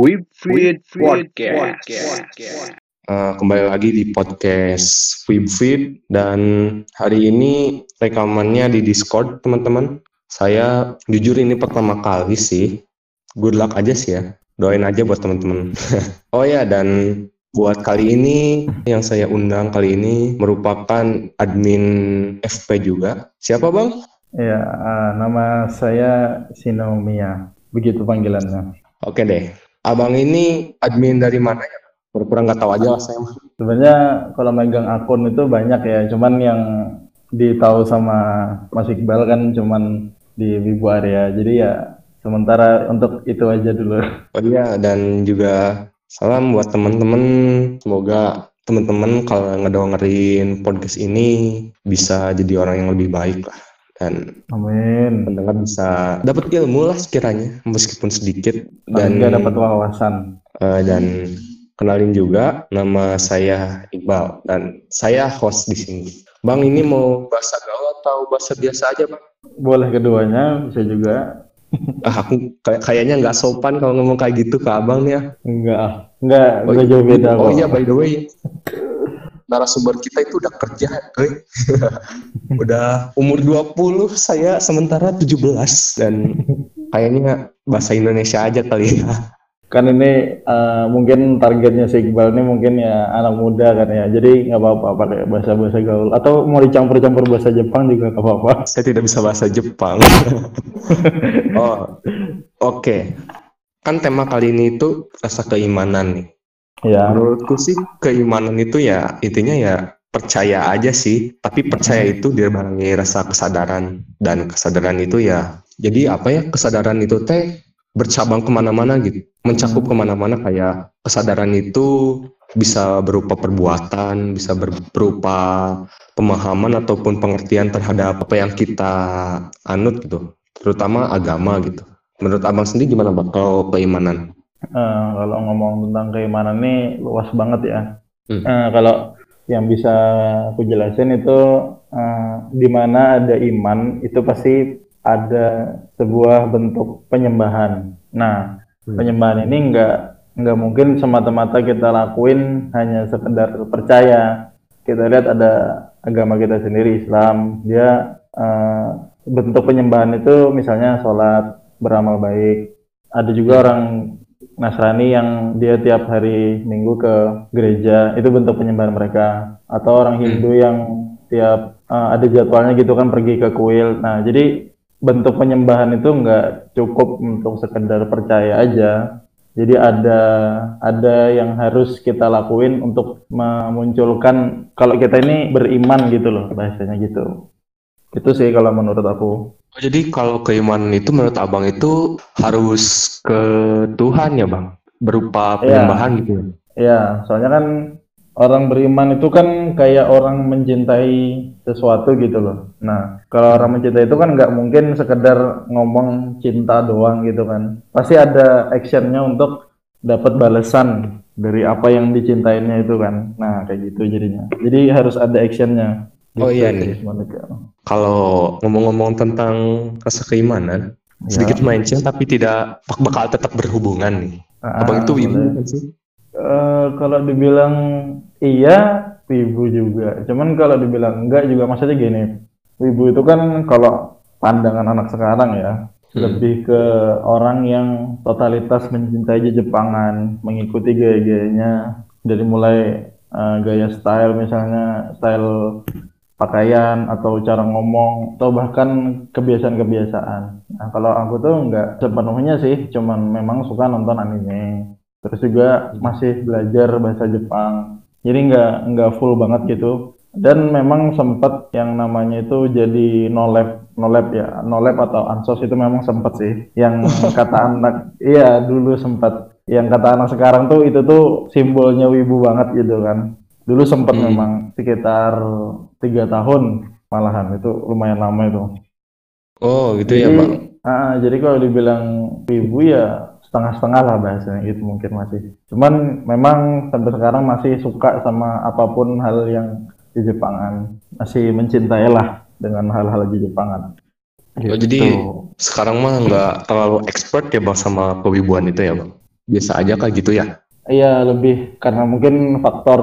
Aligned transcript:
Webfeed 0.00 0.80
Podcast. 0.96 1.84
Uh, 3.04 3.36
kembali 3.36 3.68
lagi 3.68 3.92
di 3.92 4.08
podcast 4.16 5.20
Webfeed 5.28 6.00
dan 6.08 6.40
hari 6.96 7.28
ini 7.28 7.84
rekamannya 8.00 8.72
di 8.72 8.80
Discord 8.80 9.44
teman-teman. 9.44 10.00
Saya 10.32 10.96
jujur 11.04 11.36
ini 11.36 11.52
pertama 11.52 12.00
kali 12.00 12.32
sih. 12.32 12.80
Good 13.36 13.60
luck 13.60 13.76
aja 13.76 13.92
sih 13.92 14.16
ya. 14.16 14.32
Doain 14.56 14.88
aja 14.88 15.04
buat 15.04 15.20
teman-teman. 15.20 15.76
oh 16.36 16.48
ya 16.48 16.64
dan 16.64 16.88
buat 17.52 17.84
kali 17.84 18.16
ini 18.16 18.72
yang 18.88 19.04
saya 19.04 19.28
undang 19.28 19.68
kali 19.68 20.00
ini 20.00 20.32
merupakan 20.40 21.28
admin 21.36 21.84
FP 22.40 22.88
juga. 22.88 23.36
Siapa 23.36 23.68
bang? 23.68 24.00
Ya, 24.32 24.64
uh, 24.64 25.10
nama 25.20 25.68
saya 25.68 26.40
Sinomia. 26.56 27.52
Begitu 27.68 28.00
panggilannya. 28.00 28.80
Oke 29.04 29.28
deh. 29.28 29.69
Abang 29.80 30.12
ini 30.12 30.76
admin 30.76 31.16
dari 31.16 31.40
mana 31.40 31.64
ya? 31.64 31.80
Pura-pura 32.12 32.44
nggak 32.44 32.60
tahu 32.60 32.70
aja 32.76 32.88
lah 32.92 33.00
saya. 33.00 33.16
Sebenarnya 33.56 33.96
kalau 34.36 34.52
megang 34.52 34.84
akun 34.84 35.30
itu 35.30 35.48
banyak 35.48 35.80
ya, 35.80 36.00
cuman 36.12 36.32
yang 36.36 36.60
ditahu 37.32 37.86
sama 37.88 38.18
Mas 38.74 38.90
Iqbal 38.92 39.24
kan 39.24 39.56
cuman 39.56 40.12
di 40.36 40.58
Wibu 40.60 40.84
Area. 40.90 41.32
Jadi 41.32 41.52
ya 41.64 41.96
sementara 42.20 42.92
untuk 42.92 43.24
itu 43.24 43.46
aja 43.48 43.72
dulu. 43.72 44.04
Oh 44.36 44.42
iya, 44.44 44.76
dan 44.76 45.24
juga 45.24 45.86
salam 46.12 46.52
buat 46.52 46.68
teman-teman. 46.68 47.22
Semoga 47.80 48.52
teman-teman 48.68 49.24
kalau 49.24 49.56
ngedengerin 49.64 50.60
podcast 50.60 51.00
ini 51.00 51.28
bisa 51.88 52.36
jadi 52.36 52.60
orang 52.60 52.84
yang 52.84 52.90
lebih 52.92 53.08
baik 53.08 53.48
lah 53.48 53.69
dan 54.00 54.32
Amin. 54.48 55.22
pendengar 55.22 55.54
bisa 55.54 56.18
dapat 56.20 56.48
ilmu 56.50 56.88
lah 56.88 56.96
sekiranya 56.96 57.60
meskipun 57.62 58.08
sedikit 58.08 58.64
Dan 58.88 59.20
nggak 59.20 59.36
dapat 59.36 59.52
wawasan. 59.52 60.40
eh, 60.56 60.80
dan 60.82 61.04
kenalin 61.76 62.10
juga 62.10 62.64
nama 62.68 63.14
saya 63.16 63.84
Iqbal 63.90 64.40
dan 64.42 64.80
saya 64.88 65.28
host 65.28 65.68
di 65.68 65.76
sini. 65.76 66.04
Bang 66.40 66.60
ini 66.60 66.80
mau 66.80 67.28
bahasa 67.28 67.60
gaul 67.60 67.86
atau 67.94 68.16
bahasa 68.26 68.52
biasa 68.54 68.82
aja 68.90 69.04
bang? 69.04 69.22
Boleh 69.56 69.88
keduanya, 69.88 70.64
bisa 70.64 70.80
juga. 70.80 71.16
Ah, 72.02 72.16
aku 72.18 72.56
kayak- 72.60 72.82
kayaknya 72.82 73.14
nggak 73.16 73.32
sopan 73.32 73.76
kalau 73.76 73.94
ngomong 73.94 74.16
kayak 74.16 74.40
gitu 74.40 74.56
ke 74.56 74.66
abang 74.66 75.04
nih 75.04 75.12
ya. 75.12 75.22
Enggak, 75.42 75.78
ah. 75.78 75.92
enggak, 76.18 76.50
Oh, 76.58 76.70
enggak 76.72 76.86
jauh 76.88 77.04
beda 77.06 77.30
oh 77.36 77.50
iya 77.50 77.66
by 77.66 77.82
the 77.82 77.94
way, 77.94 78.12
narasumber 79.50 79.98
kita 79.98 80.22
itu 80.22 80.38
udah 80.38 80.52
kerja, 80.54 80.88
eh. 81.18 81.42
udah 82.62 83.10
umur 83.18 83.42
20, 83.42 84.14
saya 84.14 84.62
sementara 84.62 85.10
17 85.10 85.34
dan 85.98 86.38
kayaknya 86.94 87.50
bahasa 87.66 87.98
Indonesia 87.98 88.46
aja 88.46 88.62
kali 88.62 89.02
ya. 89.02 89.10
Kan 89.70 89.86
ini 89.86 90.42
eh, 90.42 90.84
mungkin 90.90 91.38
targetnya 91.38 91.86
si 91.86 92.02
Iqbal 92.02 92.34
ini 92.34 92.42
mungkin 92.42 92.82
ya 92.82 93.06
anak 93.14 93.38
muda 93.38 93.70
kan 93.78 93.86
ya. 93.86 94.10
Jadi 94.10 94.50
nggak 94.50 94.58
apa-apa 94.58 94.88
pakai 94.98 95.18
bahasa-bahasa 95.30 95.78
gaul. 95.86 96.10
Atau 96.10 96.42
mau 96.42 96.58
dicampur-campur 96.58 97.22
bahasa 97.30 97.54
Jepang 97.54 97.86
juga 97.86 98.10
nggak 98.10 98.18
apa-apa. 98.18 98.52
Saya 98.70 98.90
tidak 98.90 99.06
bisa 99.06 99.22
bahasa 99.22 99.46
Jepang. 99.46 100.02
oh, 101.62 102.02
oke. 102.58 103.14
Kan 103.86 104.02
tema 104.02 104.26
kali 104.26 104.50
ini 104.50 104.74
itu 104.74 105.06
rasa 105.22 105.46
keimanan 105.46 106.18
nih. 106.18 106.26
Ya, 106.80 107.12
Menurutku 107.12 107.60
sih 107.60 107.76
keimanan 108.00 108.56
itu 108.56 108.80
ya 108.80 109.20
intinya 109.20 109.52
ya 109.52 109.74
percaya 110.08 110.72
aja 110.72 110.90
sih. 110.90 111.36
Tapi 111.44 111.68
percaya 111.68 112.08
itu 112.08 112.32
dibarengi 112.32 112.96
rasa 112.96 113.24
kesadaran 113.28 114.00
dan 114.18 114.48
kesadaran 114.48 114.96
itu 115.00 115.20
ya. 115.20 115.60
Jadi 115.80 116.08
apa 116.08 116.28
ya 116.28 116.42
kesadaran 116.48 117.00
itu 117.00 117.20
teh 117.24 117.60
bercabang 117.96 118.44
ke 118.46 118.50
mana-mana 118.52 119.00
gitu, 119.02 119.26
mencakup 119.42 119.82
ke 119.90 119.94
mana-mana 119.96 120.38
kayak 120.38 120.94
kesadaran 121.02 121.50
itu 121.56 122.20
bisa 122.54 123.02
berupa 123.02 123.34
perbuatan, 123.34 124.36
bisa 124.36 124.54
ber- 124.54 124.78
berupa 124.94 125.38
pemahaman 126.14 126.78
ataupun 126.84 127.18
pengertian 127.18 127.72
terhadap 127.74 128.22
apa 128.22 128.34
yang 128.38 128.52
kita 128.54 128.92
anut 129.66 130.02
gitu, 130.04 130.34
terutama 130.60 131.10
agama 131.10 131.58
gitu. 131.64 131.82
Menurut 132.20 132.44
abang 132.44 132.68
sendiri 132.68 132.92
gimana 132.94 133.10
bang 133.10 133.28
kalau 133.32 133.72
keimanan? 133.72 134.36
Eh, 134.64 135.06
kalau 135.16 135.38
ngomong 135.48 135.88
tentang 135.88 136.06
keimanan 136.12 136.56
ini 136.60 137.00
luas 137.00 137.28
banget 137.32 137.60
ya. 137.66 137.80
Hmm. 138.28 138.42
Eh, 138.44 138.66
kalau 138.72 138.94
yang 139.50 139.66
bisa 139.66 139.94
aku 140.54 140.62
jelasin 140.68 141.16
itu 141.16 141.38
eh, 141.90 142.34
di 142.54 142.68
mana 142.70 143.18
ada 143.18 143.34
iman 143.34 143.98
itu 144.04 144.20
pasti 144.22 144.78
ada 145.00 145.80
sebuah 145.96 146.52
bentuk 146.52 147.08
penyembahan. 147.08 147.96
Nah, 148.12 148.60
Hmm. 148.80 148.96
penyembahan 148.96 149.44
ini 149.44 149.56
nggak 149.70 149.96
nggak 150.40 150.56
mungkin 150.56 150.96
semata-mata 150.96 151.60
kita 151.60 151.92
lakuin 151.92 152.72
hanya 152.72 153.04
sekedar 153.12 153.60
percaya. 153.68 154.50
Kita 154.88 155.04
lihat 155.04 155.28
ada 155.28 155.52
agama 156.00 156.40
kita 156.40 156.64
sendiri 156.64 157.04
Islam, 157.04 157.60
dia 157.68 158.16
eh, 158.30 158.88
bentuk 159.28 159.68
penyembahan 159.68 160.16
itu 160.16 160.48
misalnya 160.50 160.96
sholat, 161.04 161.60
beramal 161.76 162.16
baik. 162.18 162.72
Ada 163.12 163.30
juga 163.36 163.52
orang 163.68 163.80
Nasrani 164.60 165.08
yang 165.08 165.56
dia 165.56 165.80
tiap 165.80 166.04
hari 166.04 166.60
Minggu 166.60 167.00
ke 167.00 167.14
gereja, 167.56 168.12
itu 168.20 168.28
bentuk 168.28 168.60
penyembahan 168.60 168.92
mereka. 168.92 169.56
Atau 169.64 169.96
orang 169.96 170.20
Hindu 170.20 170.52
yang 170.52 170.76
tiap 171.32 171.80
eh, 171.88 172.08
ada 172.20 172.26
jadwalnya 172.28 172.76
gitu 172.76 172.92
kan 172.92 173.08
pergi 173.08 173.40
ke 173.40 173.48
kuil. 173.56 174.04
Nah, 174.04 174.20
jadi 174.20 174.68
bentuk 175.00 175.40
penyembahan 175.40 175.96
itu 175.96 176.12
nggak 176.12 176.76
cukup 176.76 177.24
untuk 177.24 177.56
sekedar 177.56 178.04
percaya 178.12 178.60
aja. 178.60 179.24
Jadi 179.56 179.74
ada 179.74 180.20
ada 180.78 181.16
yang 181.34 181.58
harus 181.58 181.98
kita 181.98 182.30
lakuin 182.30 182.84
untuk 182.84 183.26
memunculkan 183.32 184.70
kalau 184.78 184.94
kita 184.94 185.18
ini 185.18 185.50
beriman 185.50 186.06
gitu 186.12 186.28
loh 186.30 186.52
bahasanya 186.54 186.94
gitu. 187.02 187.50
Itu 188.10 188.30
sih 188.34 188.50
kalau 188.50 188.74
menurut 188.74 189.06
aku. 189.06 189.30
Oh, 189.70 189.78
jadi 189.78 190.10
kalau 190.10 190.42
keimanan 190.42 190.90
itu 190.90 191.14
menurut 191.14 191.38
abang 191.38 191.62
itu 191.62 192.18
harus 192.34 193.16
ke 193.22 193.40
Tuhan 193.94 194.34
ya 194.34 194.50
bang, 194.50 194.74
berupa 194.98 195.62
Iya. 195.62 195.86
penyembahan 195.86 196.10
gitu. 196.18 196.32
ya? 196.34 196.42
Ya, 196.80 197.00
soalnya 197.28 197.50
kan 197.54 197.64
orang 198.34 198.66
beriman 198.66 199.14
itu 199.14 199.30
kan 199.30 199.46
kayak 199.78 200.10
orang 200.10 200.50
mencintai 200.50 201.14
sesuatu 201.62 202.18
gitu 202.18 202.42
loh. 202.42 202.74
Nah, 202.82 203.22
kalau 203.30 203.54
orang 203.54 203.78
mencintai 203.78 204.10
itu 204.10 204.16
kan 204.18 204.34
nggak 204.34 204.50
mungkin 204.50 204.84
sekedar 204.98 205.70
ngomong 205.70 206.40
cinta 206.42 206.82
doang 206.82 207.22
gitu 207.22 207.46
kan. 207.46 207.78
Pasti 207.94 208.18
ada 208.18 208.66
actionnya 208.74 209.22
untuk 209.22 209.70
dapat 210.02 210.34
balasan 210.34 211.20
dari 211.36 211.62
apa 211.62 211.94
yang 211.94 212.10
dicintainya 212.10 212.82
itu 212.82 212.98
kan. 212.98 213.38
Nah, 213.38 213.62
kayak 213.70 213.92
gitu 213.94 214.02
jadinya. 214.08 214.50
Jadi 214.50 214.80
harus 214.90 215.14
ada 215.14 215.38
actionnya. 215.38 216.10
Oh 216.38 216.46
Gitu 216.46 216.62
iya 216.62 216.68
sih 216.70 216.78
nih. 216.78 216.94
Kalau 217.82 218.20
ngomong-ngomong 218.62 219.18
tentang 219.18 219.54
rasa 220.04 220.22
keimanan, 220.30 220.94
Ya. 221.20 221.36
sedikit 221.36 221.60
mention 221.60 222.00
tapi 222.00 222.24
tidak 222.24 222.80
bakal 222.96 223.28
tetap 223.28 223.52
berhubungan 223.52 224.24
nih. 224.24 224.34
Ah, 224.64 224.84
Abang 224.84 225.04
itu 225.04 225.12
ibu 225.20 225.36
kan 225.36 225.64
sih? 225.68 225.92
Eh, 226.32 226.86
kalau 226.96 227.18
dibilang 227.26 227.74
iya, 228.40 229.04
wibu 229.28 229.68
juga. 229.68 230.24
Cuman 230.24 230.56
kalau 230.56 230.80
dibilang 230.80 231.28
enggak 231.28 231.44
juga 231.44 231.68
maksudnya 231.68 231.96
gini. 231.98 232.22
Wibu 232.80 233.12
itu 233.12 233.20
kan 233.20 233.68
kalau 233.68 234.16
pandangan 234.40 234.86
anak 234.88 235.12
sekarang 235.12 235.50
ya, 235.60 235.72
Hmm. 236.10 236.24
lebih 236.26 236.66
ke 236.66 236.80
orang 237.22 237.68
yang 237.68 237.88
totalitas 238.24 238.88
mencintai 238.88 239.44
Jepangan, 239.52 240.40
mengikuti 240.40 240.96
gaya-gayanya 240.96 242.00
dari 242.24 242.42
mulai 242.42 242.78
eh, 243.30 243.56
gaya 243.62 243.92
style 243.92 244.34
misalnya 244.34 245.14
style 245.20 245.84
pakaian 246.40 247.12
atau 247.12 247.44
cara 247.44 247.60
ngomong 247.60 248.40
atau 248.40 248.48
bahkan 248.48 248.88
kebiasaan-kebiasaan. 249.36 250.42
Nah, 250.72 250.88
kalau 250.88 251.12
aku 251.12 251.34
tuh 251.44 251.54
nggak 251.68 251.88
sepenuhnya 252.00 252.56
sih, 252.56 252.88
cuman 252.88 253.28
memang 253.28 253.68
suka 253.68 253.84
nonton 253.84 254.16
anime. 254.16 254.96
Terus 255.20 255.40
juga 255.44 255.92
masih 256.00 256.40
belajar 256.48 256.96
bahasa 256.96 257.28
Jepang. 257.28 258.00
Jadi 258.24 258.38
nggak 258.48 258.72
nggak 258.88 259.10
full 259.20 259.36
banget 259.36 259.76
gitu. 259.76 260.16
Dan 260.32 260.72
memang 260.72 261.12
sempat 261.18 261.74
yang 261.76 261.98
namanya 262.00 262.46
itu 262.46 262.70
jadi 262.70 263.28
nolep 263.28 263.90
nolep 263.98 264.30
ya 264.30 264.62
nolep 264.62 264.94
atau 264.96 265.26
ansos 265.28 265.60
itu 265.60 265.76
memang 265.76 266.00
sempat 266.08 266.40
sih. 266.40 266.72
Yang 266.72 267.12
kata 267.36 267.56
anak 267.68 268.16
iya 268.16 268.64
dulu 268.64 268.96
sempat. 268.96 269.52
Yang 269.68 269.92
kata 269.92 270.08
anak 270.16 270.28
sekarang 270.32 270.72
tuh 270.72 270.88
itu 270.88 271.04
tuh 271.04 271.52
simbolnya 271.52 272.08
wibu 272.08 272.40
banget 272.40 272.80
gitu 272.80 273.04
kan. 273.04 273.39
Dulu 273.70 273.82
sempat 273.86 274.18
Hmm. 274.18 274.26
memang 274.26 274.50
sekitar 274.74 275.38
tiga 276.02 276.26
tahun 276.26 276.90
malahan 277.06 277.54
itu 277.54 277.70
lumayan 277.86 278.18
lama 278.18 278.42
itu. 278.50 278.62
Oh 279.62 279.94
gitu 279.94 280.10
ya 280.16 280.26
Jadi, 280.26 280.36
bang. 280.40 280.52
ah, 280.82 281.12
jadi 281.22 281.36
kalau 281.38 281.58
dibilang 281.62 282.04
wibu 282.50 282.82
ya 282.82 283.30
setengah-setengah 283.46 284.00
lah 284.02 284.16
bahasanya 284.18 284.60
gitu 284.66 284.82
mungkin 284.82 285.10
masih. 285.14 285.40
Cuman 285.70 285.92
memang 286.26 286.58
sampai 286.90 287.10
sekarang 287.14 287.42
masih 287.46 287.72
suka 287.78 288.18
sama 288.26 288.66
apa 288.66 288.90
pun 288.90 289.22
hal 289.22 289.46
yang 289.46 289.86
di 290.10 290.26
Jepangan. 290.26 290.98
Masih 291.14 291.54
mencintai 291.54 292.10
lah 292.10 292.42
dengan 292.58 292.90
hal-hal 292.90 293.30
di 293.30 293.46
Jepangan. 293.46 293.94
Oh, 294.58 294.74
jadi 294.76 295.14
sekarang 295.56 296.02
mah 296.02 296.14
nggak 296.26 296.52
terlalu 296.66 297.06
expert 297.06 297.54
ya 297.54 297.62
bang 297.62 297.78
sama 297.78 298.18
kewibuan 298.26 298.66
itu 298.66 298.82
ya 298.82 298.98
bang? 298.98 299.10
biasa 299.46 299.78
aja 299.78 299.94
kayak 299.94 300.14
gitu 300.14 300.30
ya? 300.32 300.58
Iya 300.86 301.22
lebih 301.22 301.78
karena 301.78 302.06
mungkin 302.06 302.58
faktor 302.62 303.00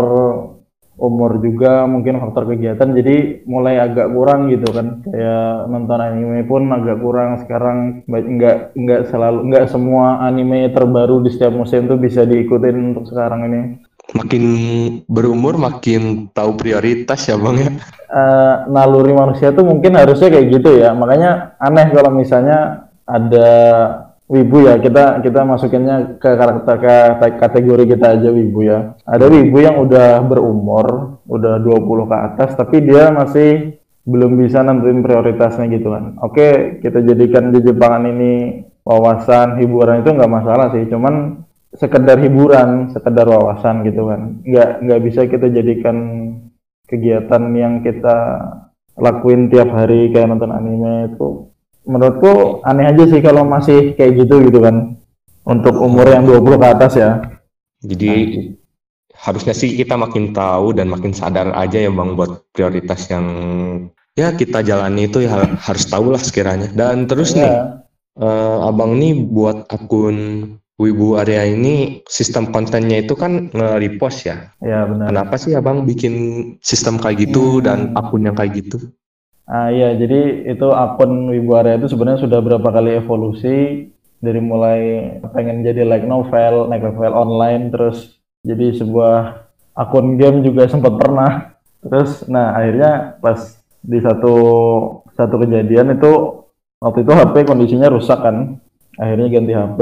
umur 0.97 1.37
juga 1.37 1.85
mungkin 1.85 2.17
faktor 2.17 2.49
kegiatan 2.49 2.89
jadi 2.89 3.45
mulai 3.45 3.77
agak 3.77 4.09
kurang 4.09 4.49
gitu 4.49 4.67
kan. 4.73 5.05
Kayak 5.05 5.69
nonton 5.69 5.99
anime 6.01 6.41
pun 6.49 6.65
agak 6.73 6.97
kurang 6.99 7.41
sekarang. 7.45 8.03
Nggak 8.09 8.73
nggak 8.73 9.01
selalu 9.13 9.39
nggak 9.53 9.65
semua 9.69 10.25
anime 10.25 10.73
terbaru 10.73 11.21
di 11.21 11.29
setiap 11.29 11.53
musim 11.53 11.85
tuh 11.85 12.01
bisa 12.01 12.25
diikutin 12.25 12.93
untuk 12.93 13.05
sekarang 13.07 13.45
ini. 13.47 13.61
Makin 14.07 14.43
berumur 15.05 15.59
makin 15.59 16.31
tahu 16.31 16.55
prioritas 16.55 17.27
ya 17.27 17.35
bang 17.35 17.57
ya? 17.59 17.71
Uh, 18.07 18.55
naluri 18.71 19.11
manusia 19.11 19.51
tuh 19.51 19.67
mungkin 19.67 19.99
harusnya 19.99 20.31
kayak 20.31 20.47
gitu 20.47 20.79
ya. 20.79 20.95
Makanya 20.95 21.59
aneh 21.59 21.91
kalau 21.91 22.15
misalnya 22.15 22.87
ada 23.03 23.49
wibu 24.27 24.67
ya 24.67 24.75
kita 24.77 25.23
kita 25.23 25.41
masukinnya 25.47 26.19
ke 26.19 26.29
karakter 26.35 26.75
ke 26.83 26.95
kategori 27.39 27.83
kita 27.95 28.05
aja 28.19 28.29
wibu 28.29 28.59
ya. 28.67 28.95
Ada 29.07 29.25
wibu 29.31 29.57
yang 29.63 29.79
udah 29.79 30.19
berumur 30.27 31.19
udah 31.27 31.59
20 31.63 32.11
ke 32.11 32.15
atas 32.15 32.49
tapi 32.59 32.83
dia 32.83 33.11
masih 33.11 33.79
belum 34.07 34.39
bisa 34.39 34.63
nentuin 34.63 35.03
prioritasnya 35.03 35.67
gitu 35.71 35.91
kan. 35.91 36.19
Oke 36.23 36.79
kita 36.83 37.03
jadikan 37.03 37.51
di 37.55 37.59
Jepangan 37.63 38.03
ini 38.07 38.63
wawasan 38.83 39.59
hiburan 39.59 40.03
itu 40.03 40.11
nggak 40.15 40.31
masalah 40.31 40.71
sih 40.75 40.87
cuman 40.87 41.43
sekedar 41.75 42.19
hiburan 42.19 42.91
sekedar 42.91 43.27
wawasan 43.27 43.87
gitu 43.87 44.11
kan. 44.11 44.43
Nggak 44.43 44.69
nggak 44.83 45.01
bisa 45.07 45.21
kita 45.27 45.47
jadikan 45.51 45.97
kegiatan 46.87 47.43
yang 47.55 47.83
kita 47.83 48.39
lakuin 48.97 49.51
tiap 49.51 49.69
hari 49.71 50.09
kayak 50.09 50.31
nonton 50.31 50.51
anime 50.51 51.13
itu 51.13 51.51
menurutku 51.87 52.61
aneh 52.67 52.85
aja 52.91 53.03
sih 53.07 53.23
kalau 53.23 53.47
masih 53.47 53.95
kayak 53.95 54.27
gitu 54.27 54.43
gitu 54.45 54.59
kan 54.59 54.99
untuk 55.47 55.79
umur 55.79 56.05
yang 56.11 56.27
20 56.27 56.59
ke 56.59 56.67
atas 56.67 56.93
ya. 56.99 57.23
Jadi 57.79 58.11
nah, 58.11 58.23
harusnya 59.23 59.55
sih 59.55 59.73
kita 59.79 59.95
makin 59.95 60.35
tahu 60.35 60.75
dan 60.75 60.91
makin 60.91 61.15
sadar 61.15 61.55
aja 61.55 61.79
ya 61.79 61.89
Bang 61.89 62.19
buat 62.19 62.51
prioritas 62.51 63.07
yang 63.07 63.25
ya 64.19 64.35
kita 64.35 64.61
jalani 64.61 65.07
itu 65.07 65.23
ya 65.23 65.47
harus 65.55 65.83
tahu 65.87 66.11
lah 66.11 66.19
sekiranya. 66.19 66.67
Dan 66.75 67.07
terus 67.07 67.31
ya. 67.33 67.39
nih 67.39 67.53
uh, 68.19 68.67
Abang 68.67 68.99
nih 68.99 69.15
buat 69.15 69.71
akun 69.71 70.17
Wibu 70.77 71.17
Area 71.17 71.41
ini 71.49 72.05
sistem 72.05 72.53
kontennya 72.53 73.01
itu 73.01 73.17
kan 73.17 73.49
nge-repost 73.49 74.29
ya. 74.29 74.53
Iya 74.61 74.85
benar. 74.85 75.09
Kenapa 75.09 75.35
sih 75.41 75.57
Abang 75.57 75.89
bikin 75.89 76.13
sistem 76.61 77.01
kayak 77.01 77.25
gitu 77.25 77.57
hmm. 77.57 77.63
dan 77.65 77.79
akun 77.97 78.29
yang 78.29 78.37
kayak 78.37 78.61
gitu? 78.61 78.77
Ah 79.47 79.71
iya, 79.71 79.95
jadi 79.95 80.43
itu 80.51 80.67
akun 80.75 81.31
Wibu 81.31 81.55
Area 81.55 81.79
itu 81.79 81.87
sebenarnya 81.87 82.19
sudah 82.27 82.43
berapa 82.43 82.67
kali 82.67 82.99
evolusi 82.99 83.87
dari 84.19 84.43
mulai 84.43 84.79
pengen 85.31 85.63
jadi 85.63 85.87
like 85.87 86.03
novel, 86.03 86.67
like 86.67 86.83
novel 86.83 87.15
online, 87.15 87.71
terus 87.71 88.19
jadi 88.43 88.75
sebuah 88.75 89.47
akun 89.71 90.19
game 90.19 90.43
juga 90.43 90.67
sempat 90.67 90.99
pernah. 90.99 91.55
Terus, 91.79 92.27
nah 92.27 92.59
akhirnya 92.59 93.23
pas 93.23 93.55
di 93.79 94.03
satu 94.03 94.35
satu 95.15 95.35
kejadian 95.39 95.95
itu 95.95 96.43
waktu 96.83 97.07
itu 97.07 97.11
HP 97.15 97.47
kondisinya 97.47 97.87
rusak 97.87 98.19
kan, 98.19 98.59
akhirnya 98.99 99.27
ganti 99.31 99.53
HP, 99.55 99.79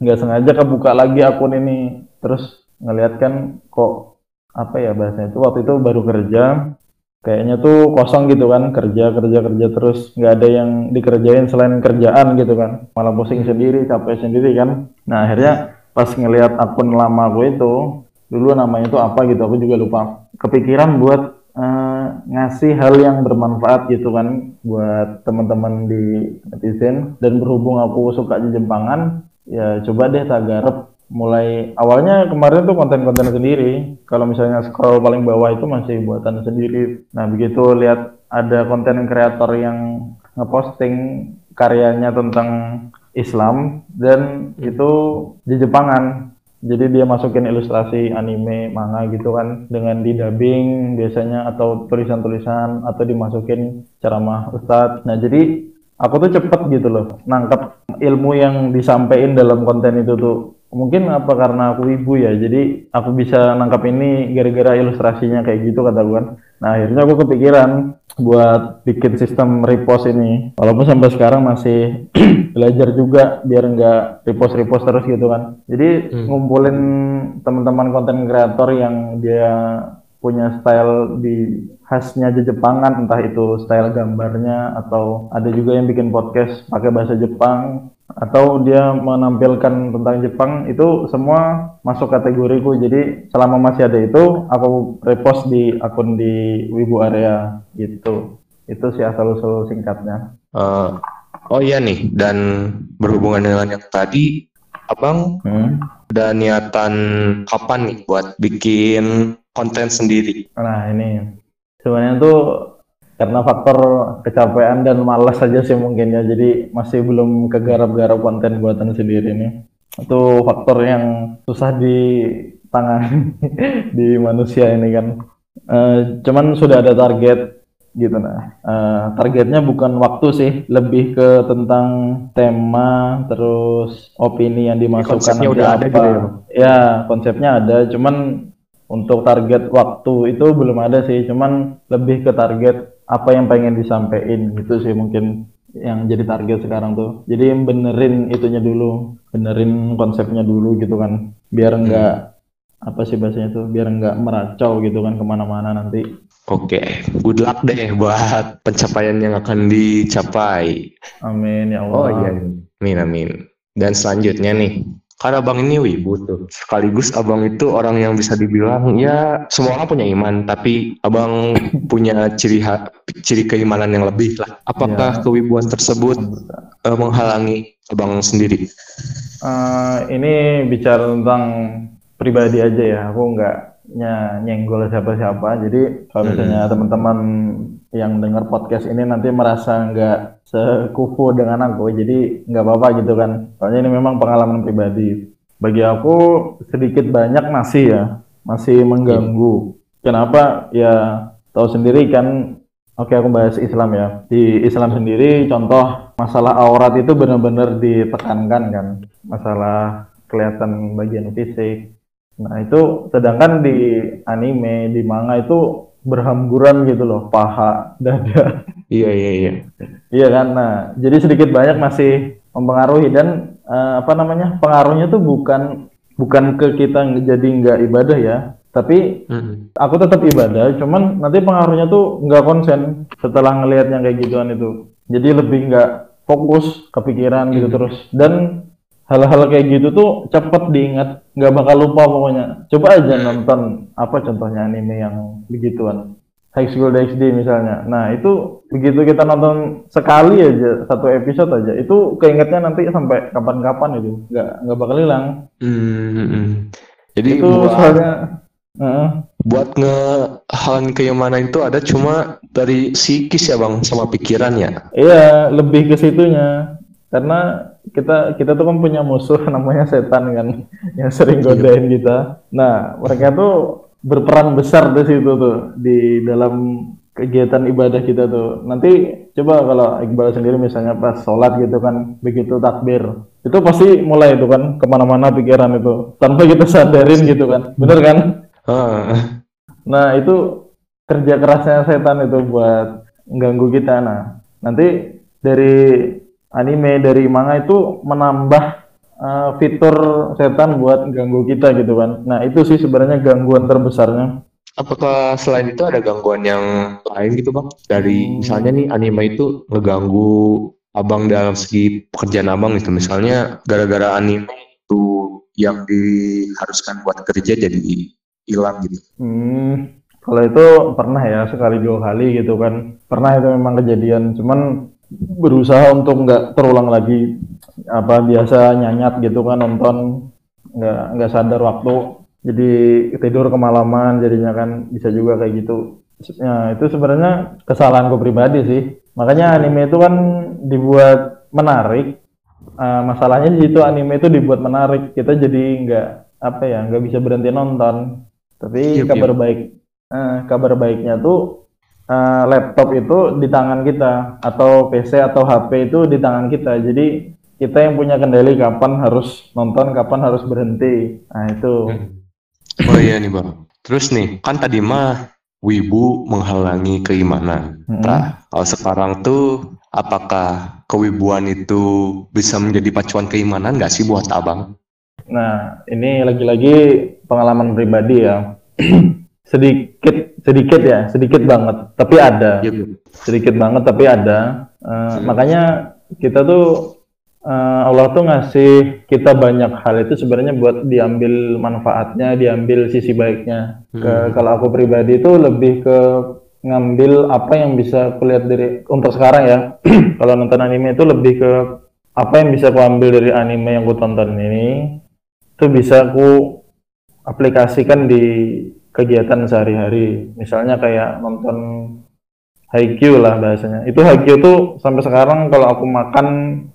nggak 0.00 0.16
sengaja 0.16 0.52
kebuka 0.64 0.96
lagi 0.96 1.20
akun 1.20 1.52
ini, 1.52 2.08
terus 2.24 2.64
ngeliat 2.80 3.20
kan 3.20 3.60
kok 3.68 4.16
apa 4.56 4.80
ya 4.80 4.96
bahasanya 4.96 5.28
itu 5.28 5.38
waktu 5.44 5.60
itu 5.60 5.72
baru 5.76 6.00
kerja 6.08 6.72
kayaknya 7.24 7.56
tuh 7.58 7.96
kosong 7.96 8.28
gitu 8.28 8.52
kan 8.52 8.70
kerja 8.70 9.10
kerja 9.16 9.38
kerja 9.40 9.66
terus. 9.72 10.12
Nggak 10.14 10.32
ada 10.38 10.48
yang 10.48 10.68
dikerjain 10.92 11.48
selain 11.48 11.80
kerjaan 11.80 12.36
gitu 12.36 12.54
kan. 12.54 12.92
Malah 12.92 13.12
pusing 13.16 13.42
sendiri 13.42 13.88
capek 13.88 14.20
sendiri 14.20 14.52
kan. 14.54 14.92
Nah 15.08 15.26
akhirnya 15.26 15.80
pas 15.96 16.12
ngelihat 16.12 16.60
akun 16.60 16.92
lama 16.92 17.32
gue 17.32 17.56
itu 17.56 17.72
dulu 18.28 18.52
namanya 18.52 18.92
itu 18.92 18.98
apa 19.00 19.20
gitu 19.26 19.42
aku 19.42 19.56
juga 19.58 19.74
lupa. 19.80 20.00
Kepikiran 20.36 21.00
buat 21.00 21.22
uh, 21.56 22.06
ngasih 22.28 22.76
hal 22.76 22.94
yang 23.00 23.24
bermanfaat 23.24 23.88
gitu 23.88 24.12
kan 24.12 24.54
buat 24.60 25.24
teman-teman 25.24 25.88
di 25.88 26.04
netizen. 26.46 27.16
Dan 27.18 27.40
berhubung 27.40 27.80
aku 27.80 28.12
suka 28.14 28.38
Jempangan 28.38 29.24
ya 29.48 29.80
coba 29.84 30.08
deh 30.08 30.24
tak 30.24 30.44
garap 30.48 30.93
mulai 31.12 31.76
awalnya 31.76 32.28
kemarin 32.28 32.64
tuh 32.64 32.76
konten-konten 32.76 33.28
sendiri. 33.32 33.72
Kalau 34.08 34.24
misalnya 34.28 34.64
scroll 34.64 35.00
paling 35.00 35.24
bawah 35.24 35.52
itu 35.52 35.64
masih 35.68 36.00
buatan 36.04 36.44
sendiri. 36.44 37.04
Nah, 37.12 37.28
begitu 37.28 37.74
lihat 37.76 38.16
ada 38.28 38.66
konten 38.66 39.06
kreator 39.06 39.50
yang 39.56 40.10
ngeposting 40.34 40.94
karyanya 41.54 42.10
tentang 42.10 42.48
Islam 43.14 43.86
dan 43.94 44.52
itu 44.58 44.90
di 45.46 45.56
Jepangan. 45.60 46.34
Jadi 46.64 46.96
dia 46.96 47.04
masukin 47.04 47.44
ilustrasi 47.44 48.16
anime, 48.16 48.72
manga 48.72 49.04
gitu 49.12 49.36
kan 49.36 49.68
dengan 49.68 50.00
di 50.00 50.16
dubbing 50.16 50.96
biasanya 50.96 51.44
atau 51.52 51.84
tulisan-tulisan 51.92 52.88
atau 52.88 53.04
dimasukin 53.04 53.84
ceramah 54.00 54.48
ustadz. 54.56 55.04
Nah, 55.04 55.20
jadi 55.20 55.60
aku 56.00 56.14
tuh 56.24 56.30
cepet 56.40 56.60
gitu 56.72 56.88
loh 56.90 57.20
nangkep 57.28 57.84
ilmu 58.00 58.30
yang 58.34 58.54
disampaikan 58.74 59.38
dalam 59.38 59.62
konten 59.62 60.02
itu 60.02 60.16
tuh 60.18 60.36
mungkin 60.74 61.06
apa 61.06 61.32
karena 61.38 61.78
aku 61.78 61.86
ibu 61.94 62.18
ya 62.18 62.34
jadi 62.34 62.90
aku 62.90 63.14
bisa 63.14 63.54
nangkap 63.54 63.86
ini 63.86 64.34
gara-gara 64.34 64.74
ilustrasinya 64.74 65.46
kayak 65.46 65.70
gitu 65.70 65.86
kata 65.86 66.02
gue 66.02 66.20
nah 66.58 66.70
akhirnya 66.74 67.00
aku 67.06 67.14
kepikiran 67.22 67.70
buat 68.14 68.86
bikin 68.86 69.18
sistem 69.18 69.66
repost 69.66 70.06
ini. 70.06 70.54
Walaupun 70.54 70.86
sampai 70.86 71.10
sekarang 71.10 71.42
masih 71.42 72.10
belajar 72.54 72.94
juga 72.94 73.42
biar 73.42 73.64
nggak 73.74 74.00
repost 74.26 74.54
repost 74.54 74.84
terus 74.86 75.04
gitu 75.06 75.26
kan. 75.26 75.58
Jadi 75.66 76.14
hmm. 76.14 76.26
ngumpulin 76.30 76.78
teman-teman 77.42 77.90
konten 77.90 78.30
kreator 78.30 78.68
yang 78.70 79.18
dia 79.18 79.52
punya 80.22 80.56
style 80.62 81.20
di 81.20 81.68
khasnya 81.84 82.32
Jepangan 82.32 83.04
entah 83.04 83.20
itu 83.20 83.60
style 83.60 83.92
gambarnya 83.92 84.72
atau 84.80 85.28
ada 85.28 85.52
juga 85.52 85.76
yang 85.76 85.84
bikin 85.84 86.08
podcast 86.08 86.64
pakai 86.72 86.88
bahasa 86.88 87.12
Jepang 87.20 87.92
atau 88.12 88.60
dia 88.62 88.92
menampilkan 88.92 89.96
tentang 89.96 90.16
Jepang 90.20 90.68
itu 90.68 91.08
semua 91.08 91.72
masuk 91.82 92.12
kategoriku. 92.12 92.76
Jadi 92.76 93.28
selama 93.32 93.70
masih 93.70 93.88
ada 93.88 93.98
itu 93.98 94.44
aku 94.52 95.00
repost 95.02 95.48
di 95.48 95.74
akun 95.80 96.20
di 96.20 96.68
Wibu 96.70 97.00
Area 97.00 97.64
gitu. 97.74 98.38
Itu 98.68 98.92
sih 98.96 99.04
asal 99.04 99.36
usul 99.36 99.68
singkatnya. 99.68 100.36
Uh, 100.52 101.00
oh 101.48 101.60
iya 101.60 101.80
nih 101.80 102.12
dan 102.12 102.36
berhubungan 103.00 103.44
dengan 103.44 103.76
yang 103.76 103.84
tadi 103.88 104.48
abang 104.88 105.40
hmm? 105.42 105.80
ada 106.12 106.36
niatan 106.36 106.94
kapan 107.48 107.80
nih 107.88 107.98
buat 108.04 108.36
bikin 108.36 109.36
konten 109.56 109.88
sendiri? 109.88 110.48
Nah 110.56 110.92
ini. 110.92 111.40
Sebenarnya 111.84 112.16
tuh 112.16 112.40
karena 113.14 113.46
faktor 113.46 113.78
kecapean 114.26 114.82
dan 114.82 114.98
malas 115.06 115.38
saja 115.38 115.62
sih 115.62 115.78
mungkin 115.78 116.10
ya. 116.10 116.22
Jadi 116.26 116.74
masih 116.74 117.06
belum 117.06 117.46
kegarap-garap 117.46 118.18
konten 118.18 118.58
buatan 118.58 118.90
sendiri 118.90 119.30
nih. 119.34 119.50
Itu 120.02 120.42
faktor 120.42 120.82
yang 120.82 121.04
susah 121.46 121.78
di 121.78 121.98
tangan 122.74 123.02
di 123.98 124.18
manusia 124.18 124.74
ini 124.74 124.88
kan. 124.90 125.06
Uh, 125.70 126.18
cuman 126.26 126.58
sudah 126.58 126.82
ada 126.82 126.98
target 126.98 127.62
gitu 127.94 128.18
nah. 128.18 128.58
Uh, 128.66 129.14
targetnya 129.14 129.62
bukan 129.62 129.94
waktu 130.02 130.26
sih. 130.34 130.52
Lebih 130.66 131.14
ke 131.14 131.28
tentang 131.46 131.86
tema 132.34 133.22
terus 133.30 134.10
opini 134.18 134.66
yang 134.66 134.82
dimasukkan 134.82 135.22
konsepnya 135.22 135.48
udah 135.54 135.66
apa. 135.70 135.76
ada 135.78 135.86
gitu 135.86 136.02
ya 136.02 136.22
ya 136.50 136.76
konsepnya 137.06 137.50
ada. 137.62 137.76
Cuman 137.86 138.50
untuk 138.90 139.22
target 139.22 139.70
waktu 139.70 140.34
itu 140.34 140.46
belum 140.50 140.82
ada 140.82 141.06
sih. 141.06 141.22
Cuman 141.30 141.78
lebih 141.86 142.26
ke 142.26 142.34
target 142.34 142.93
apa 143.04 143.36
yang 143.36 143.46
pengen 143.46 143.76
disampaikan 143.76 144.56
gitu 144.56 144.80
sih 144.80 144.94
mungkin 144.96 145.48
yang 145.74 146.06
jadi 146.06 146.24
target 146.24 146.64
sekarang 146.64 146.94
tuh. 146.94 147.10
Jadi 147.26 147.50
benerin 147.66 148.30
itunya 148.30 148.62
dulu 148.62 149.18
benerin 149.34 149.98
konsepnya 149.98 150.46
dulu 150.46 150.78
gitu 150.78 150.94
kan. 150.96 151.34
Biar 151.50 151.74
enggak 151.74 152.12
hmm. 152.14 152.88
apa 152.88 153.00
sih 153.04 153.18
bahasanya 153.18 153.50
tuh 153.50 153.64
biar 153.68 153.90
enggak 153.90 154.14
meracau 154.16 154.78
gitu 154.80 155.02
kan 155.02 155.18
ke 155.18 155.24
mana-mana 155.26 155.74
nanti. 155.74 156.06
Oke 156.44 156.78
okay. 156.78 156.86
good 157.24 157.40
luck 157.40 157.64
deh 157.64 157.96
buat 157.96 158.60
pencapaian 158.62 159.18
yang 159.18 159.34
akan 159.34 159.66
dicapai. 159.66 160.92
Amin 161.24 161.72
ya 161.72 161.82
Allah. 161.82 161.96
oh 161.98 162.08
iya 162.22 162.30
amin 162.80 162.98
amin. 163.00 163.28
Dan 163.74 163.90
selanjutnya 163.90 164.54
nih 164.54 164.86
karena 165.24 165.40
abang 165.40 165.56
ini 165.56 165.80
wibu 165.80 166.20
tuh. 166.28 166.44
Sekaligus 166.52 167.08
abang 167.16 167.48
itu 167.48 167.72
orang 167.72 167.96
yang 167.96 168.12
bisa 168.12 168.36
dibilang 168.36 169.00
ya 169.00 169.48
semua 169.48 169.80
orang 169.80 169.88
punya 169.88 170.06
iman 170.12 170.44
tapi 170.44 171.00
abang 171.00 171.56
punya 171.90 172.28
ciri 172.36 172.60
ciri 173.24 173.48
keimanan 173.48 173.96
yang 173.96 174.04
lebih 174.04 174.36
lah. 174.36 174.60
Apakah 174.68 175.16
ya. 175.16 175.20
kewibuan 175.24 175.64
tersebut 175.64 176.20
uh, 176.84 176.96
menghalangi 177.00 177.72
abang 177.88 178.20
sendiri? 178.20 178.68
Uh, 179.40 180.04
ini 180.12 180.68
bicara 180.68 181.08
tentang 181.08 181.42
pribadi 182.20 182.60
aja 182.60 182.84
ya. 182.84 183.00
Aku 183.08 183.32
nggak 183.32 183.56
nyenggol 184.44 184.92
siapa-siapa. 184.92 185.64
Jadi 185.64 186.12
kalau 186.12 186.24
misalnya 186.28 186.68
hmm. 186.68 186.70
teman-teman 186.76 187.18
yang 187.94 188.18
dengar 188.18 188.50
podcast 188.50 188.90
ini 188.90 189.06
nanti 189.06 189.30
merasa 189.30 189.86
nggak 189.86 190.44
sekufu 190.44 191.30
dengan 191.30 191.62
aku 191.62 191.94
jadi 191.94 192.42
nggak 192.44 192.64
apa-apa 192.66 192.86
gitu 193.00 193.14
kan 193.14 193.54
soalnya 193.56 193.86
ini 193.86 193.90
memang 193.94 194.18
pengalaman 194.18 194.66
pribadi 194.66 195.34
bagi 195.64 195.80
aku 195.80 196.16
sedikit 196.68 197.08
banyak 197.08 197.48
masih 197.48 197.84
ya, 197.88 198.02
masih 198.44 198.82
mengganggu. 198.84 199.78
Kenapa? 200.04 200.68
Ya 200.76 200.92
tahu 201.56 201.72
sendiri 201.72 202.10
kan. 202.12 202.58
Oke, 202.94 203.16
aku 203.16 203.26
bahas 203.26 203.58
Islam 203.58 203.90
ya. 203.96 204.06
Di 204.30 204.62
Islam 204.62 204.94
sendiri, 204.94 205.50
contoh 205.50 206.14
masalah 206.14 206.54
aurat 206.62 206.94
itu 206.94 207.10
benar-benar 207.16 207.82
ditekankan 207.82 208.62
kan. 208.70 208.86
Masalah 209.26 210.12
kelihatan 210.30 210.94
bagian 210.94 211.32
fisik. 211.34 211.90
Nah 212.38 212.62
itu, 212.62 213.10
sedangkan 213.10 213.66
di 213.66 213.76
anime, 214.28 214.94
di 214.94 215.02
manga 215.02 215.40
itu 215.42 215.90
berhamburan 216.04 216.84
gitu 216.86 217.02
loh, 217.08 217.32
paha, 217.32 217.96
dada. 217.98 218.68
Iya 218.92 219.10
iya 219.10 219.30
iya. 219.32 219.50
Iya 220.12 220.26
kan. 220.28 220.46
Nah, 220.52 220.72
jadi 221.00 221.16
sedikit 221.24 221.48
banyak 221.50 221.80
masih 221.80 222.38
mempengaruhi 222.52 223.08
dan 223.10 223.58
uh, 223.64 224.04
apa 224.04 224.12
namanya? 224.12 224.60
Pengaruhnya 224.60 225.08
tuh 225.08 225.18
bukan 225.18 225.88
bukan 226.14 226.60
ke 226.60 226.78
kita 226.78 227.10
jadi 227.26 227.48
nggak 227.48 227.78
ibadah 227.90 228.18
ya, 228.20 228.36
tapi 228.70 229.26
mm-hmm. 229.26 229.74
aku 229.74 229.94
tetap 229.98 230.20
ibadah, 230.22 230.78
cuman 230.78 231.18
nanti 231.18 231.42
pengaruhnya 231.42 231.90
tuh 231.90 232.22
nggak 232.22 232.44
konsen 232.46 233.10
setelah 233.18 233.64
ngelihat 233.64 233.90
yang 233.90 234.06
kayak 234.06 234.22
gituan 234.22 234.54
itu. 234.54 234.94
Jadi 235.10 235.28
lebih 235.34 235.60
nggak 235.72 235.90
fokus 236.28 236.86
kepikiran 236.94 237.50
gitu 237.50 237.66
mm-hmm. 237.66 237.74
terus 237.74 237.96
dan 238.14 238.32
hal-hal 239.04 239.42
kayak 239.52 239.68
gitu 239.68 239.88
tuh 239.92 240.10
cepet 240.32 240.62
diingat, 240.72 241.08
nggak 241.36 241.52
bakal 241.52 241.76
lupa 241.76 242.02
pokoknya. 242.08 242.44
Coba 242.72 242.96
aja 242.96 243.14
nonton 243.20 243.90
apa 243.94 244.16
contohnya 244.24 244.64
anime 244.64 244.96
yang 244.96 245.44
begituan. 245.48 246.16
High 246.54 246.70
School 246.70 246.94
DxD 246.94 247.34
misalnya. 247.34 247.82
Nah 247.84 248.14
itu 248.14 248.62
begitu 248.70 249.02
kita 249.02 249.26
nonton 249.26 249.86
sekali 249.90 250.38
aja 250.38 250.86
satu 250.86 251.10
episode 251.10 251.50
aja, 251.50 251.72
itu 251.74 252.14
keingetnya 252.22 252.62
nanti 252.62 252.86
sampai 252.88 253.34
kapan-kapan 253.34 253.98
itu, 253.98 254.10
nggak 254.30 254.50
nggak 254.62 254.78
bakal 254.78 254.96
hilang. 255.02 255.24
Hmm, 255.58 256.70
jadi 257.18 257.28
itu 257.38 257.50
buat, 257.50 257.74
soalnya 257.74 258.10
uh, 258.78 259.08
buat 259.42 259.68
ngehalan 259.74 260.86
keimanan 260.94 261.50
itu 261.50 261.58
ada 261.58 261.82
cuma 261.82 262.38
dari 262.54 262.94
psikis 262.94 263.50
ya 263.50 263.58
bang, 263.58 263.82
sama 263.82 264.06
pikirannya. 264.06 264.94
Iya, 264.94 265.50
lebih 265.50 265.90
ke 265.90 265.96
situnya. 265.98 266.78
Karena 267.14 267.70
kita 267.94 268.34
kita 268.34 268.58
tuh 268.58 268.66
kan 268.66 268.82
punya 268.82 269.06
musuh 269.06 269.38
namanya 269.54 269.86
setan 269.86 270.34
kan, 270.34 270.48
yang 270.98 271.10
sering 271.14 271.38
iya. 271.38 271.54
godain 271.54 271.86
kita. 271.86 272.42
Nah 272.50 272.98
mereka 272.98 273.30
tuh 273.30 273.54
berperan 274.02 274.58
besar 274.58 274.90
di 274.90 275.06
situ 275.06 275.30
tuh 275.38 275.78
di 275.78 276.26
dalam 276.26 276.82
kegiatan 277.14 277.70
ibadah 277.70 278.02
kita 278.02 278.26
tuh. 278.26 278.66
Nanti 278.66 278.90
coba 279.30 279.62
kalau 279.62 279.88
Iqbal 280.02 280.34
sendiri 280.34 280.58
misalnya 280.58 280.98
pas 280.98 281.22
sholat 281.22 281.62
gitu 281.62 281.78
kan, 281.78 282.18
begitu 282.18 282.58
takbir, 282.58 283.22
itu 283.46 283.56
pasti 283.62 284.02
mulai 284.02 284.34
itu 284.34 284.50
kan 284.50 284.82
ke 284.82 284.86
mana-mana 284.90 285.30
pikiran 285.30 285.78
itu 285.78 286.18
tanpa 286.18 286.50
kita 286.50 286.66
sadarin 286.66 287.22
gitu 287.22 287.46
kan, 287.46 287.78
bener 287.78 287.98
kan? 288.02 288.16
Nah 289.86 290.18
itu 290.18 290.66
kerja 291.06 291.38
kerasnya 291.38 291.86
setan 291.86 292.26
itu 292.26 292.42
buat 292.42 293.06
ganggu 293.30 293.70
kita. 293.70 294.02
Nah 294.02 294.20
nanti 294.58 295.14
dari 295.38 295.74
anime 296.54 297.02
dari 297.02 297.26
manga 297.26 297.60
itu 297.60 298.00
menambah 298.06 298.64
uh, 299.18 299.50
fitur 299.58 299.94
setan 300.38 300.78
buat 300.78 301.10
ganggu 301.10 301.44
kita 301.50 301.74
gitu 301.76 301.98
kan. 301.98 302.22
Nah 302.24 302.46
itu 302.46 302.62
sih 302.62 302.78
sebenarnya 302.78 303.20
gangguan 303.20 303.66
terbesarnya. 303.66 304.46
Apakah 304.74 305.38
selain 305.38 305.70
itu 305.70 305.86
ada 305.86 306.02
gangguan 306.02 306.42
yang 306.42 306.62
lain 307.06 307.30
gitu 307.38 307.54
bang? 307.54 307.66
Dari 307.86 308.18
hmm. 308.26 308.34
misalnya 308.42 308.70
nih 308.74 308.86
anime 308.90 309.22
itu 309.34 309.62
ngeganggu 309.70 310.70
abang 310.94 311.30
dalam 311.30 311.54
segi 311.54 312.10
pekerjaan 312.10 312.50
abang 312.50 312.74
gitu. 312.78 312.90
Misalnya 312.90 313.62
gara-gara 313.66 314.18
anime 314.18 314.50
itu 314.50 315.02
yang 315.54 315.86
diharuskan 315.86 317.06
buat 317.06 317.22
kerja 317.22 317.54
jadi 317.54 317.82
hilang 318.50 318.82
gitu. 318.82 318.98
Hmm, 319.22 320.02
kalau 320.18 320.42
itu 320.42 320.66
pernah 320.98 321.22
ya 321.22 321.40
sekali 321.46 321.78
dua 321.78 322.10
kali 322.10 322.42
gitu 322.42 322.58
kan. 322.58 322.98
Pernah 323.06 323.30
itu 323.38 323.48
memang 323.54 323.74
kejadian. 323.78 324.34
Cuman 324.34 324.90
berusaha 325.20 325.92
untuk 325.94 326.26
nggak 326.26 326.42
terulang 326.58 326.88
lagi 326.90 327.38
apa 327.90 328.22
biasa 328.22 328.78
nyanyat 328.78 329.20
gitu 329.24 329.40
kan 329.42 329.60
nonton 329.60 330.28
nggak 330.74 331.02
nggak 331.18 331.30
sadar 331.30 331.60
waktu 331.62 332.24
jadi 332.44 332.70
tidur 333.24 333.48
kemalaman 333.48 334.20
jadinya 334.20 334.52
kan 334.52 334.92
bisa 334.92 335.08
juga 335.08 335.40
kayak 335.40 335.64
gitu. 335.64 336.04
Ya 336.36 336.76
itu 336.76 336.84
sebenarnya 336.92 337.56
kesalahanku 337.64 338.20
pribadi 338.20 338.60
sih. 338.68 338.82
Makanya 339.16 339.56
anime 339.56 339.88
itu 339.88 339.96
kan 339.96 340.14
dibuat 340.68 341.48
menarik 341.56 342.20
uh, 342.76 343.00
masalahnya 343.00 343.48
di 343.56 343.64
situ 343.64 343.80
anime 343.80 344.20
itu 344.20 344.28
dibuat 344.28 344.60
menarik 344.60 345.16
kita 345.16 345.40
jadi 345.40 345.62
nggak 345.88 346.08
apa 346.44 346.62
ya 346.68 346.84
nggak 346.84 347.02
bisa 347.08 347.18
berhenti 347.24 347.48
nonton. 347.48 348.28
Tapi 348.60 349.00
yep, 349.00 349.08
kabar 349.08 349.32
yep. 349.32 349.38
baik 349.40 349.58
uh, 350.12 350.36
kabar 350.44 350.72
baiknya 350.76 351.16
tuh 351.16 351.63
uh, 352.08 352.42
laptop 352.48 352.92
itu 352.92 353.38
di 353.40 353.48
tangan 353.48 353.80
kita 353.84 354.12
atau 354.40 354.88
PC 354.92 355.20
atau 355.20 355.42
HP 355.44 355.90
itu 355.90 355.98
di 356.08 356.18
tangan 356.20 356.46
kita. 356.52 356.80
Jadi 356.80 357.06
kita 357.60 357.78
yang 357.86 357.94
punya 357.94 358.18
kendali 358.18 358.58
kapan 358.58 359.00
harus 359.00 359.48
nonton, 359.54 359.94
kapan 359.94 360.20
harus 360.26 360.42
berhenti. 360.44 361.24
Nah 361.30 361.44
itu. 361.48 361.74
Hmm. 361.90 362.08
Oh 362.90 362.98
iya 362.98 363.16
nih 363.22 363.30
bang. 363.30 363.48
Terus 363.84 364.10
nih 364.10 364.42
kan 364.42 364.58
tadi 364.58 364.82
mah 364.82 365.30
wibu 365.62 366.26
menghalangi 366.28 367.00
keimanan. 367.06 367.84
Hmm. 367.86 368.02
Nah 368.02 368.22
kalau 368.50 368.66
sekarang 368.66 369.10
tuh 369.22 369.78
apakah 369.94 370.82
kewibuan 370.90 371.46
itu 371.46 372.12
bisa 372.34 372.58
menjadi 372.58 372.90
pacuan 372.90 373.30
keimanan 373.30 373.78
nggak 373.78 373.92
sih 373.92 374.04
buat 374.04 374.26
abang? 374.34 374.74
Nah 375.24 375.86
ini 375.88 376.20
lagi-lagi 376.26 376.76
pengalaman 377.24 377.72
pribadi 377.72 378.26
ya. 378.26 378.58
sedikit 379.44 379.93
sedikit 380.44 380.80
ya 380.84 381.08
sedikit 381.08 381.42
banget 381.44 381.76
tapi 381.96 382.16
ada. 382.20 382.60
Yep. 382.60 382.74
sedikit 383.24 383.54
banget 383.56 383.82
tapi 383.86 384.04
ada. 384.04 384.68
Uh, 384.84 385.16
makanya 385.24 385.94
kita 386.20 386.44
tuh 386.44 386.98
uh, 387.44 387.88
Allah 387.88 388.12
tuh 388.12 388.24
ngasih 388.28 388.72
kita 389.08 389.32
banyak 389.32 389.72
hal 389.80 389.96
itu 390.04 390.20
sebenarnya 390.20 390.52
buat 390.56 390.84
diambil 390.84 391.56
manfaatnya 391.56 392.36
diambil 392.36 392.92
sisi 392.92 393.16
baiknya. 393.16 393.84
Hmm. 393.94 394.02
ke, 394.02 394.12
kalau 394.34 394.50
aku 394.60 394.66
pribadi 394.74 395.22
itu 395.22 395.30
lebih 395.38 395.84
ke 395.84 395.98
ngambil 396.64 397.28
apa 397.28 397.60
yang 397.60 397.76
bisa 397.76 398.16
kulihat 398.16 398.48
dari 398.48 398.82
untuk 398.88 399.12
sekarang 399.12 399.44
ya. 399.44 399.58
Kalau 400.18 400.32
nonton 400.32 400.64
anime 400.64 400.96
itu 400.96 401.04
lebih 401.04 401.32
ke 401.38 401.52
apa 402.16 402.34
yang 402.40 402.54
bisa 402.54 402.72
aku 402.72 402.80
ambil 402.80 403.20
dari 403.20 403.30
anime 403.34 403.74
yang 403.74 403.82
aku 403.84 403.94
tonton 403.98 404.38
ini 404.38 405.02
itu 405.54 405.64
bisa 405.70 406.08
aku 406.10 406.62
aplikasikan 407.26 408.06
di 408.06 408.22
kegiatan 408.94 409.44
sehari-hari. 409.50 410.30
Misalnya 410.38 410.78
kayak 410.78 411.18
nonton 411.18 411.56
Haikyuu 412.74 413.22
lah 413.22 413.38
bahasanya. 413.38 413.86
Itu 413.86 414.02
Haikyuu 414.02 414.38
tuh 414.42 414.58
sampai 414.82 415.02
sekarang 415.06 415.46
kalau 415.50 415.70
aku 415.70 415.84
makan 415.86 416.26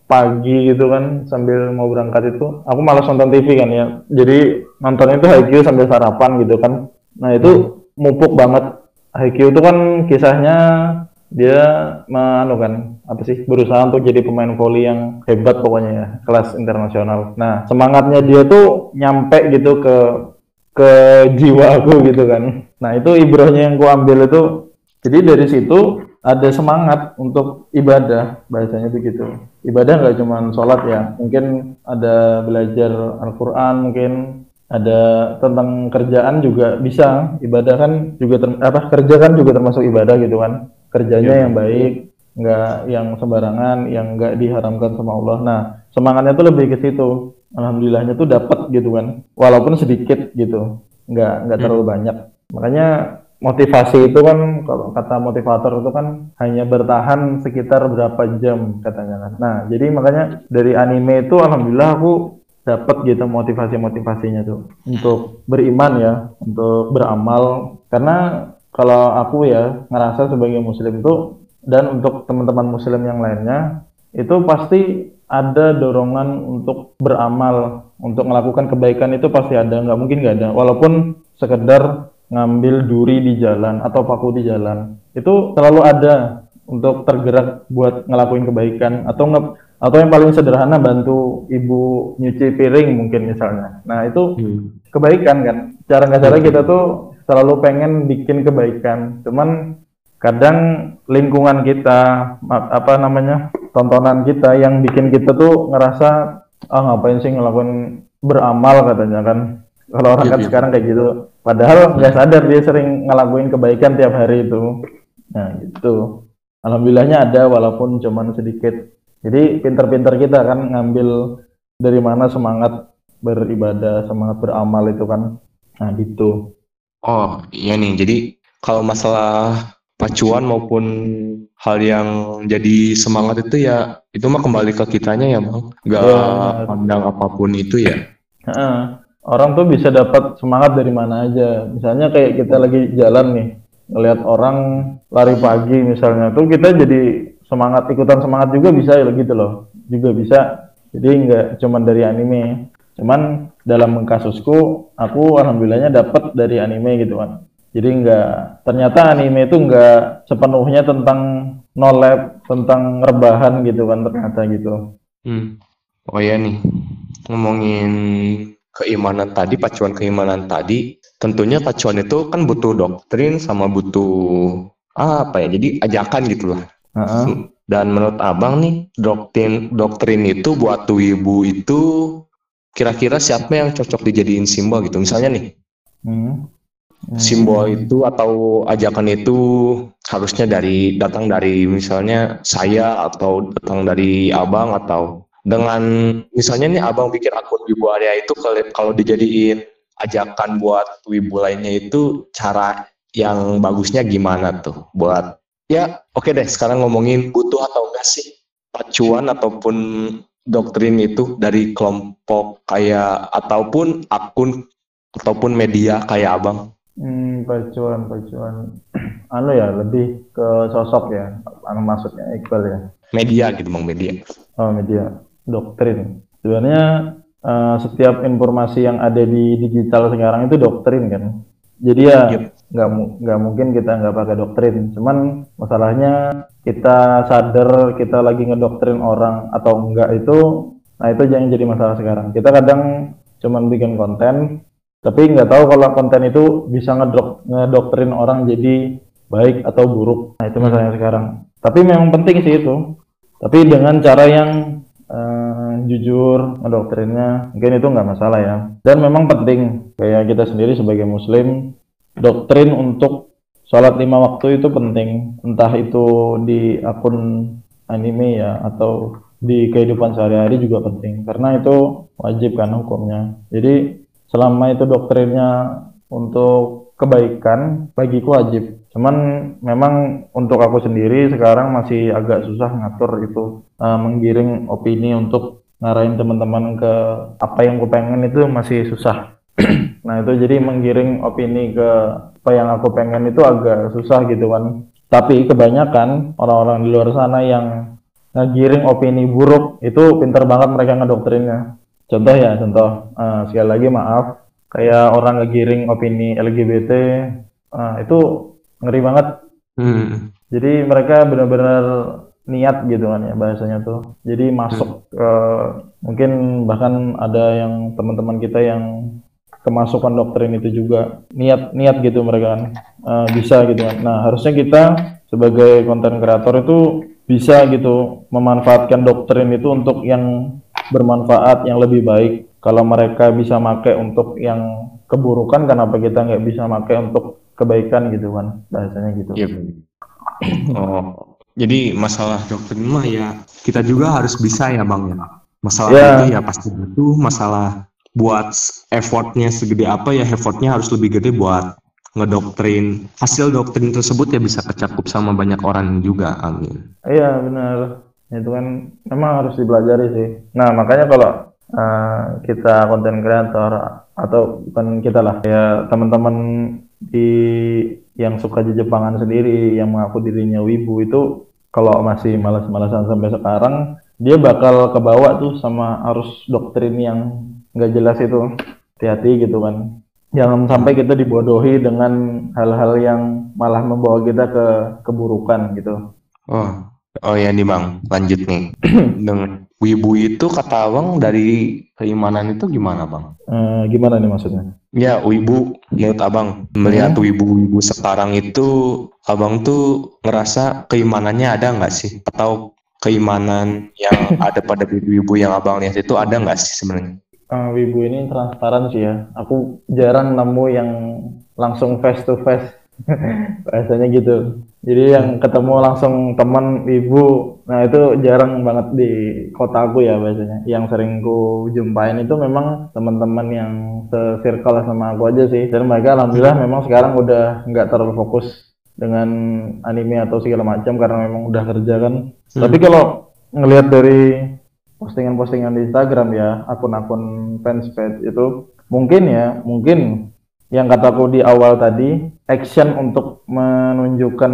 pagi 0.07 0.71
gitu 0.71 0.87
kan 0.87 1.27
sambil 1.27 1.71
mau 1.75 1.91
berangkat 1.91 2.35
itu, 2.35 2.63
aku 2.63 2.79
malas 2.79 3.03
nonton 3.07 3.31
TV 3.31 3.47
kan 3.59 3.69
ya. 3.71 3.85
Jadi 4.07 4.63
nontonnya 4.79 5.19
itu 5.19 5.27
Haikyuu 5.27 5.63
sambil 5.63 5.91
sarapan 5.91 6.39
gitu 6.43 6.55
kan. 6.59 6.87
Nah 7.19 7.35
itu 7.35 7.83
mupuk 7.99 8.35
banget. 8.35 8.79
Haikyuu 9.11 9.51
itu 9.51 9.59
kan 9.59 10.07
kisahnya 10.07 10.57
dia 11.29 11.61
manu 12.09 12.57
kan 12.57 12.73
apa 13.05 13.21
sih 13.21 13.45
berusaha 13.45 13.85
untuk 13.85 14.01
jadi 14.01 14.25
pemain 14.25 14.57
volley 14.57 14.89
yang 14.89 15.21
hebat 15.29 15.61
pokoknya 15.61 15.91
ya 15.91 16.05
kelas 16.23 16.55
internasional. 16.55 17.35
Nah 17.35 17.67
semangatnya 17.67 18.23
dia 18.23 18.47
tuh 18.47 18.95
nyampe 18.95 19.51
gitu 19.51 19.83
ke 19.83 19.95
ke 20.73 20.91
jiwa 21.35 21.81
aku 21.81 22.05
gitu 22.07 22.23
kan. 22.29 22.69
Nah 22.79 22.91
itu 22.95 23.11
ibrohnya 23.19 23.69
yang 23.69 23.75
ku 23.75 23.85
ambil 23.89 24.25
itu, 24.25 24.41
jadi 25.03 25.35
dari 25.35 25.45
situ 25.47 26.09
ada 26.19 26.51
semangat 26.51 27.15
untuk 27.15 27.71
ibadah 27.71 28.43
bahasanya 28.51 28.91
begitu. 28.91 29.23
Ibadah 29.63 29.93
nggak 29.99 30.17
cuma 30.19 30.51
sholat 30.51 30.81
ya, 30.87 31.01
mungkin 31.15 31.75
ada 31.87 32.43
belajar 32.43 32.91
Al-Quran, 33.23 33.75
mungkin 33.87 34.11
ada 34.69 34.99
tentang 35.41 35.89
kerjaan 35.89 36.45
juga 36.45 36.77
bisa. 36.77 37.39
Ibadah 37.41 37.75
kan 37.75 37.91
juga 38.21 38.35
ter, 38.43 38.49
apa 38.59 38.79
kerja 38.91 39.15
kan 39.17 39.31
juga 39.39 39.51
termasuk 39.55 39.83
ibadah 39.83 40.15
gitu 40.19 40.37
kan. 40.39 40.69
Kerjanya 40.91 41.33
ya. 41.33 41.41
yang 41.47 41.53
baik, 41.55 41.91
nggak 42.37 42.71
yang 42.87 43.07
sembarangan, 43.17 43.77
yang 43.89 44.19
nggak 44.19 44.37
diharamkan 44.37 44.91
sama 44.99 45.11
Allah. 45.17 45.37
Nah 45.41 45.59
semangatnya 45.95 46.37
tuh 46.37 46.45
lebih 46.51 46.65
ke 46.75 46.77
situ 46.83 47.38
alhamdulillahnya 47.55 48.13
tuh 48.17 48.27
dapat 48.29 48.69
gitu 48.73 48.93
kan. 48.93 49.25
Walaupun 49.33 49.73
sedikit 49.79 50.33
gitu. 50.33 50.83
Nggak 51.09 51.33
nggak 51.49 51.57
hmm. 51.57 51.63
terlalu 51.65 51.83
hmm. 51.83 51.93
banyak. 51.93 52.17
Makanya 52.49 52.87
motivasi 53.39 54.11
itu 54.11 54.19
kan 54.19 54.67
kalau 54.67 54.91
kata 54.91 55.15
motivator 55.21 55.79
itu 55.79 55.89
kan 55.95 56.05
hanya 56.43 56.67
bertahan 56.67 57.39
sekitar 57.39 57.87
berapa 57.87 58.21
jam 58.43 58.83
katanya 58.83 59.15
kan. 59.27 59.31
Nah 59.39 59.55
jadi 59.71 59.85
makanya 59.89 60.23
dari 60.51 60.75
anime 60.75 61.29
itu 61.29 61.39
alhamdulillah 61.39 61.89
aku 61.95 62.13
dapat 62.67 62.95
gitu 63.07 63.23
motivasi 63.25 63.75
motivasinya 63.79 64.41
tuh. 64.43 64.69
Untuk 64.85 65.47
beriman 65.47 65.91
ya 65.97 66.13
untuk 66.43 66.93
beramal. 66.93 67.43
Karena 67.89 68.49
kalau 68.69 69.17
aku 69.17 69.49
ya 69.49 69.87
ngerasa 69.89 70.29
sebagai 70.29 70.61
muslim 70.61 71.01
itu 71.01 71.13
dan 71.65 71.99
untuk 71.99 72.29
teman-teman 72.29 72.67
muslim 72.69 73.01
yang 73.03 73.19
lainnya 73.19 73.83
itu 74.13 74.35
pasti 74.45 75.11
ada 75.29 75.77
dorongan 75.77 76.41
untuk 76.41 76.97
beramal 76.97 77.85
untuk 78.01 78.25
melakukan 78.25 78.65
kebaikan 78.65 79.13
itu 79.13 79.29
pasti 79.29 79.53
ada, 79.53 79.77
nggak 79.85 79.99
mungkin 79.99 80.25
nggak 80.25 80.35
ada. 80.41 80.49
Walaupun 80.51 81.21
sekedar 81.37 82.09
ngambil 82.33 82.89
duri 82.89 83.21
di 83.21 83.33
jalan 83.37 83.85
atau 83.85 84.01
paku 84.03 84.41
di 84.41 84.49
jalan, 84.49 84.97
itu 85.13 85.53
selalu 85.53 85.79
ada 85.85 86.45
untuk 86.65 87.05
tergerak 87.05 87.69
buat 87.69 88.09
ngelakuin 88.09 88.45
kebaikan 88.49 88.93
atau 89.05 89.25
nge 89.29 89.41
atau 89.79 89.95
yang 89.95 90.11
paling 90.11 90.35
sederhana 90.35 90.75
bantu 90.75 91.47
ibu 91.47 92.13
nyuci 92.19 92.51
piring 92.59 92.89
mungkin 92.99 93.31
misalnya. 93.31 93.79
Nah 93.87 94.03
itu 94.03 94.35
hmm. 94.35 94.91
kebaikan 94.91 95.37
kan. 95.45 95.57
Cara 95.87 96.03
nggak 96.03 96.21
salah 96.21 96.41
kita 96.43 96.61
tuh 96.67 97.15
selalu 97.23 97.53
pengen 97.63 97.91
bikin 98.11 98.43
kebaikan. 98.43 99.23
Cuman 99.23 99.78
kadang 100.19 100.57
lingkungan 101.07 101.63
kita 101.63 101.99
apa 102.47 102.93
namanya 102.99 103.55
tontonan 103.71 104.27
kita 104.27 104.59
yang 104.59 104.83
bikin 104.83 105.09
kita 105.09 105.31
tuh 105.31 105.71
ngerasa 105.71 106.09
ah 106.67 106.81
ngapain 106.83 107.23
sih 107.23 107.31
ngelakuin 107.31 108.03
beramal 108.19 108.83
katanya 108.83 109.23
kan. 109.23 109.39
Kalau 109.89 110.09
orang 110.13 110.27
kan 110.29 110.41
sekarang 110.45 110.69
kayak 110.69 110.85
gitu. 110.85 111.33
Padahal 111.41 111.97
nggak 111.97 112.13
sadar 112.13 112.45
dia 112.45 112.61
sering 112.61 113.09
ngelakuin 113.09 113.49
kebaikan 113.49 113.97
tiap 113.97 114.13
hari 114.13 114.45
itu. 114.45 114.85
Nah 115.33 115.57
gitu. 115.63 116.27
Alhamdulillahnya 116.61 117.25
ada 117.25 117.47
walaupun 117.49 117.97
cuman 118.03 118.35
sedikit. 118.35 118.75
Jadi 119.25 119.63
pinter-pinter 119.63 120.19
kita 120.19 120.45
kan 120.45 120.69
ngambil 120.75 121.41
dari 121.79 121.99
mana 122.03 122.27
semangat 122.27 122.91
beribadah, 123.23 124.05
semangat 124.05 124.37
beramal 124.43 124.83
itu 124.91 125.03
kan. 125.07 125.39
Nah 125.79 125.89
gitu. 125.95 126.53
Oh 126.99 127.39
iya 127.55 127.79
nih, 127.79 127.95
jadi 127.95 128.17
kalau 128.59 128.83
masalah 128.83 129.55
pacuan 129.99 130.47
maupun 130.47 130.83
hal 131.59 131.77
yang 131.83 132.07
jadi 132.47 132.95
semangat 132.95 133.43
itu 133.43 133.67
ya 133.67 133.99
itu 134.15 134.23
mah 134.31 134.39
kembali 134.39 134.71
ke 134.71 134.95
kitanya 134.95 135.27
ya 135.27 135.39
bang. 135.43 135.63
Nggak 135.83 136.03
pandang 136.71 137.01
apa 137.03 137.25
pun 137.35 137.51
itu 137.51 137.83
ya. 137.83 138.07
Orang 139.27 139.59
tuh 139.59 139.67
bisa 139.67 139.91
dapat 139.91 140.39
semangat 140.39 140.79
dari 140.79 140.89
mana 140.95 141.27
aja. 141.27 141.67
Misalnya 141.67 142.07
kayak 142.15 142.39
kita 142.39 142.55
lagi 142.55 142.95
jalan 142.95 143.27
nih 143.35 143.47
ngelihat 143.91 144.19
orang 144.23 144.57
lari 145.11 145.35
pagi 145.35 145.77
misalnya 145.83 146.31
tuh 146.31 146.47
kita 146.47 146.71
jadi 146.79 147.35
semangat 147.49 147.91
ikutan 147.91 148.23
semangat 148.23 148.55
juga 148.55 148.71
bisa 148.71 148.95
ya 148.95 149.11
gitu 149.11 149.33
loh. 149.35 149.67
Juga 149.91 150.09
bisa. 150.15 150.39
Jadi 150.95 151.27
nggak 151.27 151.45
cuma 151.59 151.83
dari 151.83 152.07
anime. 152.07 152.71
Cuman 152.95 153.51
dalam 153.67 154.07
kasusku 154.07 154.89
aku 154.95 155.23
alhamdulillahnya 155.37 155.91
dapat 155.91 156.33
dari 156.33 156.57
anime 156.57 157.03
gitu 157.03 157.19
kan 157.19 157.48
jadi 157.73 157.89
nggak 158.01 158.27
ternyata 158.65 159.13
anime 159.13 159.45
itu 159.45 159.55
nggak 159.57 160.25
sepenuhnya 160.25 160.81
tentang 160.81 161.19
no 161.77 161.89
lab 161.93 162.41
tentang 162.49 163.05
rebahan 163.05 163.61
gitu 163.61 163.85
kan 163.85 164.01
ternyata 164.05 164.39
gitu 164.49 164.71
hmm. 165.25 165.61
oh 166.09 166.21
ya 166.21 166.35
nih 166.35 166.57
ngomongin 167.29 167.91
keimanan 168.73 169.35
tadi 169.35 169.55
pacuan 169.59 169.93
keimanan 169.93 170.49
tadi 170.49 170.97
tentunya 171.21 171.61
pacuan 171.61 172.01
itu 172.01 172.31
kan 172.33 172.49
butuh 172.49 172.73
doktrin 172.73 173.37
sama 173.37 173.69
butuh 173.69 174.65
apa 174.97 175.45
ya 175.45 175.47
jadi 175.53 175.67
ajakan 175.85 176.21
gitu 176.31 176.45
lah 176.57 176.61
uh-huh. 176.95 177.47
dan 177.69 177.93
menurut 177.93 178.17
abang 178.17 178.63
nih 178.63 178.73
doktrin 178.97 179.75
doktrin 179.75 180.25
itu 180.25 180.57
buat 180.57 180.89
ibu 180.89 181.45
itu 181.45 181.81
kira-kira 182.73 183.19
siapa 183.19 183.51
yang 183.51 183.69
cocok 183.75 184.01
dijadiin 184.09 184.47
simbol 184.49 184.81
gitu 184.81 184.97
misalnya 184.97 185.37
nih 185.37 185.45
hmm. 186.07 186.58
Hmm. 186.99 187.15
simbol 187.15 187.63
itu 187.71 188.03
atau 188.03 188.61
ajakan 188.67 189.07
itu 189.07 189.37
harusnya 190.03 190.43
dari 190.43 190.99
datang 190.99 191.31
dari 191.31 191.63
misalnya 191.63 192.43
saya 192.43 193.07
atau 193.07 193.55
datang 193.55 193.87
dari 193.87 194.35
abang 194.35 194.75
atau 194.75 195.23
dengan 195.47 195.81
misalnya 196.35 196.67
nih 196.67 196.83
abang 196.83 197.07
bikin 197.07 197.31
akun 197.31 197.63
Wibu 197.71 197.87
Arya 197.87 198.19
itu 198.19 198.35
kalau 198.75 198.91
dijadiin 198.91 199.63
ajakan 200.03 200.59
buat 200.59 201.03
wibu 201.07 201.39
lainnya 201.39 201.87
itu 201.87 202.27
cara 202.35 202.87
yang 203.15 203.59
bagusnya 203.59 204.03
gimana 204.03 204.59
tuh? 204.63 204.87
Buat 204.95 205.39
ya 205.71 206.03
oke 206.15 206.29
okay 206.29 206.35
deh 206.35 206.47
sekarang 206.47 206.83
ngomongin 206.83 207.31
butuh 207.31 207.63
atau 207.63 207.91
enggak 207.91 208.07
sih? 208.07 208.27
Pacuan 208.69 209.27
ataupun 209.31 209.75
doktrin 210.45 210.97
itu 211.01 211.35
dari 211.37 211.73
kelompok 211.75 212.63
kayak 212.69 213.27
ataupun 213.33 214.05
akun 214.09 214.65
ataupun 215.17 215.51
media 215.57 216.05
kayak 216.05 216.41
abang 216.41 216.73
hmm, 216.99 217.47
pacuan 217.47 218.11
pacuan 218.11 218.55
anu 219.35 219.51
ya 219.55 219.71
lebih 219.71 220.29
ke 220.35 220.47
sosok 220.75 221.15
ya 221.15 221.39
anu 221.65 221.81
maksudnya 221.81 222.27
Iqbal 222.37 222.61
ya 222.67 222.79
media 223.15 223.45
gitu 223.55 223.69
bang 223.71 223.85
media 223.87 224.11
oh 224.59 224.69
media 224.75 225.03
doktrin 225.47 226.21
sebenarnya 226.43 227.15
uh, 227.43 227.77
setiap 227.79 228.23
informasi 228.23 228.83
yang 228.83 228.99
ada 228.99 229.23
di 229.23 229.59
digital 229.59 230.11
sekarang 230.11 230.47
itu 230.47 230.55
doktrin 230.59 231.07
kan. 231.11 231.23
Jadi 231.79 232.01
ya 232.11 232.27
nggak 232.69 232.89
yep. 232.91 233.09
nggak 233.23 233.39
mungkin 233.39 233.67
kita 233.71 233.91
nggak 234.03 234.15
pakai 234.15 234.35
doktrin. 234.35 234.91
Cuman 234.91 235.47
masalahnya 235.55 236.43
kita 236.67 237.23
sadar 237.27 237.95
kita 237.95 238.19
lagi 238.19 238.43
ngedoktrin 238.43 238.99
orang 238.99 239.47
atau 239.55 239.87
enggak 239.87 240.11
itu, 240.11 240.37
nah 240.99 241.07
itu 241.07 241.23
jangan 241.23 241.47
jadi 241.55 241.65
masalah 241.65 241.95
sekarang. 241.95 242.35
Kita 242.35 242.49
kadang 242.51 242.81
cuman 243.39 243.63
bikin 243.71 243.95
konten, 243.95 244.67
tapi 244.99 245.31
nggak 245.31 245.47
tahu 245.47 245.63
kalau 245.71 245.95
konten 245.95 246.27
itu 246.27 246.67
bisa 246.67 246.95
ngedok 246.95 247.47
ngedoktrin 247.47 248.11
orang 248.11 248.47
jadi 248.47 248.99
baik 249.29 249.63
atau 249.63 249.83
buruk. 249.87 250.19
Nah 250.41 250.45
itu 250.49 250.57
masalahnya 250.59 250.93
sekarang. 250.97 251.25
Tapi 251.59 251.79
memang 251.85 252.09
penting 252.11 252.43
sih 252.43 252.59
itu. 252.59 252.97
Tapi 253.39 253.63
dengan 253.71 254.03
cara 254.03 254.27
yang 254.27 254.79
uh, 255.09 255.73
jujur 255.89 256.61
ngedoktrinnya 256.61 257.55
mungkin 257.55 257.77
itu 257.81 257.87
nggak 257.89 258.09
masalah 258.15 258.39
ya 258.39 258.57
dan 258.85 258.97
memang 259.01 259.25
penting 259.25 259.91
kayak 259.97 260.29
kita 260.29 260.43
sendiri 260.47 260.77
sebagai 260.77 261.03
muslim 261.09 261.73
doktrin 262.15 262.71
untuk 262.71 263.33
sholat 263.65 263.97
lima 263.97 264.21
waktu 264.21 264.61
itu 264.61 264.67
penting 264.69 265.39
entah 265.41 265.73
itu 265.77 266.37
di 266.45 266.77
akun 266.81 267.47
anime 267.89 268.37
ya 268.37 268.61
atau 268.65 269.17
di 269.39 269.71
kehidupan 269.71 270.13
sehari-hari 270.13 270.59
juga 270.59 270.83
penting 270.91 271.23
karena 271.23 271.57
itu 271.57 272.05
wajib 272.19 272.59
kan 272.59 272.75
hukumnya 272.75 273.39
jadi 273.49 273.97
selama 274.29 274.73
itu 274.73 274.85
doktrinnya 274.85 275.81
untuk 276.09 276.93
kebaikan 276.97 277.91
bagiku 277.93 278.37
wajib 278.37 278.79
Cuman 278.89 279.15
memang 279.61 280.25
untuk 280.33 280.57
aku 280.65 280.81
sendiri 280.81 281.29
sekarang 281.29 281.77
masih 281.77 282.09
agak 282.09 282.49
susah 282.49 282.73
ngatur 282.73 283.11
itu 283.21 283.43
uh, 283.77 283.97
menggiring 284.01 284.65
opini 284.65 285.13
untuk 285.13 285.61
ngarahin 285.77 286.17
teman-teman 286.17 286.75
ke 286.75 286.93
apa 287.37 287.59
yang 287.61 287.77
aku 287.77 287.87
pengen 287.87 288.25
itu 288.25 288.41
masih 288.49 288.89
susah. 288.89 289.37
nah 290.05 290.25
itu 290.25 290.41
jadi 290.41 290.57
menggiring 290.57 291.21
opini 291.21 291.71
ke 291.77 291.89
apa 292.41 292.51
yang 292.51 292.67
aku 292.73 292.89
pengen 292.89 293.29
itu 293.29 293.45
agak 293.45 293.93
susah 293.93 294.25
gitu 294.25 294.49
kan. 294.49 294.89
Tapi 295.09 295.45
kebanyakan 295.45 296.33
orang-orang 296.41 296.85
di 296.85 296.89
luar 296.89 297.09
sana 297.13 297.45
yang 297.45 297.65
ngegiring 298.33 298.89
opini 298.89 299.25
buruk 299.29 299.81
itu 299.85 300.17
pinter 300.17 300.49
banget 300.49 300.69
mereka 300.73 300.97
ngedoktrinnya. 300.97 301.78
Contoh 302.09 302.35
ya, 302.35 302.57
contoh. 302.57 302.89
Uh, 303.13 303.41
sekali 303.53 303.67
lagi 303.69 303.87
maaf. 303.87 304.25
Kayak 304.69 305.17
orang 305.17 305.35
ngegiring 305.41 305.89
opini 305.89 306.37
LGBT 306.37 306.91
uh, 307.73 307.95
itu 308.01 308.17
ngeri 308.81 309.01
banget. 309.01 309.27
Hmm. 309.79 310.35
jadi 310.51 310.83
mereka 310.83 311.23
benar-benar 311.23 311.83
niat 312.43 312.83
gitu 312.91 313.05
kan 313.07 313.21
ya 313.23 313.33
bahasanya 313.37 313.77
tuh. 313.85 314.19
Jadi 314.27 314.51
masuk 314.51 315.07
hmm. 315.07 315.15
uh, 315.15 315.65
mungkin 316.03 316.31
bahkan 316.67 317.15
ada 317.15 317.63
yang 317.63 317.95
teman-teman 317.95 318.43
kita 318.43 318.59
yang 318.59 319.13
kemasukan 319.63 320.11
doktrin 320.19 320.57
itu 320.59 320.83
juga 320.83 321.23
niat 321.31 321.71
niat 321.71 322.03
gitu 322.03 322.25
mereka 322.25 322.57
kan. 322.57 322.61
Uh, 323.05 323.27
bisa 323.31 323.63
gitu 323.71 323.87
kan. 323.87 323.97
Nah 324.03 324.27
harusnya 324.27 324.51
kita 324.51 324.83
sebagai 325.29 325.85
konten 325.85 326.19
kreator 326.19 326.65
itu 326.65 327.07
bisa 327.29 327.61
gitu 327.69 328.25
memanfaatkan 328.33 329.05
doktrin 329.05 329.53
itu 329.53 329.69
untuk 329.69 330.01
yang 330.01 330.57
bermanfaat 330.89 331.69
yang 331.69 331.77
lebih 331.77 332.01
baik 332.01 332.33
kalau 332.57 332.81
mereka 332.81 333.29
bisa 333.29 333.61
make 333.61 333.93
untuk 333.93 334.33
yang 334.41 334.89
keburukan 335.05 335.69
kenapa 335.69 336.01
kita 336.01 336.25
nggak 336.25 336.41
bisa 336.41 336.65
make 336.65 336.89
untuk 336.97 337.45
kebaikan 337.53 338.09
gitu 338.09 338.33
kan 338.33 338.65
bahasanya 338.73 339.09
gitu. 339.13 339.31
Iya. 339.37 339.47
Oh, 340.73 341.37
jadi 341.53 341.93
masalah 341.93 342.41
doktrin 342.49 342.81
mah 342.87 343.05
ya 343.05 343.37
kita 343.61 343.85
juga 343.85 344.19
harus 344.19 344.33
bisa 344.41 344.73
ya 344.73 344.81
bang 344.81 345.13
ya. 345.13 345.17
Masalah 345.59 345.91
yeah. 345.91 346.11
itu 346.23 346.25
ya 346.33 346.39
pasti 346.41 346.67
itu 346.71 347.05
masalah 347.19 347.89
buat 348.15 348.51
effortnya 348.89 349.53
segede 349.53 349.85
apa 349.85 350.11
ya 350.11 350.25
effortnya 350.25 350.75
harus 350.75 350.89
lebih 350.89 351.19
gede 351.19 351.29
buat 351.35 351.78
ngedoktrin. 352.17 353.09
Hasil 353.19 353.53
doktrin 353.53 353.93
tersebut 353.93 354.33
ya 354.33 354.39
bisa 354.41 354.65
kecakup 354.65 355.05
sama 355.05 355.35
banyak 355.35 355.61
orang 355.61 356.01
juga 356.01 356.37
amin. 356.41 356.95
Iya 357.05 357.37
benar. 357.43 357.77
Itu 358.29 358.49
kan 358.53 358.65
memang 359.09 359.31
harus 359.43 359.53
dipelajari 359.57 360.07
sih. 360.13 360.27
Nah 360.53 360.73
makanya 360.73 361.05
kalau 361.09 361.31
uh, 361.73 362.21
kita 362.45 362.89
konten 362.89 363.21
kreator 363.21 363.71
atau 364.17 364.65
bukan 364.69 365.01
kita 365.01 365.19
lah 365.21 365.37
ya 365.45 365.89
teman-teman 365.89 366.35
di 366.99 367.29
yang 368.19 368.35
suka 368.35 368.67
Jepangan 368.67 369.15
sendiri 369.21 369.79
yang 369.79 369.95
mengaku 369.95 370.19
dirinya 370.19 370.59
wibu 370.59 370.99
itu 370.99 371.47
kalau 371.71 372.03
masih 372.03 372.35
malas-malasan 372.35 373.07
sampai 373.07 373.31
sekarang 373.31 373.75
dia 374.19 374.35
bakal 374.35 374.91
kebawa 374.91 375.39
tuh 375.39 375.61
sama 375.63 376.03
arus 376.11 376.43
doktrin 376.51 376.97
yang 376.99 377.19
nggak 377.71 377.93
jelas 377.93 378.17
itu. 378.19 378.57
Hati-hati 378.99 379.47
gitu 379.47 379.63
kan 379.63 380.03
jangan 380.35 380.69
sampai 380.69 380.93
kita 380.93 381.13
dibodohi 381.17 381.81
dengan 381.81 382.45
hal-hal 382.53 382.91
yang 383.01 383.21
malah 383.57 383.81
membawa 383.81 384.21
kita 384.23 384.45
ke 384.49 384.65
keburukan 385.03 385.73
gitu. 385.75 386.13
Oh 386.49 386.89
oh 387.23 387.35
ya 387.35 387.49
nih 387.51 387.65
bang. 387.65 387.99
Lanjut 388.07 388.41
nih. 388.45 388.63
Dengan 389.27 389.65
wibu 389.79 390.11
itu 390.15 390.45
kata 390.51 390.91
abang 390.91 391.17
dari 391.17 391.81
keimanan 391.95 392.55
itu 392.55 392.67
gimana 392.67 393.07
bang? 393.07 393.25
Eh, 393.47 393.83
gimana 393.91 394.19
nih 394.19 394.29
maksudnya? 394.29 394.63
Ya, 394.89 395.21
wibu, 395.21 395.77
menurut 395.93 396.19
abang, 396.19 396.65
melihat 396.73 397.13
wibu-wibu 397.13 397.77
sekarang 397.77 398.33
itu, 398.33 399.05
abang 399.29 399.61
tuh 399.61 400.17
ngerasa 400.25 400.89
keimanannya 400.89 401.47
ada 401.47 401.77
nggak 401.77 401.93
sih? 401.93 402.19
Atau 402.25 402.73
keimanan 402.99 403.93
yang 403.95 404.35
ada 404.41 404.59
pada 404.59 404.83
wibu-wibu 404.83 405.39
yang 405.39 405.53
abang 405.55 405.79
lihat 405.79 405.95
itu 405.95 406.17
ada 406.17 406.35
nggak 406.35 406.57
sih 406.57 406.83
sebenarnya? 406.83 407.21
Eh, 407.49 407.69
wibu 407.73 408.05
ini 408.05 408.29
transparan 408.29 408.93
sih 408.93 409.01
ya. 409.01 409.25
Aku 409.33 409.81
jarang 409.89 410.37
nemu 410.37 410.65
yang 410.69 410.89
langsung 411.57 411.97
face 411.97 412.21
to 412.21 412.37
face. 412.45 412.77
Bahasanya 413.65 414.05
gitu. 414.13 414.61
Jadi 414.85 415.03
yang 415.17 415.27
ketemu 415.41 415.73
langsung 415.81 416.37
teman 416.37 416.85
ibu 416.87 417.57
nah 417.65 417.85
itu 417.85 418.17
jarang 418.25 418.61
banget 418.61 418.87
di 418.93 419.11
kotaku 419.57 420.05
ya 420.05 420.21
biasanya. 420.21 420.61
Yang 420.69 420.93
sering 420.93 421.25
ku 421.25 421.67
jumpain 421.73 422.21
itu 422.21 422.37
memang 422.37 422.93
teman-teman 422.93 423.47
yang 423.49 423.71
se-circle 424.13 424.85
sama 424.85 425.17
aku 425.17 425.33
aja 425.33 425.49
sih. 425.49 425.73
Dan 425.73 425.89
mereka 425.89 426.13
alhamdulillah 426.21 426.53
memang 426.53 426.85
sekarang 426.85 427.17
udah 427.17 427.65
nggak 427.65 427.89
terlalu 427.89 428.13
fokus 428.13 428.45
dengan 428.93 429.25
anime 429.89 430.21
atau 430.21 430.37
segala 430.37 430.61
macam 430.61 431.01
karena 431.01 431.25
memang 431.25 431.49
udah 431.49 431.63
kerja 431.65 431.95
kan. 431.97 432.13
Tapi 432.45 432.77
kalau 432.77 433.33
ngelihat 433.57 433.89
dari 433.89 434.19
postingan-postingan 434.99 435.73
di 435.73 435.81
Instagram 435.89 436.29
ya 436.35 436.49
akun-akun 436.67 437.57
fanspage 437.63 438.21
itu 438.27 438.69
mungkin 438.91 439.23
ya 439.31 439.63
mungkin 439.63 440.29
yang 440.69 440.85
kataku 440.85 441.33
di 441.33 441.41
awal 441.41 441.81
tadi 441.81 442.29
action 442.45 442.93
untuk 442.99 443.41
menunjukkan 443.49 444.53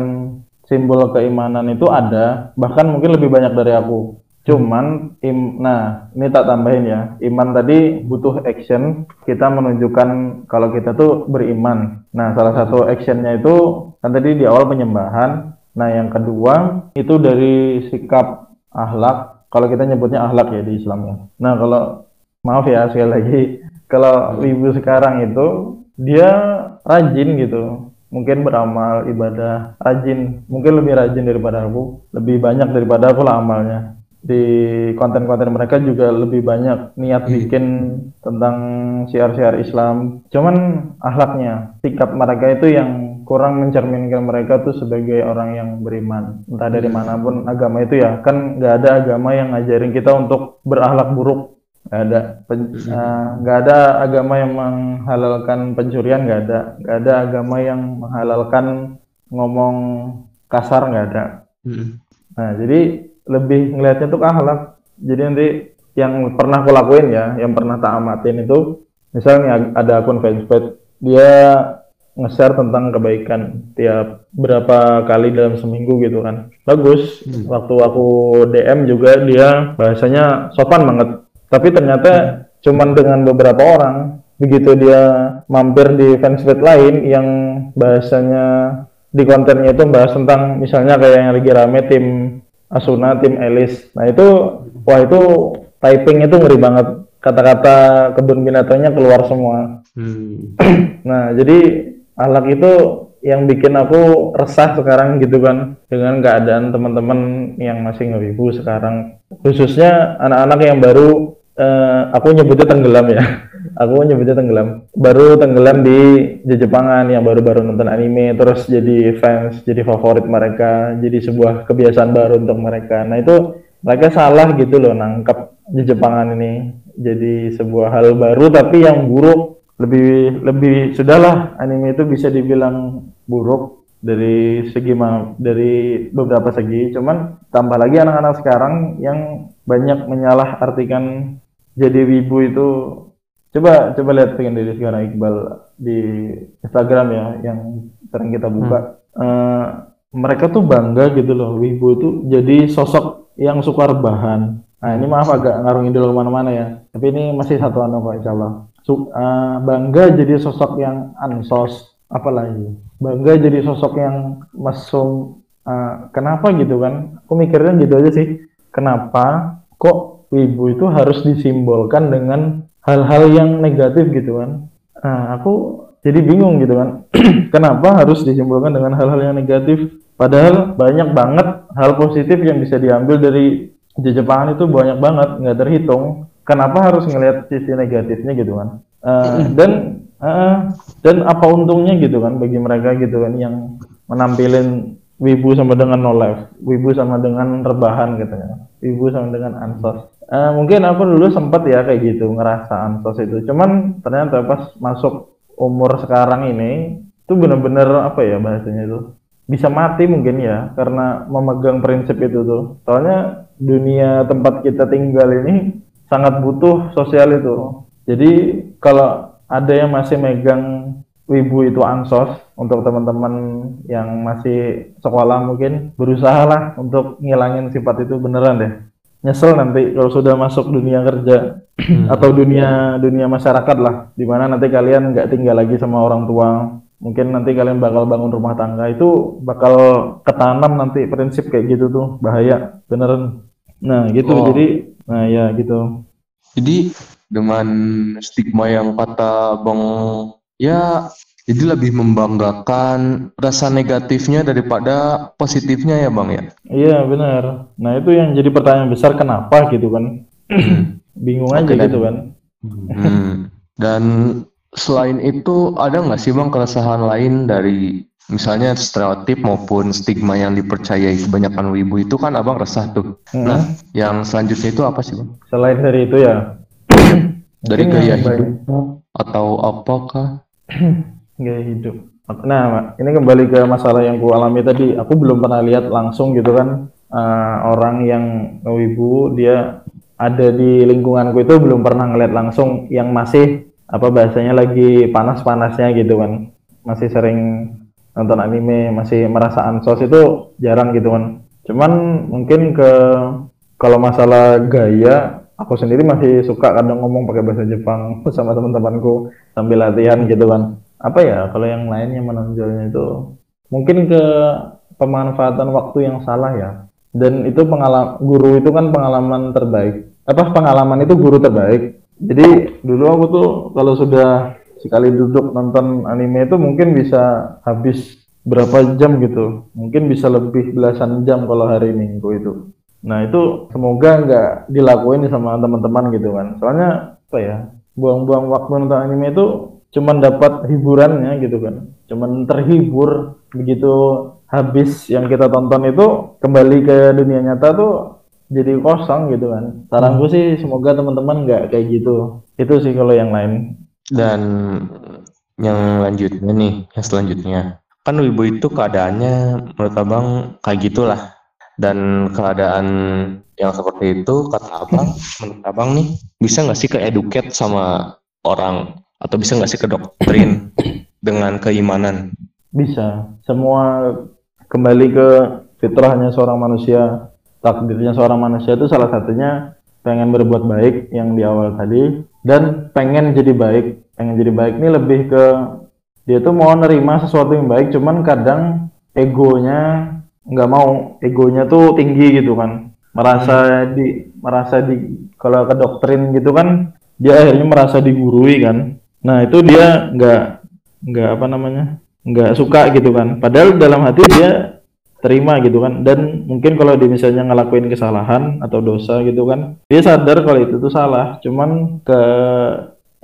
simbol 0.63 1.12
keimanan 1.12 1.73
itu 1.73 1.89
ada 1.91 2.55
bahkan 2.55 2.88
mungkin 2.88 3.17
lebih 3.19 3.27
banyak 3.27 3.51
dari 3.58 3.73
aku. 3.75 4.21
Cuman 4.45 5.17
im 5.25 5.58
nah 5.58 6.13
ini 6.13 6.29
tak 6.29 6.45
tambahin 6.45 6.86
ya 6.86 7.01
iman 7.17 7.49
tadi 7.49 8.05
butuh 8.05 8.45
action 8.45 9.10
kita 9.25 9.49
menunjukkan 9.49 10.10
kalau 10.45 10.69
kita 10.69 10.93
tuh 10.93 11.25
beriman. 11.25 12.05
Nah 12.13 12.38
salah 12.38 12.53
satu 12.53 12.86
actionnya 12.86 13.41
itu 13.41 13.55
kan 13.99 14.13
tadi 14.13 14.38
di 14.38 14.45
awal 14.45 14.69
penyembahan 14.69 15.58
nah 15.75 15.91
yang 15.91 16.08
kedua 16.08 16.88
itu 16.95 17.19
dari 17.19 17.84
sikap 17.91 18.55
akhlak 18.71 19.35
kalau 19.49 19.67
kita 19.71 19.84
nyebutnya 19.86 20.25
akhlak 20.25 20.53
ya 20.53 20.62
di 20.63 20.73
Islam 20.79 20.99
ya. 21.08 21.15
Nah 21.41 21.53
kalau 21.58 21.81
maaf 22.45 22.65
ya 22.69 22.88
sekali 22.91 23.10
lagi 23.10 23.39
kalau 23.89 24.41
ibu 24.41 24.69
sekarang 24.75 25.25
itu 25.31 25.47
dia 25.97 26.29
rajin 26.84 27.29
gitu. 27.39 27.63
Mungkin 28.13 28.47
beramal 28.47 29.10
ibadah 29.12 29.75
rajin. 29.81 30.45
Mungkin 30.47 30.71
lebih 30.79 30.93
rajin 30.95 31.25
daripada 31.25 31.65
aku 31.65 32.05
lebih 32.15 32.39
banyak 32.39 32.69
daripada 32.71 33.12
aku 33.12 33.21
lah 33.25 33.41
amalnya 33.41 33.95
di 34.26 34.44
konten-konten 34.98 35.54
mereka 35.54 35.78
juga 35.78 36.10
lebih 36.10 36.42
banyak 36.42 36.98
niat 36.98 37.30
bikin 37.30 37.66
tentang 38.26 38.56
siar-siar 39.14 39.62
Islam. 39.62 40.26
Cuman 40.34 40.56
akhlaknya 40.98 41.78
sikap 41.86 42.10
mereka 42.10 42.58
itu 42.58 42.74
yang 42.74 43.22
kurang 43.22 43.62
mencerminkan 43.62 44.26
mereka 44.26 44.66
tuh 44.66 44.74
sebagai 44.82 45.22
orang 45.22 45.50
yang 45.54 45.70
beriman. 45.86 46.42
Entah 46.50 46.74
dari 46.74 46.90
mana 46.90 47.22
pun 47.22 47.46
agama 47.46 47.86
itu 47.86 48.02
ya. 48.02 48.26
Kan 48.26 48.58
nggak 48.58 48.74
ada 48.82 48.90
agama 49.06 49.30
yang 49.38 49.54
ngajarin 49.54 49.94
kita 49.94 50.10
untuk 50.18 50.62
berakhlak 50.66 51.14
buruk. 51.14 51.62
Nggak 51.86 52.02
ada. 52.10 52.20
Pen- 52.50 52.74
eh, 52.82 53.26
nggak 53.46 53.58
ada 53.62 53.78
agama 54.10 54.34
yang 54.42 54.52
menghalalkan 54.58 55.60
pencurian 55.78 56.26
nggak 56.26 56.42
ada. 56.50 56.60
Nggak 56.82 56.98
ada 56.98 57.14
agama 57.30 57.56
yang 57.62 57.82
menghalalkan 58.02 58.66
ngomong 59.30 59.76
kasar 60.50 60.90
nggak 60.90 61.06
ada. 61.14 61.26
Nah 62.38 62.50
jadi 62.58 63.10
lebih 63.26 63.76
ngelihatnya 63.78 64.08
tuh 64.10 64.20
ke 64.22 64.28
akhlak 64.28 64.60
jadi 65.02 65.22
nanti 65.28 65.48
yang 65.96 66.36
pernah 66.36 66.62
aku 66.62 66.72
lakuin 66.76 67.08
ya 67.12 67.26
yang 67.40 67.56
pernah 67.56 67.80
tak 67.80 67.94
amatin 67.98 68.44
itu 68.44 68.84
misalnya 69.16 69.72
ada 69.74 70.04
akun 70.04 70.20
Facebook 70.20 70.84
dia 71.00 71.32
nge-share 72.16 72.56
tentang 72.56 72.96
kebaikan 72.96 73.72
tiap 73.76 74.32
berapa 74.32 75.04
kali 75.04 75.36
dalam 75.36 75.60
seminggu 75.60 76.00
gitu 76.00 76.24
kan. 76.24 76.48
Bagus. 76.64 77.28
Waktu 77.28 77.76
aku 77.76 78.08
DM 78.56 78.88
juga 78.88 79.20
dia 79.28 79.76
bahasanya 79.76 80.56
sopan 80.56 80.88
banget. 80.88 81.10
Tapi 81.52 81.68
ternyata 81.76 82.12
cuman 82.64 82.96
dengan 82.96 83.20
beberapa 83.28 83.62
orang 83.62 83.96
begitu 84.40 84.76
dia 84.76 85.32
mampir 85.48 85.96
di 85.96 86.20
fanspeed 86.20 86.60
lain 86.60 86.96
yang 87.08 87.28
bahasanya 87.76 88.46
di 89.16 89.24
kontennya 89.24 89.72
itu 89.72 89.84
bahas 89.88 90.12
tentang 90.12 90.60
misalnya 90.60 91.00
kayak 91.00 91.20
yang 91.24 91.32
lagi 91.32 91.52
rame 91.56 91.80
tim 91.88 92.06
Asuna, 92.76 93.16
tim 93.24 93.40
Elis. 93.40 93.88
Nah 93.96 94.12
itu 94.12 94.28
wah 94.84 95.00
itu 95.00 95.22
typing 95.80 96.28
itu 96.28 96.36
ngeri 96.36 96.58
banget. 96.60 96.88
Kata-kata 97.24 98.12
kebun 98.14 98.44
binatangnya 98.44 98.92
keluar 98.92 99.24
semua. 99.26 99.82
Hmm. 99.96 100.60
Nah, 101.06 101.38
jadi 101.38 101.86
ahlak 102.18 102.50
itu 102.50 102.72
yang 103.26 103.46
bikin 103.46 103.74
aku 103.74 104.34
resah 104.38 104.74
sekarang 104.78 105.22
gitu 105.22 105.38
kan 105.42 105.78
dengan 105.86 106.18
keadaan 106.22 106.74
teman-teman 106.74 107.20
yang 107.62 107.82
masih 107.82 108.14
ngewibu 108.14 108.54
sekarang 108.54 109.18
khususnya 109.42 110.14
anak-anak 110.22 110.60
yang 110.62 110.78
baru 110.78 111.35
eh, 111.56 112.02
aku 112.12 112.28
nyebutnya 112.36 112.68
tenggelam 112.68 113.08
ya. 113.12 113.24
Aku 113.82 114.08
nyebutnya 114.08 114.39
tenggelam. 114.39 114.88
Baru 114.96 115.36
tenggelam 115.36 115.84
di 115.84 116.00
Jepangan 116.56 117.12
yang 117.12 117.26
baru-baru 117.28 117.65
nonton 117.65 117.91
anime 117.91 118.32
terus 118.38 118.70
jadi 118.72 119.18
fans 119.20 119.65
jadi 119.68 119.84
favorit 119.84 120.24
mereka 120.24 120.96
jadi 121.02 121.20
sebuah 121.20 121.68
kebiasaan 121.68 122.15
baru 122.15 122.39
untuk 122.39 122.56
mereka. 122.56 123.04
Nah 123.04 123.20
itu 123.20 123.65
mereka 123.84 124.13
salah 124.13 124.54
gitu 124.56 124.80
loh 124.80 124.96
nangkap 124.96 125.58
Jepangan 125.76 126.38
ini 126.38 126.72
jadi 126.96 127.52
sebuah 127.58 127.89
hal 127.89 128.15
baru 128.15 128.48
tapi 128.54 128.86
yang 128.86 129.10
buruk 129.12 129.65
lebih 129.76 130.39
lebih 130.46 130.78
sudahlah 130.96 131.60
anime 131.60 131.91
itu 131.91 132.08
bisa 132.08 132.32
dibilang 132.32 133.10
buruk 133.28 133.84
dari 134.00 134.70
segi 134.70 134.94
dari 135.41 135.74
beberapa 136.13 136.54
segi. 136.54 136.94
Cuman 136.94 137.50
tambah 137.50 137.76
lagi 137.82 137.98
anak-anak 137.98 138.34
sekarang 138.39 138.74
yang 139.02 139.50
banyak 139.65 140.06
menyalah 140.06 140.62
artikan 140.62 141.36
jadi 141.76 142.00
wibu 142.08 142.36
itu 142.42 142.68
coba 143.52 143.92
coba 143.96 144.10
lihat 144.16 144.32
sendiri 144.36 144.76
sekarang 144.76 145.02
Iqbal 145.12 145.36
di 145.76 145.98
Instagram 146.64 147.08
ya 147.12 147.26
yang 147.52 147.60
sering 148.12 148.32
kita 148.32 148.48
buka. 148.48 149.00
Eh, 149.16 149.66
mereka 150.16 150.48
tuh 150.48 150.64
bangga 150.64 151.12
gitu 151.16 151.32
loh 151.36 151.60
wibu 151.60 152.00
itu 152.00 152.08
jadi 152.32 152.68
sosok 152.72 153.36
yang 153.36 153.60
suka 153.60 153.92
rebahan 153.92 154.64
nah 154.80 154.92
ini 154.96 155.08
maaf 155.08 155.28
agak 155.32 155.56
ngarung 155.66 155.88
idul 155.88 156.12
ke 156.12 156.14
mana-mana 156.16 156.50
ya 156.52 156.68
tapi 156.96 157.12
ini 157.12 157.36
masih 157.36 157.60
satu 157.60 157.84
anu 157.84 158.00
kok 158.00 158.24
insya 158.24 158.32
Allah. 158.32 158.72
Su- 158.88 159.12
eh, 159.12 159.56
bangga 159.68 160.16
jadi 160.16 160.40
sosok 160.40 160.80
yang 160.80 161.12
ansos 161.20 161.92
apalagi. 162.08 162.72
Bangga 163.04 163.36
jadi 163.36 163.60
sosok 163.68 164.00
yang 164.00 164.48
mesum. 164.56 165.44
Eh, 165.68 165.94
kenapa 166.16 166.56
gitu 166.56 166.80
kan? 166.80 167.20
Aku 167.28 167.36
mikirnya 167.36 167.76
gitu 167.84 168.00
aja 168.00 168.10
sih. 168.16 168.48
Kenapa 168.72 169.60
kok 169.76 170.14
wibu 170.36 170.76
itu 170.76 170.86
harus 170.91 171.24
disimbolkan 171.24 172.12
dengan 172.12 172.67
hal-hal 172.84 173.32
yang 173.32 173.63
negatif 173.63 174.12
gitu 174.12 174.43
kan. 174.43 174.67
Nah, 175.00 175.39
aku 175.39 175.54
jadi 176.04 176.19
bingung 176.19 176.60
gitu 176.60 176.76
kan. 176.76 176.89
Kenapa 177.56 177.95
harus 178.04 178.28
disimbolkan 178.28 178.76
dengan 178.76 179.00
hal-hal 179.00 179.32
yang 179.32 179.36
negatif? 179.39 179.95
Padahal 180.19 180.76
banyak 180.76 181.15
banget 181.15 181.48
hal 181.71 181.91
positif 181.95 182.38
yang 182.43 182.60
bisa 182.60 182.76
diambil 182.76 183.19
dari 183.19 183.71
Jepangan 183.95 184.60
itu 184.60 184.67
banyak 184.67 185.00
banget 185.00 185.30
nggak 185.39 185.56
terhitung. 185.56 186.28
Kenapa 186.43 186.84
harus 186.91 187.08
ngelihat 187.08 187.48
sisi 187.48 187.71
negatifnya 187.71 188.36
gitu 188.36 188.60
kan? 188.60 188.84
Eh, 189.06 189.39
dan 189.56 189.71
eh, 190.19 190.56
dan 191.00 191.15
apa 191.24 191.45
untungnya 191.48 191.95
gitu 192.02 192.19
kan 192.19 192.41
bagi 192.41 192.60
mereka 192.60 192.91
gitu 193.00 193.24
kan 193.24 193.39
yang 193.39 193.78
menampilin 194.12 195.00
wibu 195.21 195.56
sama 195.56 195.78
dengan 195.78 196.00
no 196.02 196.12
life 196.17 196.52
wibu 196.60 196.91
sama 196.91 197.21
dengan 197.21 197.63
rebahan 197.63 198.19
katanya 198.19 198.67
wibu 198.84 199.08
sama 199.13 199.32
dengan 199.32 199.54
ansos 199.62 200.12
Eh, 200.26 200.52
mungkin 200.58 200.82
aku 200.82 201.06
dulu 201.06 201.30
sempat 201.30 201.62
ya 201.70 201.86
kayak 201.86 202.02
gitu 202.02 202.26
ngerasa 202.34 202.74
ansos 202.74 203.22
itu. 203.22 203.46
Cuman 203.46 204.02
ternyata 204.02 204.42
pas 204.42 204.74
masuk 204.82 205.38
umur 205.54 206.02
sekarang 206.02 206.50
ini 206.50 206.98
itu 206.98 207.34
bener-bener 207.38 207.86
apa 208.02 208.26
ya 208.26 208.42
bahasanya 208.42 208.90
itu? 208.90 209.00
Bisa 209.46 209.70
mati 209.70 210.10
mungkin 210.10 210.42
ya 210.42 210.74
karena 210.74 211.30
memegang 211.30 211.86
prinsip 211.86 212.18
itu 212.18 212.42
tuh. 212.42 212.82
Soalnya 212.90 213.46
dunia 213.62 214.26
tempat 214.26 214.66
kita 214.66 214.90
tinggal 214.90 215.30
ini 215.46 215.78
sangat 216.10 216.42
butuh 216.42 216.90
sosial 216.98 217.30
itu. 217.38 217.86
Jadi 218.10 218.32
kalau 218.82 219.38
ada 219.46 219.74
yang 219.78 219.94
masih 219.94 220.18
megang 220.18 220.96
wibu 221.30 221.70
itu 221.70 221.86
ansos 221.86 222.34
untuk 222.58 222.82
teman-teman 222.82 223.34
yang 223.86 224.26
masih 224.26 224.90
sekolah 225.06 225.42
mungkin 225.46 225.94
berusahalah 225.98 226.78
untuk 226.82 227.22
ngilangin 227.22 227.70
sifat 227.70 228.10
itu 228.10 228.18
beneran 228.18 228.62
deh 228.62 228.74
nyesel 229.26 229.58
nanti 229.58 229.98
kalau 229.98 230.14
sudah 230.14 230.38
masuk 230.38 230.70
dunia 230.70 231.02
kerja 231.02 231.66
Hmm. 231.76 232.08
atau 232.08 232.32
dunia 232.32 232.96
dunia 233.04 233.28
masyarakat 233.28 233.78
lah, 233.84 234.08
di 234.16 234.24
mana 234.24 234.48
nanti 234.48 234.72
kalian 234.72 235.12
nggak 235.12 235.28
tinggal 235.28 235.60
lagi 235.60 235.76
sama 235.76 236.08
orang 236.08 236.24
tua, 236.24 236.72
mungkin 237.04 237.36
nanti 237.36 237.52
kalian 237.52 237.84
bakal 237.84 238.08
bangun 238.08 238.32
rumah 238.32 238.56
tangga 238.56 238.88
itu 238.88 239.44
bakal 239.44 239.76
ketanam 240.24 240.80
nanti 240.80 241.04
prinsip 241.04 241.52
kayak 241.52 241.76
gitu 241.76 241.92
tuh 241.92 242.16
bahaya 242.24 242.80
beneran. 242.88 243.44
Nah 243.84 244.08
gitu 244.16 244.32
Oh. 244.32 244.48
jadi, 244.56 244.96
nah 245.04 245.28
ya 245.28 245.52
gitu. 245.52 246.08
Jadi 246.56 246.96
dengan 247.28 247.68
stigma 248.24 248.72
yang 248.72 248.96
kata 248.96 249.60
Bang 249.60 249.84
ya 250.56 251.12
jadi 251.45 251.77
lebih 251.77 251.93
membanggakan 251.93 253.29
rasa 253.38 253.69
negatifnya 253.69 254.41
daripada 254.41 255.29
positifnya 255.38 256.01
ya 256.01 256.10
Bang 256.10 256.34
ya. 256.34 256.43
Iya 256.65 257.05
benar. 257.05 257.69
Nah 257.77 258.01
itu 258.01 258.17
yang 258.17 258.34
jadi 258.34 258.49
pertanyaan 258.49 258.89
besar 258.89 259.13
kenapa 259.13 259.69
gitu 259.69 259.93
kan? 259.93 260.25
Bingung 261.13 261.53
aja 261.53 261.69
Oke, 261.69 261.77
dan- 261.77 261.86
gitu 261.86 261.99
kan? 262.01 262.15
Hmm. 262.65 263.31
Dan 263.77 264.03
selain 264.73 265.21
itu 265.21 265.77
ada 265.77 266.01
nggak 266.01 266.17
sih 266.17 266.34
Bang 266.34 266.49
keresahan 266.49 267.05
lain 267.05 267.45
dari 267.45 268.01
misalnya 268.25 268.73
stereotip 268.73 269.38
maupun 269.38 269.93
stigma 269.93 270.34
yang 270.34 270.58
dipercayai 270.58 271.29
kebanyakan 271.29 271.69
wibu 271.77 272.01
itu 272.01 272.17
kan 272.17 272.34
Abang 272.34 272.58
resah 272.58 272.89
tuh. 272.89 273.21
Hmm. 273.29 273.45
Nah, 273.45 273.62
yang 273.93 274.25
selanjutnya 274.25 274.73
itu 274.73 274.81
apa 274.81 275.05
sih 275.05 275.13
Bang? 275.13 275.29
Selain 275.53 275.77
dari 275.77 276.10
itu 276.10 276.17
ya, 276.25 276.58
Dari 277.65 277.86
gaya 277.86 278.17
hidup 278.17 278.65
atau 279.13 279.45
apakah? 279.62 280.41
gaya 281.39 281.62
hidup. 281.63 281.95
Nah, 282.26 282.98
ini 282.98 283.10
kembali 283.13 283.54
ke 283.54 283.60
masalah 283.69 284.02
yang 284.02 284.17
ku 284.17 284.34
alami 284.34 284.65
tadi. 284.65 284.98
Aku 284.98 285.13
belum 285.13 285.45
pernah 285.45 285.62
lihat 285.62 285.86
langsung 285.93 286.34
gitu 286.34 286.58
kan 286.58 286.89
eh, 287.13 287.56
orang 287.69 287.95
yang 288.10 288.24
wibu 288.65 289.38
dia 289.38 289.86
ada 290.17 290.48
di 290.50 290.82
lingkunganku 290.89 291.43
itu 291.43 291.60
belum 291.62 291.86
pernah 291.86 292.10
ngeliat 292.10 292.34
langsung 292.34 292.89
yang 292.89 293.13
masih 293.13 293.69
apa 293.86 294.10
bahasanya 294.10 294.58
lagi 294.58 295.06
panas-panasnya 295.13 295.93
gitu 295.93 296.17
kan. 296.17 296.50
Masih 296.82 297.13
sering 297.13 297.69
nonton 298.17 298.39
anime, 298.41 298.89
masih 298.89 299.30
merasa 299.30 299.62
ansos 299.69 300.02
itu 300.02 300.56
jarang 300.58 300.98
gitu 300.98 301.13
kan. 301.13 301.45
Cuman 301.69 301.91
mungkin 302.32 302.74
ke 302.74 302.91
kalau 303.78 304.02
masalah 304.02 304.58
gaya 304.65 305.45
aku 305.60 305.80
sendiri 305.80 306.02
masih 306.04 306.43
suka 306.43 306.74
kadang 306.74 307.00
ngomong 307.00 307.28
pakai 307.28 307.43
bahasa 307.43 307.63
Jepang 307.67 308.19
sama 308.36 308.58
teman-temanku 308.58 309.30
sambil 309.56 309.88
latihan 309.88 310.26
gitu 310.26 310.48
kan 310.48 310.85
apa 311.06 311.20
ya 311.22 311.39
kalau 311.54 311.70
yang 311.70 311.86
lain 311.86 312.18
yang 312.18 312.26
menonjolnya 312.26 312.89
itu 312.89 313.38
mungkin 313.70 314.10
ke 314.10 314.24
pemanfaatan 314.98 315.70
waktu 315.70 315.98
yang 316.10 316.18
salah 316.26 316.52
ya. 316.58 316.72
Dan 317.15 317.48
itu 317.48 317.63
pengalaman 317.63 318.20
guru 318.20 318.60
itu 318.60 318.70
kan 318.76 318.91
pengalaman 318.91 319.56
terbaik. 319.56 320.12
Apa 320.28 320.52
pengalaman 320.52 321.08
itu 321.08 321.15
guru 321.15 321.39
terbaik. 321.39 322.04
Jadi 322.20 322.80
dulu 322.84 323.06
aku 323.08 323.26
tuh 323.32 323.48
kalau 323.72 323.94
sudah 323.96 324.30
sekali 324.84 325.15
duduk 325.15 325.56
nonton 325.56 326.04
anime 326.12 326.44
itu 326.44 326.56
mungkin 326.60 326.91
bisa 326.91 327.56
habis 327.63 328.20
berapa 328.44 329.00
jam 329.00 329.15
gitu. 329.24 329.72
Mungkin 329.72 330.12
bisa 330.12 330.28
lebih 330.28 330.76
belasan 330.76 331.24
jam 331.24 331.48
kalau 331.48 331.72
hari 331.72 331.96
minggu 331.96 332.30
itu. 332.36 332.52
Nah 333.06 333.24
itu 333.24 333.72
semoga 333.72 334.20
nggak 334.20 334.50
dilakuin 334.68 335.24
sama 335.32 335.56
teman-teman 335.56 336.12
gitu 336.12 336.36
kan. 336.36 336.48
Soalnya 336.60 336.89
apa 337.15 337.38
ya 337.39 337.56
buang-buang 337.96 338.52
waktu 338.52 338.72
nonton 338.76 339.00
anime 339.00 339.32
itu 339.32 339.46
cuman 339.95 340.19
dapat 340.19 340.67
hiburannya 340.67 341.39
gitu 341.39 341.63
kan. 341.63 341.95
Cuman 342.12 342.43
terhibur 342.43 343.39
begitu 343.49 343.93
habis 344.51 345.08
yang 345.08 345.31
kita 345.31 345.47
tonton 345.47 345.88
itu 345.88 346.38
kembali 346.43 346.77
ke 346.84 346.97
dunia 347.15 347.39
nyata 347.41 347.71
tuh 347.71 347.93
jadi 348.51 348.77
kosong 348.84 349.31
gitu 349.31 349.49
kan. 349.49 349.88
Saranku 349.88 350.27
sih 350.27 350.60
semoga 350.60 350.93
teman-teman 350.93 351.47
nggak 351.47 351.71
kayak 351.71 351.86
gitu. 351.89 352.43
Itu 352.60 352.84
sih 352.84 352.91
kalau 352.91 353.15
yang 353.15 353.31
lain. 353.31 353.79
Dan 354.05 354.41
yang 355.58 356.03
lanjutnya 356.03 356.51
nih, 356.51 356.86
yang 356.91 357.05
selanjutnya. 357.05 357.62
Kan 358.05 358.21
wibu 358.21 358.45
itu 358.45 358.69
keadaannya 358.69 359.34
menurut 359.73 359.95
Abang 359.97 360.27
kayak 360.62 360.91
gitulah. 360.91 361.21
Dan 361.75 362.29
keadaan 362.31 362.88
yang 363.60 363.71
seperti 363.73 364.21
itu 364.21 364.47
kata 364.51 364.88
Abang, 364.88 365.08
menurut 365.41 365.63
Abang 365.65 365.89
nih, 365.95 366.08
bisa 366.38 366.62
nggak 366.63 366.79
sih 366.79 366.88
ke 366.91 366.99
educate 367.01 367.49
sama 367.51 368.15
orang 368.45 369.05
atau 369.21 369.36
bisa 369.39 369.56
nggak 369.56 369.69
sih 369.71 369.80
ke 369.80 369.88
doktrin 369.88 370.71
dengan 371.19 371.58
keimanan? 371.58 372.36
bisa. 372.75 373.32
Semua 373.47 374.12
kembali 374.67 375.08
ke 375.15 375.28
fitrahnya 375.80 376.36
seorang 376.36 376.60
manusia 376.60 377.32
takdirnya 377.63 378.12
seorang 378.12 378.38
manusia 378.38 378.75
itu 378.75 378.86
salah 378.91 379.10
satunya 379.10 379.73
pengen 380.06 380.30
berbuat 380.30 380.69
baik 380.69 380.95
yang 381.15 381.34
di 381.34 381.41
awal 381.41 381.73
tadi 381.80 382.21
dan 382.43 382.91
pengen 382.91 383.32
jadi 383.32 383.56
baik. 383.56 383.86
Pengen 384.19 384.36
jadi 384.36 384.51
baik 384.51 384.73
ini 384.84 384.89
lebih 384.91 385.19
ke 385.32 385.43
dia 386.28 386.43
tuh 386.43 386.51
mau 386.51 386.75
nerima 386.75 387.23
sesuatu 387.23 387.56
yang 387.56 387.71
baik 387.71 387.95
cuman 387.95 388.21
kadang 388.28 388.91
egonya 389.15 390.12
nggak 390.43 390.69
mau. 390.69 391.17
Egonya 391.23 391.63
tuh 391.65 391.95
tinggi 391.95 392.43
gitu 392.43 392.60
kan. 392.60 392.91
Merasa 393.15 393.88
di 393.95 394.36
merasa 394.43 394.84
di 394.84 394.99
kalau 395.39 395.63
ke 395.63 395.73
doktrin 395.80 396.36
gitu 396.36 396.51
kan 396.51 396.91
dia 397.15 397.39
akhirnya 397.39 397.63
merasa 397.63 398.04
digurui 398.04 398.60
kan 398.60 398.99
nah 399.26 399.42
itu 399.42 399.66
dia 399.66 400.14
nggak 400.14 400.42
nggak 401.02 401.30
apa 401.34 401.46
namanya 401.50 401.86
nggak 402.26 402.58
suka 402.58 402.90
gitu 402.94 403.14
kan. 403.14 403.38
Padahal 403.42 403.78
dalam 403.78 404.02
hati 404.06 404.22
dia 404.30 404.82
terima 405.22 405.58
gitu 405.62 405.82
kan. 405.82 406.02
Dan 406.02 406.46
mungkin 406.50 406.78
kalau 406.78 406.98
dia 406.98 407.10
misalnya 407.10 407.46
ngelakuin 407.46 407.90
kesalahan 407.90 408.62
atau 408.62 408.82
dosa 408.82 409.22
gitu 409.26 409.50
kan 409.50 409.82
dia 409.90 410.02
sadar 410.02 410.42
kalau 410.42 410.60
itu 410.62 410.78
tuh 410.82 410.94
salah. 410.94 411.38
Cuman 411.42 412.02
ke 412.02 412.22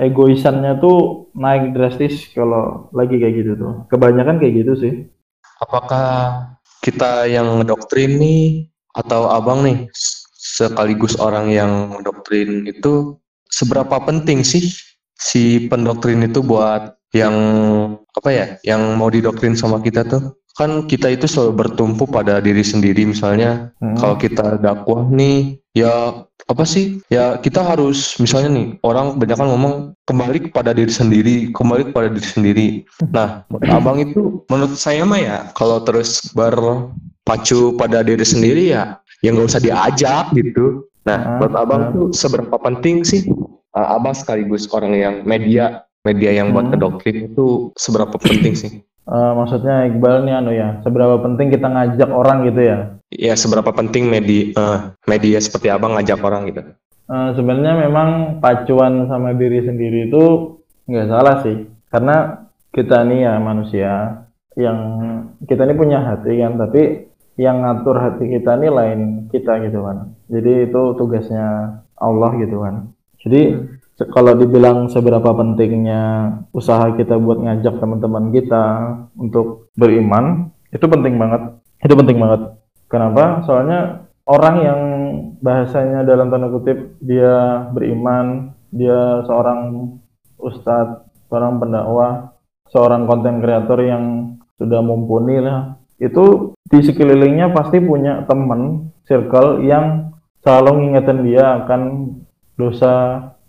egoisannya 0.01 0.81
tuh 0.81 1.29
naik 1.37 1.77
drastis 1.77 2.29
kalau 2.33 2.89
lagi 2.93 3.17
kayak 3.17 3.35
gitu 3.41 3.51
tuh. 3.57 3.73
Kebanyakan 3.89 4.37
kayak 4.37 4.65
gitu 4.65 4.73
sih. 4.77 4.93
Apakah 5.61 6.09
kita 6.81 7.29
yang 7.29 7.61
ngedoktrin 7.61 8.17
nih 8.17 8.65
atau 8.97 9.29
abang 9.29 9.61
nih 9.61 9.85
sekaligus 10.41 11.15
orang 11.21 11.53
yang 11.53 11.71
mendoktrin 11.93 12.65
itu 12.65 13.15
seberapa 13.47 14.01
penting 14.01 14.41
sih 14.41 14.73
si 15.21 15.69
pendoktrin 15.69 16.25
itu 16.25 16.41
buat 16.41 16.97
yang 17.13 17.35
apa 18.17 18.29
ya 18.33 18.45
yang 18.65 18.97
mau 18.97 19.13
didoktrin 19.13 19.53
sama 19.53 19.77
kita 19.79 20.01
tuh. 20.03 20.33
Kan 20.59 20.83
kita 20.83 21.07
itu 21.07 21.31
selalu 21.31 21.63
bertumpu 21.63 22.03
pada 22.03 22.43
diri 22.43 22.59
sendiri. 22.59 23.07
Misalnya 23.07 23.71
Hmm. 23.79 23.95
kalau 23.95 24.15
kita 24.19 24.59
dakwah 24.59 25.07
nih 25.07 25.61
ya 25.71 26.25
apa 26.49 26.63
sih? 26.67 26.99
Ya 27.07 27.39
kita 27.39 27.63
harus 27.63 28.19
misalnya 28.19 28.49
nih 28.51 28.67
orang 28.83 29.15
kebanyakan 29.15 29.47
ngomong 29.47 29.73
kembali 30.03 30.51
kepada 30.51 30.75
diri 30.75 30.91
sendiri 30.91 31.35
kembali 31.55 31.93
kepada 31.93 32.11
diri 32.11 32.27
sendiri. 32.27 32.67
Nah 33.15 33.47
abang 33.75 34.03
itu 34.03 34.43
menurut 34.51 34.75
saya 34.75 35.07
mah 35.07 35.21
ya 35.23 35.37
kalau 35.55 35.79
terus 35.87 36.19
berpacu 36.35 37.75
pada 37.79 38.03
diri 38.03 38.25
sendiri 38.25 38.75
ya 38.75 38.99
ya 39.23 39.29
nggak 39.31 39.47
usah 39.55 39.63
diajak 39.63 40.35
gitu. 40.35 40.83
Nah 41.07 41.17
Ah, 41.17 41.31
menurut 41.39 41.55
abang 41.57 41.81
ah. 41.81 41.89
tuh 41.95 42.07
seberapa 42.13 42.55
penting 42.59 43.01
sih 43.07 43.25
uh, 43.75 43.95
abang 43.95 44.15
sekaligus 44.15 44.67
orang 44.71 44.93
yang 44.95 45.15
media 45.23 45.87
media 46.01 46.33
yang 46.33 46.49
buat 46.53 46.69
Hmm. 46.69 46.73
kedoktrin 46.77 47.29
itu 47.29 47.69
seberapa 47.77 48.17
penting 48.17 48.53
sih? 48.57 48.71
Eh, 49.01 49.31
maksudnya 49.33 49.89
Iqbal 49.89 50.23
nih 50.25 50.33
anu 50.37 50.51
ya 50.53 50.77
seberapa 50.85 51.17
penting 51.25 51.49
kita 51.49 51.67
ngajak 51.67 52.09
orang 52.09 52.45
gitu 52.45 52.61
ya? 52.61 52.77
Ya 53.11 53.33
seberapa 53.33 53.69
penting 53.73 54.07
media 54.07 54.53
eh, 54.53 54.77
media 55.09 55.37
seperti 55.41 55.67
abang 55.73 55.97
ngajak 55.97 56.21
orang 56.21 56.49
gitu? 56.49 56.61
Eh, 57.11 57.29
sebenarnya 57.37 57.89
memang 57.89 58.39
pacuan 58.39 59.09
sama 59.09 59.33
diri 59.33 59.65
sendiri 59.65 60.09
itu 60.09 60.55
nggak 60.85 61.09
salah 61.09 61.35
sih 61.45 61.65
karena 61.89 62.47
kita 62.71 63.03
nih 63.03 63.19
ya 63.25 63.33
manusia 63.41 63.91
yang 64.55 64.77
kita 65.45 65.65
ini 65.65 65.75
punya 65.75 65.99
hati 66.01 66.31
kan 66.39 66.55
tapi 66.57 66.81
yang 67.39 67.63
ngatur 67.65 67.97
hati 67.97 68.25
kita 68.25 68.57
ini 68.57 68.69
lain 68.69 68.99
kita 69.33 69.59
gitu 69.65 69.81
kan. 69.81 70.13
Jadi 70.29 70.71
itu 70.71 70.81
tugasnya 70.95 71.77
Allah 71.99 72.31
gitu 72.41 72.63
kan 72.63 72.89
jadi 73.25 73.69
se- 73.97 74.09
kalau 74.09 74.33
dibilang 74.33 74.89
seberapa 74.89 75.29
pentingnya 75.33 76.01
usaha 76.51 76.89
kita 76.97 77.17
buat 77.21 77.37
ngajak 77.41 77.77
teman-teman 77.77 78.33
kita 78.33 78.63
untuk 79.13 79.69
beriman 79.77 80.49
itu 80.71 80.85
penting 80.87 81.19
banget. 81.19 81.41
Itu 81.83 81.93
penting 81.99 82.17
banget. 82.17 82.41
Kenapa? 82.87 83.43
Soalnya 83.43 84.07
orang 84.23 84.55
yang 84.63 84.81
bahasanya 85.43 86.07
dalam 86.07 86.31
tanda 86.31 86.47
kutip 86.47 86.95
dia 87.03 87.67
beriman, 87.71 88.55
dia 88.71 89.25
seorang 89.27 89.91
ustadz, 90.39 91.03
seorang 91.27 91.59
pendakwah, 91.59 92.35
seorang 92.71 93.03
konten 93.03 93.43
kreator 93.43 93.79
yang 93.83 94.35
sudah 94.55 94.79
mumpuni 94.79 95.43
lah. 95.43 95.75
Itu 95.99 96.55
di 96.71 96.79
sekelilingnya 96.81 97.51
pasti 97.51 97.83
punya 97.83 98.23
teman, 98.25 98.93
circle 99.03 99.61
yang 99.67 100.15
selalu 100.41 100.87
ngingetin 100.87 101.19
dia 101.27 101.45
akan 101.61 101.81
dosa 102.61 102.93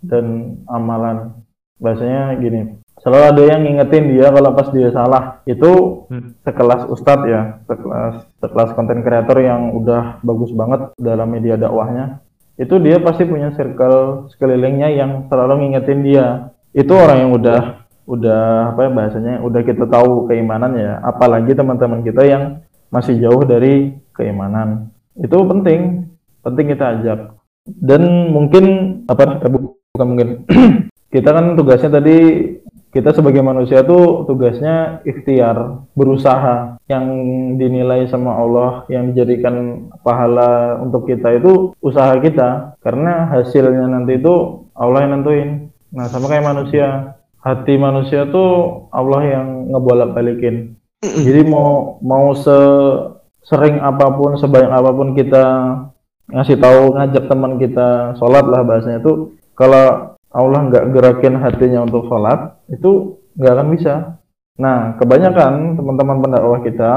dan 0.01 0.57
amalan. 0.65 1.37
Bahasanya 1.77 2.39
gini, 2.41 2.81
selalu 3.03 3.25
ada 3.29 3.43
yang 3.53 3.61
ngingetin 3.67 4.09
dia 4.15 4.31
kalau 4.33 4.57
pas 4.57 4.71
dia 4.73 4.89
salah. 4.95 5.43
Itu 5.45 6.05
sekelas 6.47 6.89
ustadz 6.89 7.29
ya, 7.29 7.61
sekelas 7.69 8.15
sekelas 8.41 8.71
konten 8.73 9.05
kreator 9.05 9.37
yang 9.43 9.77
udah 9.77 10.23
bagus 10.25 10.55
banget 10.55 10.95
dalam 10.97 11.29
media 11.29 11.59
dakwahnya, 11.61 12.23
itu 12.61 12.79
dia 12.79 13.01
pasti 13.03 13.27
punya 13.27 13.51
circle 13.57 14.31
sekelilingnya 14.31 14.89
yang 14.95 15.11
selalu 15.27 15.67
ngingetin 15.67 16.01
dia. 16.07 16.27
Itu 16.73 16.95
orang 16.97 17.29
yang 17.29 17.33
udah 17.37 17.61
udah 18.03 18.75
apa 18.75 18.81
ya 18.87 18.91
bahasanya 18.91 19.35
udah 19.43 19.61
kita 19.67 19.85
tahu 19.89 20.31
keimanan 20.31 20.73
ya. 20.79 21.03
Apalagi 21.03 21.53
teman-teman 21.57 22.07
kita 22.07 22.23
yang 22.23 22.63
masih 22.93 23.19
jauh 23.19 23.43
dari 23.43 23.99
keimanan. 24.15 24.93
Itu 25.19 25.43
penting, 25.49 26.13
penting 26.45 26.67
kita 26.77 26.85
ajak. 27.01 27.19
Dan 27.67 28.33
mungkin 28.35 28.65
apa 29.07 29.39
bukan 29.47 30.07
mungkin 30.07 30.29
kita 31.15 31.31
kan 31.31 31.55
tugasnya 31.55 32.01
tadi 32.01 32.17
kita 32.93 33.17
sebagai 33.17 33.41
manusia 33.41 33.81
tuh 33.81 34.29
tugasnya 34.29 35.01
ikhtiar, 35.09 35.89
berusaha. 35.97 36.77
Yang 36.93 37.07
dinilai 37.57 38.05
sama 38.13 38.37
Allah, 38.37 38.85
yang 38.93 39.17
dijadikan 39.17 39.89
pahala 40.05 40.77
untuk 40.85 41.09
kita 41.09 41.41
itu 41.41 41.73
usaha 41.81 42.13
kita. 42.21 42.77
Karena 42.85 43.33
hasilnya 43.33 43.89
nanti 43.89 44.21
itu 44.21 44.69
Allah 44.77 45.09
yang 45.09 45.13
nentuin. 45.17 45.51
Nah, 45.89 46.05
sama 46.13 46.29
kayak 46.29 46.53
manusia. 46.53 47.17
Hati 47.43 47.75
manusia 47.75 48.29
tuh 48.29 48.87
Allah 48.95 49.25
yang 49.25 49.73
ngebolak-balikin. 49.73 50.79
Jadi 51.03 51.43
mau 51.49 51.99
mau 51.99 52.31
se 52.39 52.55
sering 53.43 53.83
apa 53.83 54.07
pun, 54.15 54.39
sebanyak 54.39 54.71
apa 54.71 54.91
pun 54.95 55.19
kita 55.19 55.45
ngasih 56.31 56.59
tahu, 56.61 56.95
ngajak 56.95 57.25
teman 57.27 57.59
kita 57.59 58.19
sholat 58.21 58.45
lah 58.47 58.63
bahasanya 58.63 59.03
itu, 59.03 59.35
kalau 59.59 60.15
Allah 60.33 60.61
nggak 60.71 60.85
gerakin 60.95 61.41
hatinya 61.43 61.85
untuk 61.85 62.07
sholat, 62.07 62.61
itu 62.71 63.21
nggak 63.37 63.53
akan 63.53 63.69
bisa. 63.75 63.95
Nah, 64.61 64.97
kebanyakan 65.01 65.77
teman-teman 65.81 66.17
pendakwah 66.21 66.61
kita, 66.61 66.93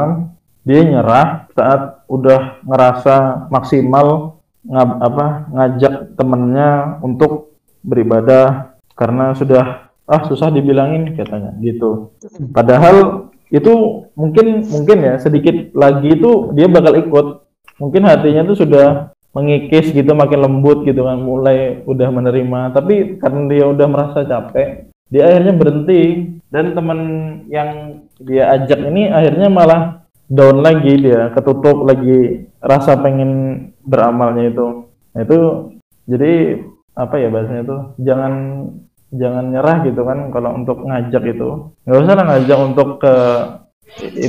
dia 0.65 0.81
nyerah 0.81 1.47
saat 1.53 2.03
udah 2.09 2.65
ngerasa 2.65 3.47
maksimal 3.53 4.41
ngab, 4.65 4.89
apa 4.97 5.25
ngajak 5.53 5.93
temennya 6.17 6.99
untuk 7.05 7.53
beribadah 7.85 8.75
karena 8.97 9.37
sudah 9.37 9.93
ah 10.09 10.21
susah 10.25 10.49
dibilangin 10.49 11.13
katanya 11.13 11.53
gitu. 11.61 12.17
Padahal 12.49 13.29
itu 13.53 14.05
mungkin 14.17 14.65
mungkin 14.65 14.97
ya 15.05 15.13
sedikit 15.21 15.73
lagi 15.77 16.17
itu 16.17 16.49
dia 16.57 16.65
bakal 16.65 16.97
ikut. 16.97 17.27
Mungkin 17.77 18.07
hatinya 18.07 18.41
tuh 18.47 18.57
sudah 18.57 19.14
mengikis 19.35 19.91
gitu 19.91 20.15
makin 20.15 20.39
lembut 20.47 20.87
gitu 20.87 21.03
kan 21.03 21.19
mulai 21.19 21.83
udah 21.83 22.07
menerima. 22.07 22.71
Tapi 22.71 23.19
karena 23.19 23.41
dia 23.51 23.65
udah 23.67 23.87
merasa 23.91 24.23
capek 24.23 24.95
dia 25.11 25.23
akhirnya 25.27 25.53
berhenti. 25.53 26.01
Dan 26.45 26.71
teman 26.71 26.99
yang 27.51 27.99
dia 28.15 28.47
ajak 28.55 28.79
ini 28.87 29.11
akhirnya 29.11 29.51
malah 29.51 30.07
down 30.31 30.63
lagi 30.63 30.93
dia 30.95 31.35
ketutup 31.35 31.83
lagi 31.83 32.47
rasa 32.63 32.95
pengen 32.95 33.31
beramalnya 33.83 34.55
itu. 34.55 34.87
Nah, 35.11 35.21
itu 35.25 35.39
jadi 36.07 36.63
apa 36.95 37.15
ya 37.19 37.27
bahasanya 37.27 37.63
itu 37.67 37.77
jangan 38.07 38.33
jangan 39.11 39.45
nyerah 39.51 39.77
gitu 39.83 40.01
kan 40.07 40.19
kalau 40.31 40.49
untuk 40.55 40.79
ngajak 40.87 41.23
itu. 41.27 41.49
Nggak 41.83 41.99
usah 42.07 42.15
lah 42.15 42.25
ngajak 42.31 42.59
untuk 42.61 42.89
ke 43.03 43.15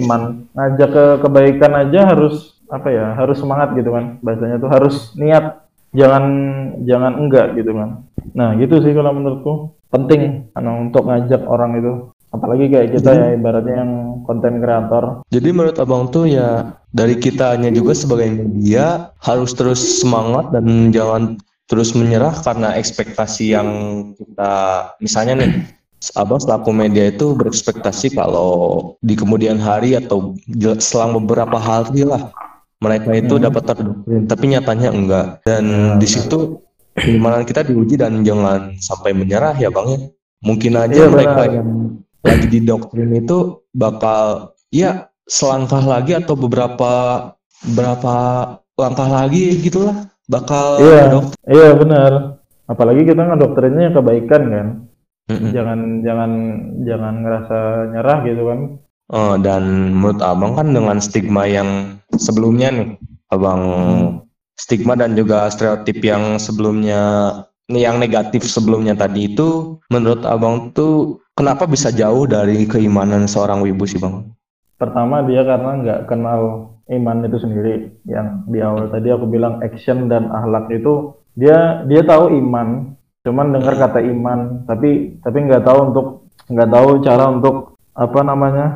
iman. 0.02 0.22
Ngajak 0.50 0.88
ke 0.90 1.04
kebaikan 1.22 1.72
aja 1.78 2.00
harus 2.10 2.55
apa 2.70 2.88
ya 2.90 3.14
harus 3.14 3.38
semangat 3.38 3.74
gitu 3.78 3.94
kan 3.94 4.18
bahasanya 4.22 4.56
tuh 4.58 4.70
harus 4.70 5.14
niat 5.14 5.66
jangan 5.94 6.24
jangan 6.84 7.12
enggak 7.16 7.56
gitu 7.56 7.72
kan. 7.72 8.04
Nah 8.34 8.58
gitu 8.58 8.82
sih 8.82 8.92
kalau 8.92 9.14
menurutku 9.14 9.52
penting 9.88 10.50
anu, 10.58 10.90
untuk 10.90 11.06
ngajak 11.06 11.46
orang 11.46 11.78
itu 11.78 11.92
apalagi 12.34 12.68
kayak 12.68 12.88
kita 12.98 13.10
ya 13.16 13.26
ibaratnya 13.38 13.86
yang 13.86 13.92
konten 14.26 14.58
kreator. 14.60 15.24
Jadi 15.30 15.48
menurut 15.54 15.78
abang 15.78 16.10
tuh 16.10 16.26
ya 16.28 16.76
dari 16.90 17.16
kitanya 17.16 17.70
juga 17.72 17.96
sebagai 17.96 18.28
media 18.28 19.14
harus 19.22 19.54
terus 19.54 20.02
semangat 20.02 20.52
dan 20.52 20.90
jangan 20.90 21.38
terus 21.66 21.94
menyerah 21.96 22.34
karena 22.44 22.74
ekspektasi 22.78 23.54
yang 23.56 23.68
kita 24.14 24.54
misalnya 25.02 25.34
nih 25.42 25.52
abang 26.14 26.38
selaku 26.38 26.70
media 26.70 27.10
itu 27.10 27.34
berekspektasi 27.34 28.14
kalau 28.14 28.94
di 29.02 29.18
kemudian 29.18 29.58
hari 29.58 29.98
atau 29.98 30.38
selang 30.78 31.18
beberapa 31.18 31.58
hari 31.58 32.06
lah 32.06 32.30
mereka 32.86 33.10
itu 33.18 33.34
hmm. 33.34 33.44
dapat 33.50 33.62
terdoktrin 33.66 34.22
tapi 34.30 34.44
nyatanya 34.54 34.88
enggak 34.94 35.26
dan 35.42 35.64
hmm. 35.66 35.98
di 35.98 36.06
situ 36.06 36.62
keimanan 36.94 37.42
kita 37.42 37.66
diuji 37.66 37.98
dan 37.98 38.22
jangan 38.22 38.78
sampai 38.78 39.10
menyerah 39.10 39.58
ya 39.58 39.68
bang 39.68 39.86
ya 39.90 40.00
mungkin 40.46 40.72
aja 40.78 40.94
ya, 40.94 41.10
mereka 41.10 41.40
benar. 41.42 41.56
yang 41.58 41.70
lagi 42.22 42.46
didoktrin 42.46 43.10
itu 43.18 43.38
bakal 43.74 44.54
ya 44.70 45.10
selangkah 45.26 45.82
lagi 45.82 46.14
atau 46.14 46.38
beberapa 46.38 46.92
berapa 47.74 48.14
langkah 48.78 49.08
lagi 49.10 49.58
gitulah 49.58 50.06
bakal 50.30 50.78
iya 50.78 51.02
iya 51.50 51.70
benar 51.74 52.38
apalagi 52.70 53.02
kita 53.02 53.22
ngedoktrinnya 53.26 53.90
kebaikan 53.90 54.42
kan 54.46 54.66
mm 55.26 55.34
-mm. 55.34 55.50
jangan 55.50 55.78
jangan 56.06 56.30
jangan 56.86 57.14
ngerasa 57.26 57.58
nyerah 57.90 58.18
gitu 58.22 58.44
kan 58.46 58.60
Oh, 59.06 59.38
dan 59.38 59.94
menurut 59.94 60.18
abang 60.18 60.58
kan 60.58 60.74
dengan 60.74 60.98
stigma 60.98 61.46
yang 61.46 61.95
sebelumnya 62.18 62.68
nih, 62.72 62.88
abang 63.30 63.62
stigma 64.56 64.96
dan 64.96 65.12
juga 65.12 65.48
stereotip 65.52 66.00
yang 66.00 66.40
sebelumnya 66.40 67.32
yang 67.66 67.98
negatif 67.98 68.46
sebelumnya 68.46 68.94
tadi 68.94 69.34
itu, 69.34 69.80
menurut 69.90 70.22
abang 70.22 70.70
tuh 70.70 71.18
kenapa 71.34 71.66
bisa 71.66 71.90
jauh 71.90 72.24
dari 72.24 72.64
keimanan 72.64 73.26
seorang 73.26 73.60
wibu 73.62 73.84
sih 73.84 73.98
bang? 73.98 74.22
Pertama 74.78 75.24
dia 75.26 75.42
karena 75.42 75.70
nggak 75.82 76.00
kenal 76.06 76.72
iman 76.86 77.26
itu 77.26 77.38
sendiri. 77.42 77.74
Yang 78.06 78.28
di 78.46 78.58
awal 78.62 78.86
tadi 78.92 79.08
aku 79.10 79.26
bilang 79.26 79.58
action 79.64 80.06
dan 80.06 80.30
ahlak 80.30 80.70
itu 80.70 81.16
dia 81.34 81.82
dia 81.90 82.06
tahu 82.06 82.32
iman, 82.32 82.94
cuman 83.26 83.46
dengar 83.56 83.74
kata 83.76 84.00
iman, 84.04 84.64
tapi 84.64 85.18
tapi 85.20 85.38
nggak 85.44 85.66
tahu 85.66 85.78
untuk 85.90 86.06
nggak 86.46 86.70
tahu 86.70 86.88
cara 87.02 87.24
untuk 87.28 87.56
apa 87.96 88.20
namanya 88.22 88.66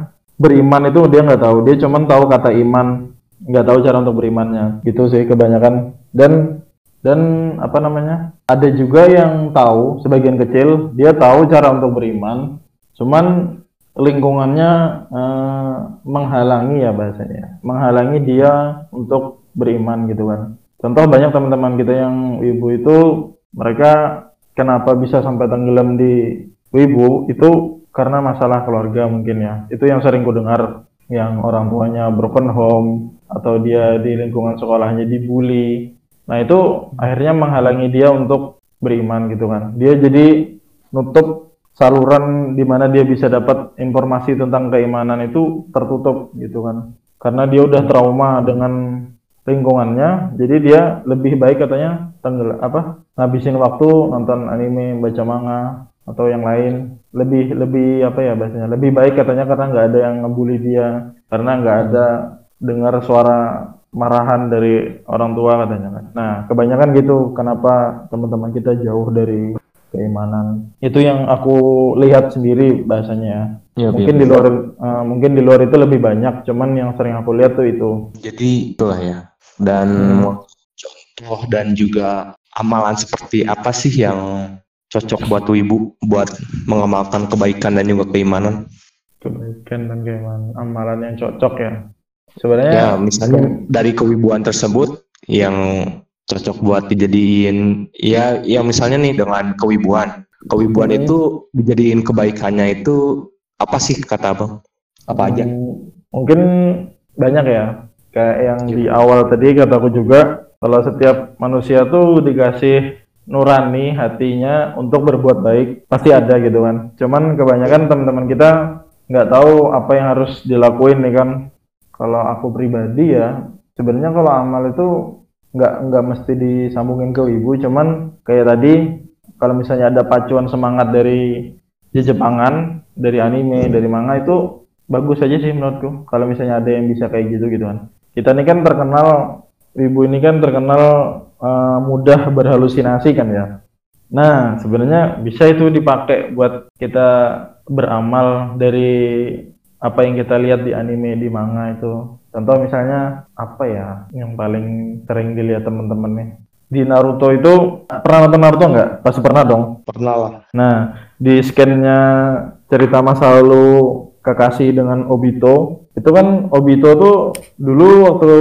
beriman 0.40 0.88
itu 0.88 1.04
dia 1.12 1.20
nggak 1.22 1.42
tahu 1.44 1.56
dia 1.68 1.76
cuma 1.76 2.00
tahu 2.08 2.24
kata 2.26 2.50
iman 2.64 3.12
nggak 3.44 3.66
tahu 3.66 3.78
cara 3.84 4.02
untuk 4.02 4.16
berimannya. 4.20 4.84
Gitu 4.84 5.02
sih 5.08 5.24
kebanyakan. 5.24 5.96
Dan 6.12 6.62
dan 7.00 7.20
apa 7.62 7.78
namanya? 7.80 8.36
Ada 8.50 8.74
juga 8.76 9.08
yang 9.08 9.54
tahu 9.56 10.04
sebagian 10.04 10.36
kecil 10.36 10.92
dia 10.98 11.16
tahu 11.16 11.48
cara 11.48 11.72
untuk 11.72 11.96
beriman. 11.96 12.60
Cuman 12.98 13.56
lingkungannya 13.96 14.70
eh, 15.08 15.76
menghalangi 16.04 16.84
ya 16.84 16.90
bahasanya. 16.92 17.60
Menghalangi 17.64 18.18
dia 18.24 18.84
untuk 18.92 19.48
beriman 19.56 20.08
gitu 20.08 20.28
kan. 20.28 20.60
Contoh 20.80 21.04
banyak 21.04 21.30
teman-teman 21.32 21.76
kita 21.76 21.92
yang 21.92 22.16
ibu 22.40 22.66
itu 22.72 22.96
mereka 23.52 23.92
kenapa 24.56 24.96
bisa 24.96 25.20
sampai 25.20 25.50
tenggelam 25.50 26.00
di 26.00 26.46
wibu? 26.72 27.28
Itu 27.28 27.82
karena 27.92 28.22
masalah 28.24 28.64
keluarga 28.64 29.04
mungkin 29.10 29.36
ya. 29.44 29.54
Itu 29.68 29.84
yang 29.84 30.00
sering 30.00 30.24
ku 30.24 30.32
dengar 30.32 30.88
yang 31.10 31.42
orang 31.42 31.66
tuanya 31.68 32.08
broken 32.14 32.48
home 32.54 32.90
atau 33.26 33.58
dia 33.58 33.98
di 33.98 34.14
lingkungan 34.14 34.56
sekolahnya 34.56 35.04
dibully. 35.10 35.90
Nah, 36.30 36.38
itu 36.38 36.90
akhirnya 36.94 37.34
menghalangi 37.34 37.90
dia 37.90 38.14
untuk 38.14 38.62
beriman 38.78 39.26
gitu 39.34 39.50
kan. 39.50 39.74
Dia 39.74 39.98
jadi 39.98 40.54
nutup 40.94 41.58
saluran 41.74 42.54
di 42.54 42.62
mana 42.62 42.86
dia 42.86 43.02
bisa 43.02 43.26
dapat 43.26 43.74
informasi 43.78 44.38
tentang 44.38 44.70
keimanan 44.70 45.26
itu 45.26 45.66
tertutup 45.74 46.30
gitu 46.38 46.62
kan. 46.62 46.94
Karena 47.18 47.44
dia 47.50 47.66
udah 47.66 47.82
trauma 47.84 48.40
dengan 48.46 49.04
lingkungannya, 49.44 50.38
jadi 50.38 50.56
dia 50.62 50.80
lebih 51.04 51.36
baik 51.36 51.64
katanya 51.64 52.14
tenggel 52.22 52.60
apa 52.60 53.02
ngabisin 53.18 53.56
waktu 53.58 53.88
nonton 53.88 54.46
anime, 54.46 55.00
baca 55.02 55.22
manga 55.26 55.60
atau 56.14 56.26
yang 56.28 56.44
lain. 56.44 56.98
Lebih 57.10 57.58
lebih 57.58 58.06
apa 58.06 58.20
ya 58.22 58.32
bahasanya? 58.38 58.68
Lebih 58.70 58.90
baik 58.94 59.14
katanya 59.18 59.44
karena 59.50 59.64
nggak 59.70 59.86
ada 59.90 59.98
yang 59.98 60.14
ngebully 60.22 60.56
dia 60.62 60.88
karena 61.26 61.50
nggak 61.58 61.78
ada 61.88 62.06
dengar 62.60 62.94
suara 63.02 63.38
marahan 63.90 64.46
dari 64.46 65.02
orang 65.10 65.34
tua 65.34 65.52
katanya 65.66 65.88
kan. 65.90 66.04
Nah 66.14 66.32
kebanyakan 66.46 66.88
gitu 66.94 67.16
kenapa 67.34 68.06
teman-teman 68.14 68.54
kita 68.54 68.78
jauh 68.78 69.10
dari 69.10 69.58
keimanan. 69.90 70.70
Itu 70.78 71.02
yang 71.02 71.26
aku 71.26 71.94
lihat 71.98 72.34
sendiri 72.34 72.86
bahasanya. 72.86 73.58
Ya, 73.78 73.90
mungkin 73.90 74.18
biar, 74.18 74.22
di 74.22 74.26
luar 74.26 74.46
uh, 74.78 75.02
mungkin 75.06 75.30
di 75.34 75.42
luar 75.42 75.60
itu 75.64 75.76
lebih 75.78 75.98
banyak 76.02 76.46
cuman 76.46 76.68
yang 76.78 76.90
sering 76.94 77.18
aku 77.18 77.30
lihat 77.34 77.58
tuh 77.58 77.66
itu. 77.66 77.90
Jadi 78.22 78.78
itulah 78.78 78.98
ya. 78.98 79.18
Dan 79.58 79.88
hmm. 80.22 80.46
contoh 80.78 81.40
dan 81.50 81.74
juga 81.74 82.34
amalan 82.56 82.94
seperti 82.98 83.46
apa 83.46 83.70
sih 83.70 83.92
yang 83.92 84.18
cocok 84.90 85.20
buat 85.30 85.46
ibu 85.54 85.94
buat 86.04 86.28
mengamalkan 86.66 87.30
kebaikan 87.30 87.78
dan 87.78 87.86
juga 87.86 88.10
keimanan. 88.10 88.66
Kebaikan 89.22 89.86
dan 89.86 89.98
keimanan 90.02 90.50
amalan 90.58 90.98
yang 91.06 91.14
cocok 91.16 91.54
ya. 91.62 91.72
Sebenarnya 92.38 92.72
ya 92.74 92.88
misalnya 92.98 93.42
dari 93.70 93.94
kewibuan 93.94 94.42
tersebut 94.42 95.06
yang 95.30 95.86
cocok 96.26 96.56
buat 96.62 96.84
dijadiin 96.90 97.90
ya 97.94 98.42
ya 98.42 98.60
misalnya 98.66 98.98
nih 98.98 99.14
dengan 99.18 99.54
kewibuan. 99.54 100.26
Kewibuan 100.50 100.90
hmm. 100.90 100.98
itu 101.04 101.18
dijadiin 101.52 102.00
kebaikannya 102.02 102.80
itu 102.82 103.28
apa 103.60 103.76
sih 103.76 103.98
kata 104.00 104.32
abang? 104.34 104.64
Apa 105.04 105.28
aja? 105.28 105.44
Hmm, 105.44 105.92
mungkin 106.10 106.40
banyak 107.14 107.44
ya. 107.46 107.64
Kayak 108.10 108.38
yang 108.42 108.60
di 108.66 108.84
awal 108.90 109.30
tadi 109.30 109.54
kataku 109.54 109.94
juga 109.94 110.50
Kalau 110.60 110.84
setiap 110.84 111.40
manusia 111.40 111.88
tuh 111.88 112.20
dikasih 112.20 112.99
nurani 113.30 113.94
hatinya 113.94 114.74
untuk 114.74 115.06
berbuat 115.06 115.38
baik, 115.40 115.68
pasti 115.86 116.10
ada 116.10 116.34
gitu 116.42 116.66
kan. 116.66 116.98
Cuman 116.98 117.38
kebanyakan 117.38 117.86
teman-teman 117.86 118.26
kita 118.26 118.50
nggak 119.06 119.30
tahu 119.30 119.70
apa 119.70 119.90
yang 119.94 120.06
harus 120.10 120.42
dilakuin 120.42 120.98
nih 120.98 121.14
kan. 121.14 121.28
Kalau 121.94 122.20
aku 122.26 122.50
pribadi 122.50 123.14
ya, 123.14 123.46
sebenarnya 123.78 124.10
kalau 124.10 124.32
amal 124.34 124.62
itu 124.66 124.86
nggak 125.54 125.72
nggak 125.86 126.04
mesti 126.10 126.32
disambungin 126.34 127.14
ke 127.14 127.22
ibu, 127.22 127.54
cuman 127.60 128.18
kayak 128.26 128.50
tadi 128.50 128.72
kalau 129.38 129.54
misalnya 129.54 129.94
ada 129.94 130.02
pacuan 130.04 130.50
semangat 130.50 130.90
dari 130.90 131.54
Jepangan, 131.90 132.86
dari 132.94 133.18
anime, 133.18 133.66
dari 133.66 133.90
manga 133.90 134.22
itu 134.22 134.62
bagus 134.86 135.18
aja 135.26 135.42
sih 135.42 135.50
menurutku. 135.50 136.06
Kalau 136.06 136.30
misalnya 136.30 136.62
ada 136.62 136.70
yang 136.70 136.86
bisa 136.86 137.10
kayak 137.10 137.34
gitu 137.34 137.50
gitu 137.50 137.66
kan. 137.66 137.90
Kita 138.14 138.30
ini 138.30 138.46
kan 138.46 138.62
terkenal, 138.62 139.06
ibu 139.74 139.98
ini 140.06 140.22
kan 140.22 140.38
terkenal 140.38 140.82
uh, 141.40 141.78
mudah 141.82 142.28
berhalusinasi 142.30 143.10
kan 143.16 143.28
ya. 143.32 143.46
Nah, 144.10 144.58
sebenarnya 144.58 145.22
bisa 145.22 145.46
itu 145.48 145.70
dipakai 145.70 146.34
buat 146.34 146.68
kita 146.76 147.08
beramal 147.66 148.58
dari 148.58 149.32
apa 149.80 150.04
yang 150.04 150.18
kita 150.18 150.36
lihat 150.36 150.60
di 150.66 150.76
anime 150.76 151.16
di 151.16 151.28
manga 151.32 151.72
itu. 151.72 152.20
Contoh 152.30 152.54
misalnya 152.62 153.26
apa 153.34 153.64
ya 153.66 153.88
yang 154.14 154.38
paling 154.38 155.00
sering 155.08 155.34
dilihat 155.34 155.66
teman-teman 155.66 156.12
nih 156.14 156.30
di 156.70 156.86
Naruto 156.86 157.34
itu 157.34 157.84
pernah 157.90 158.30
nonton 158.30 158.40
Naruto 158.40 158.66
nggak? 158.70 158.90
Pasti 159.02 159.20
pernah 159.20 159.42
dong. 159.42 159.82
Pernah 159.82 160.14
lah. 160.14 160.32
Nah, 160.54 160.74
di 161.18 161.42
scannya 161.42 161.98
cerita 162.70 163.02
masa 163.02 163.42
lalu 163.42 164.06
Kakashi 164.22 164.70
dengan 164.70 165.10
Obito, 165.10 165.88
itu 165.98 166.10
kan 166.14 166.46
Obito 166.54 166.94
tuh 166.94 167.16
dulu 167.58 167.88
waktu 168.06 168.32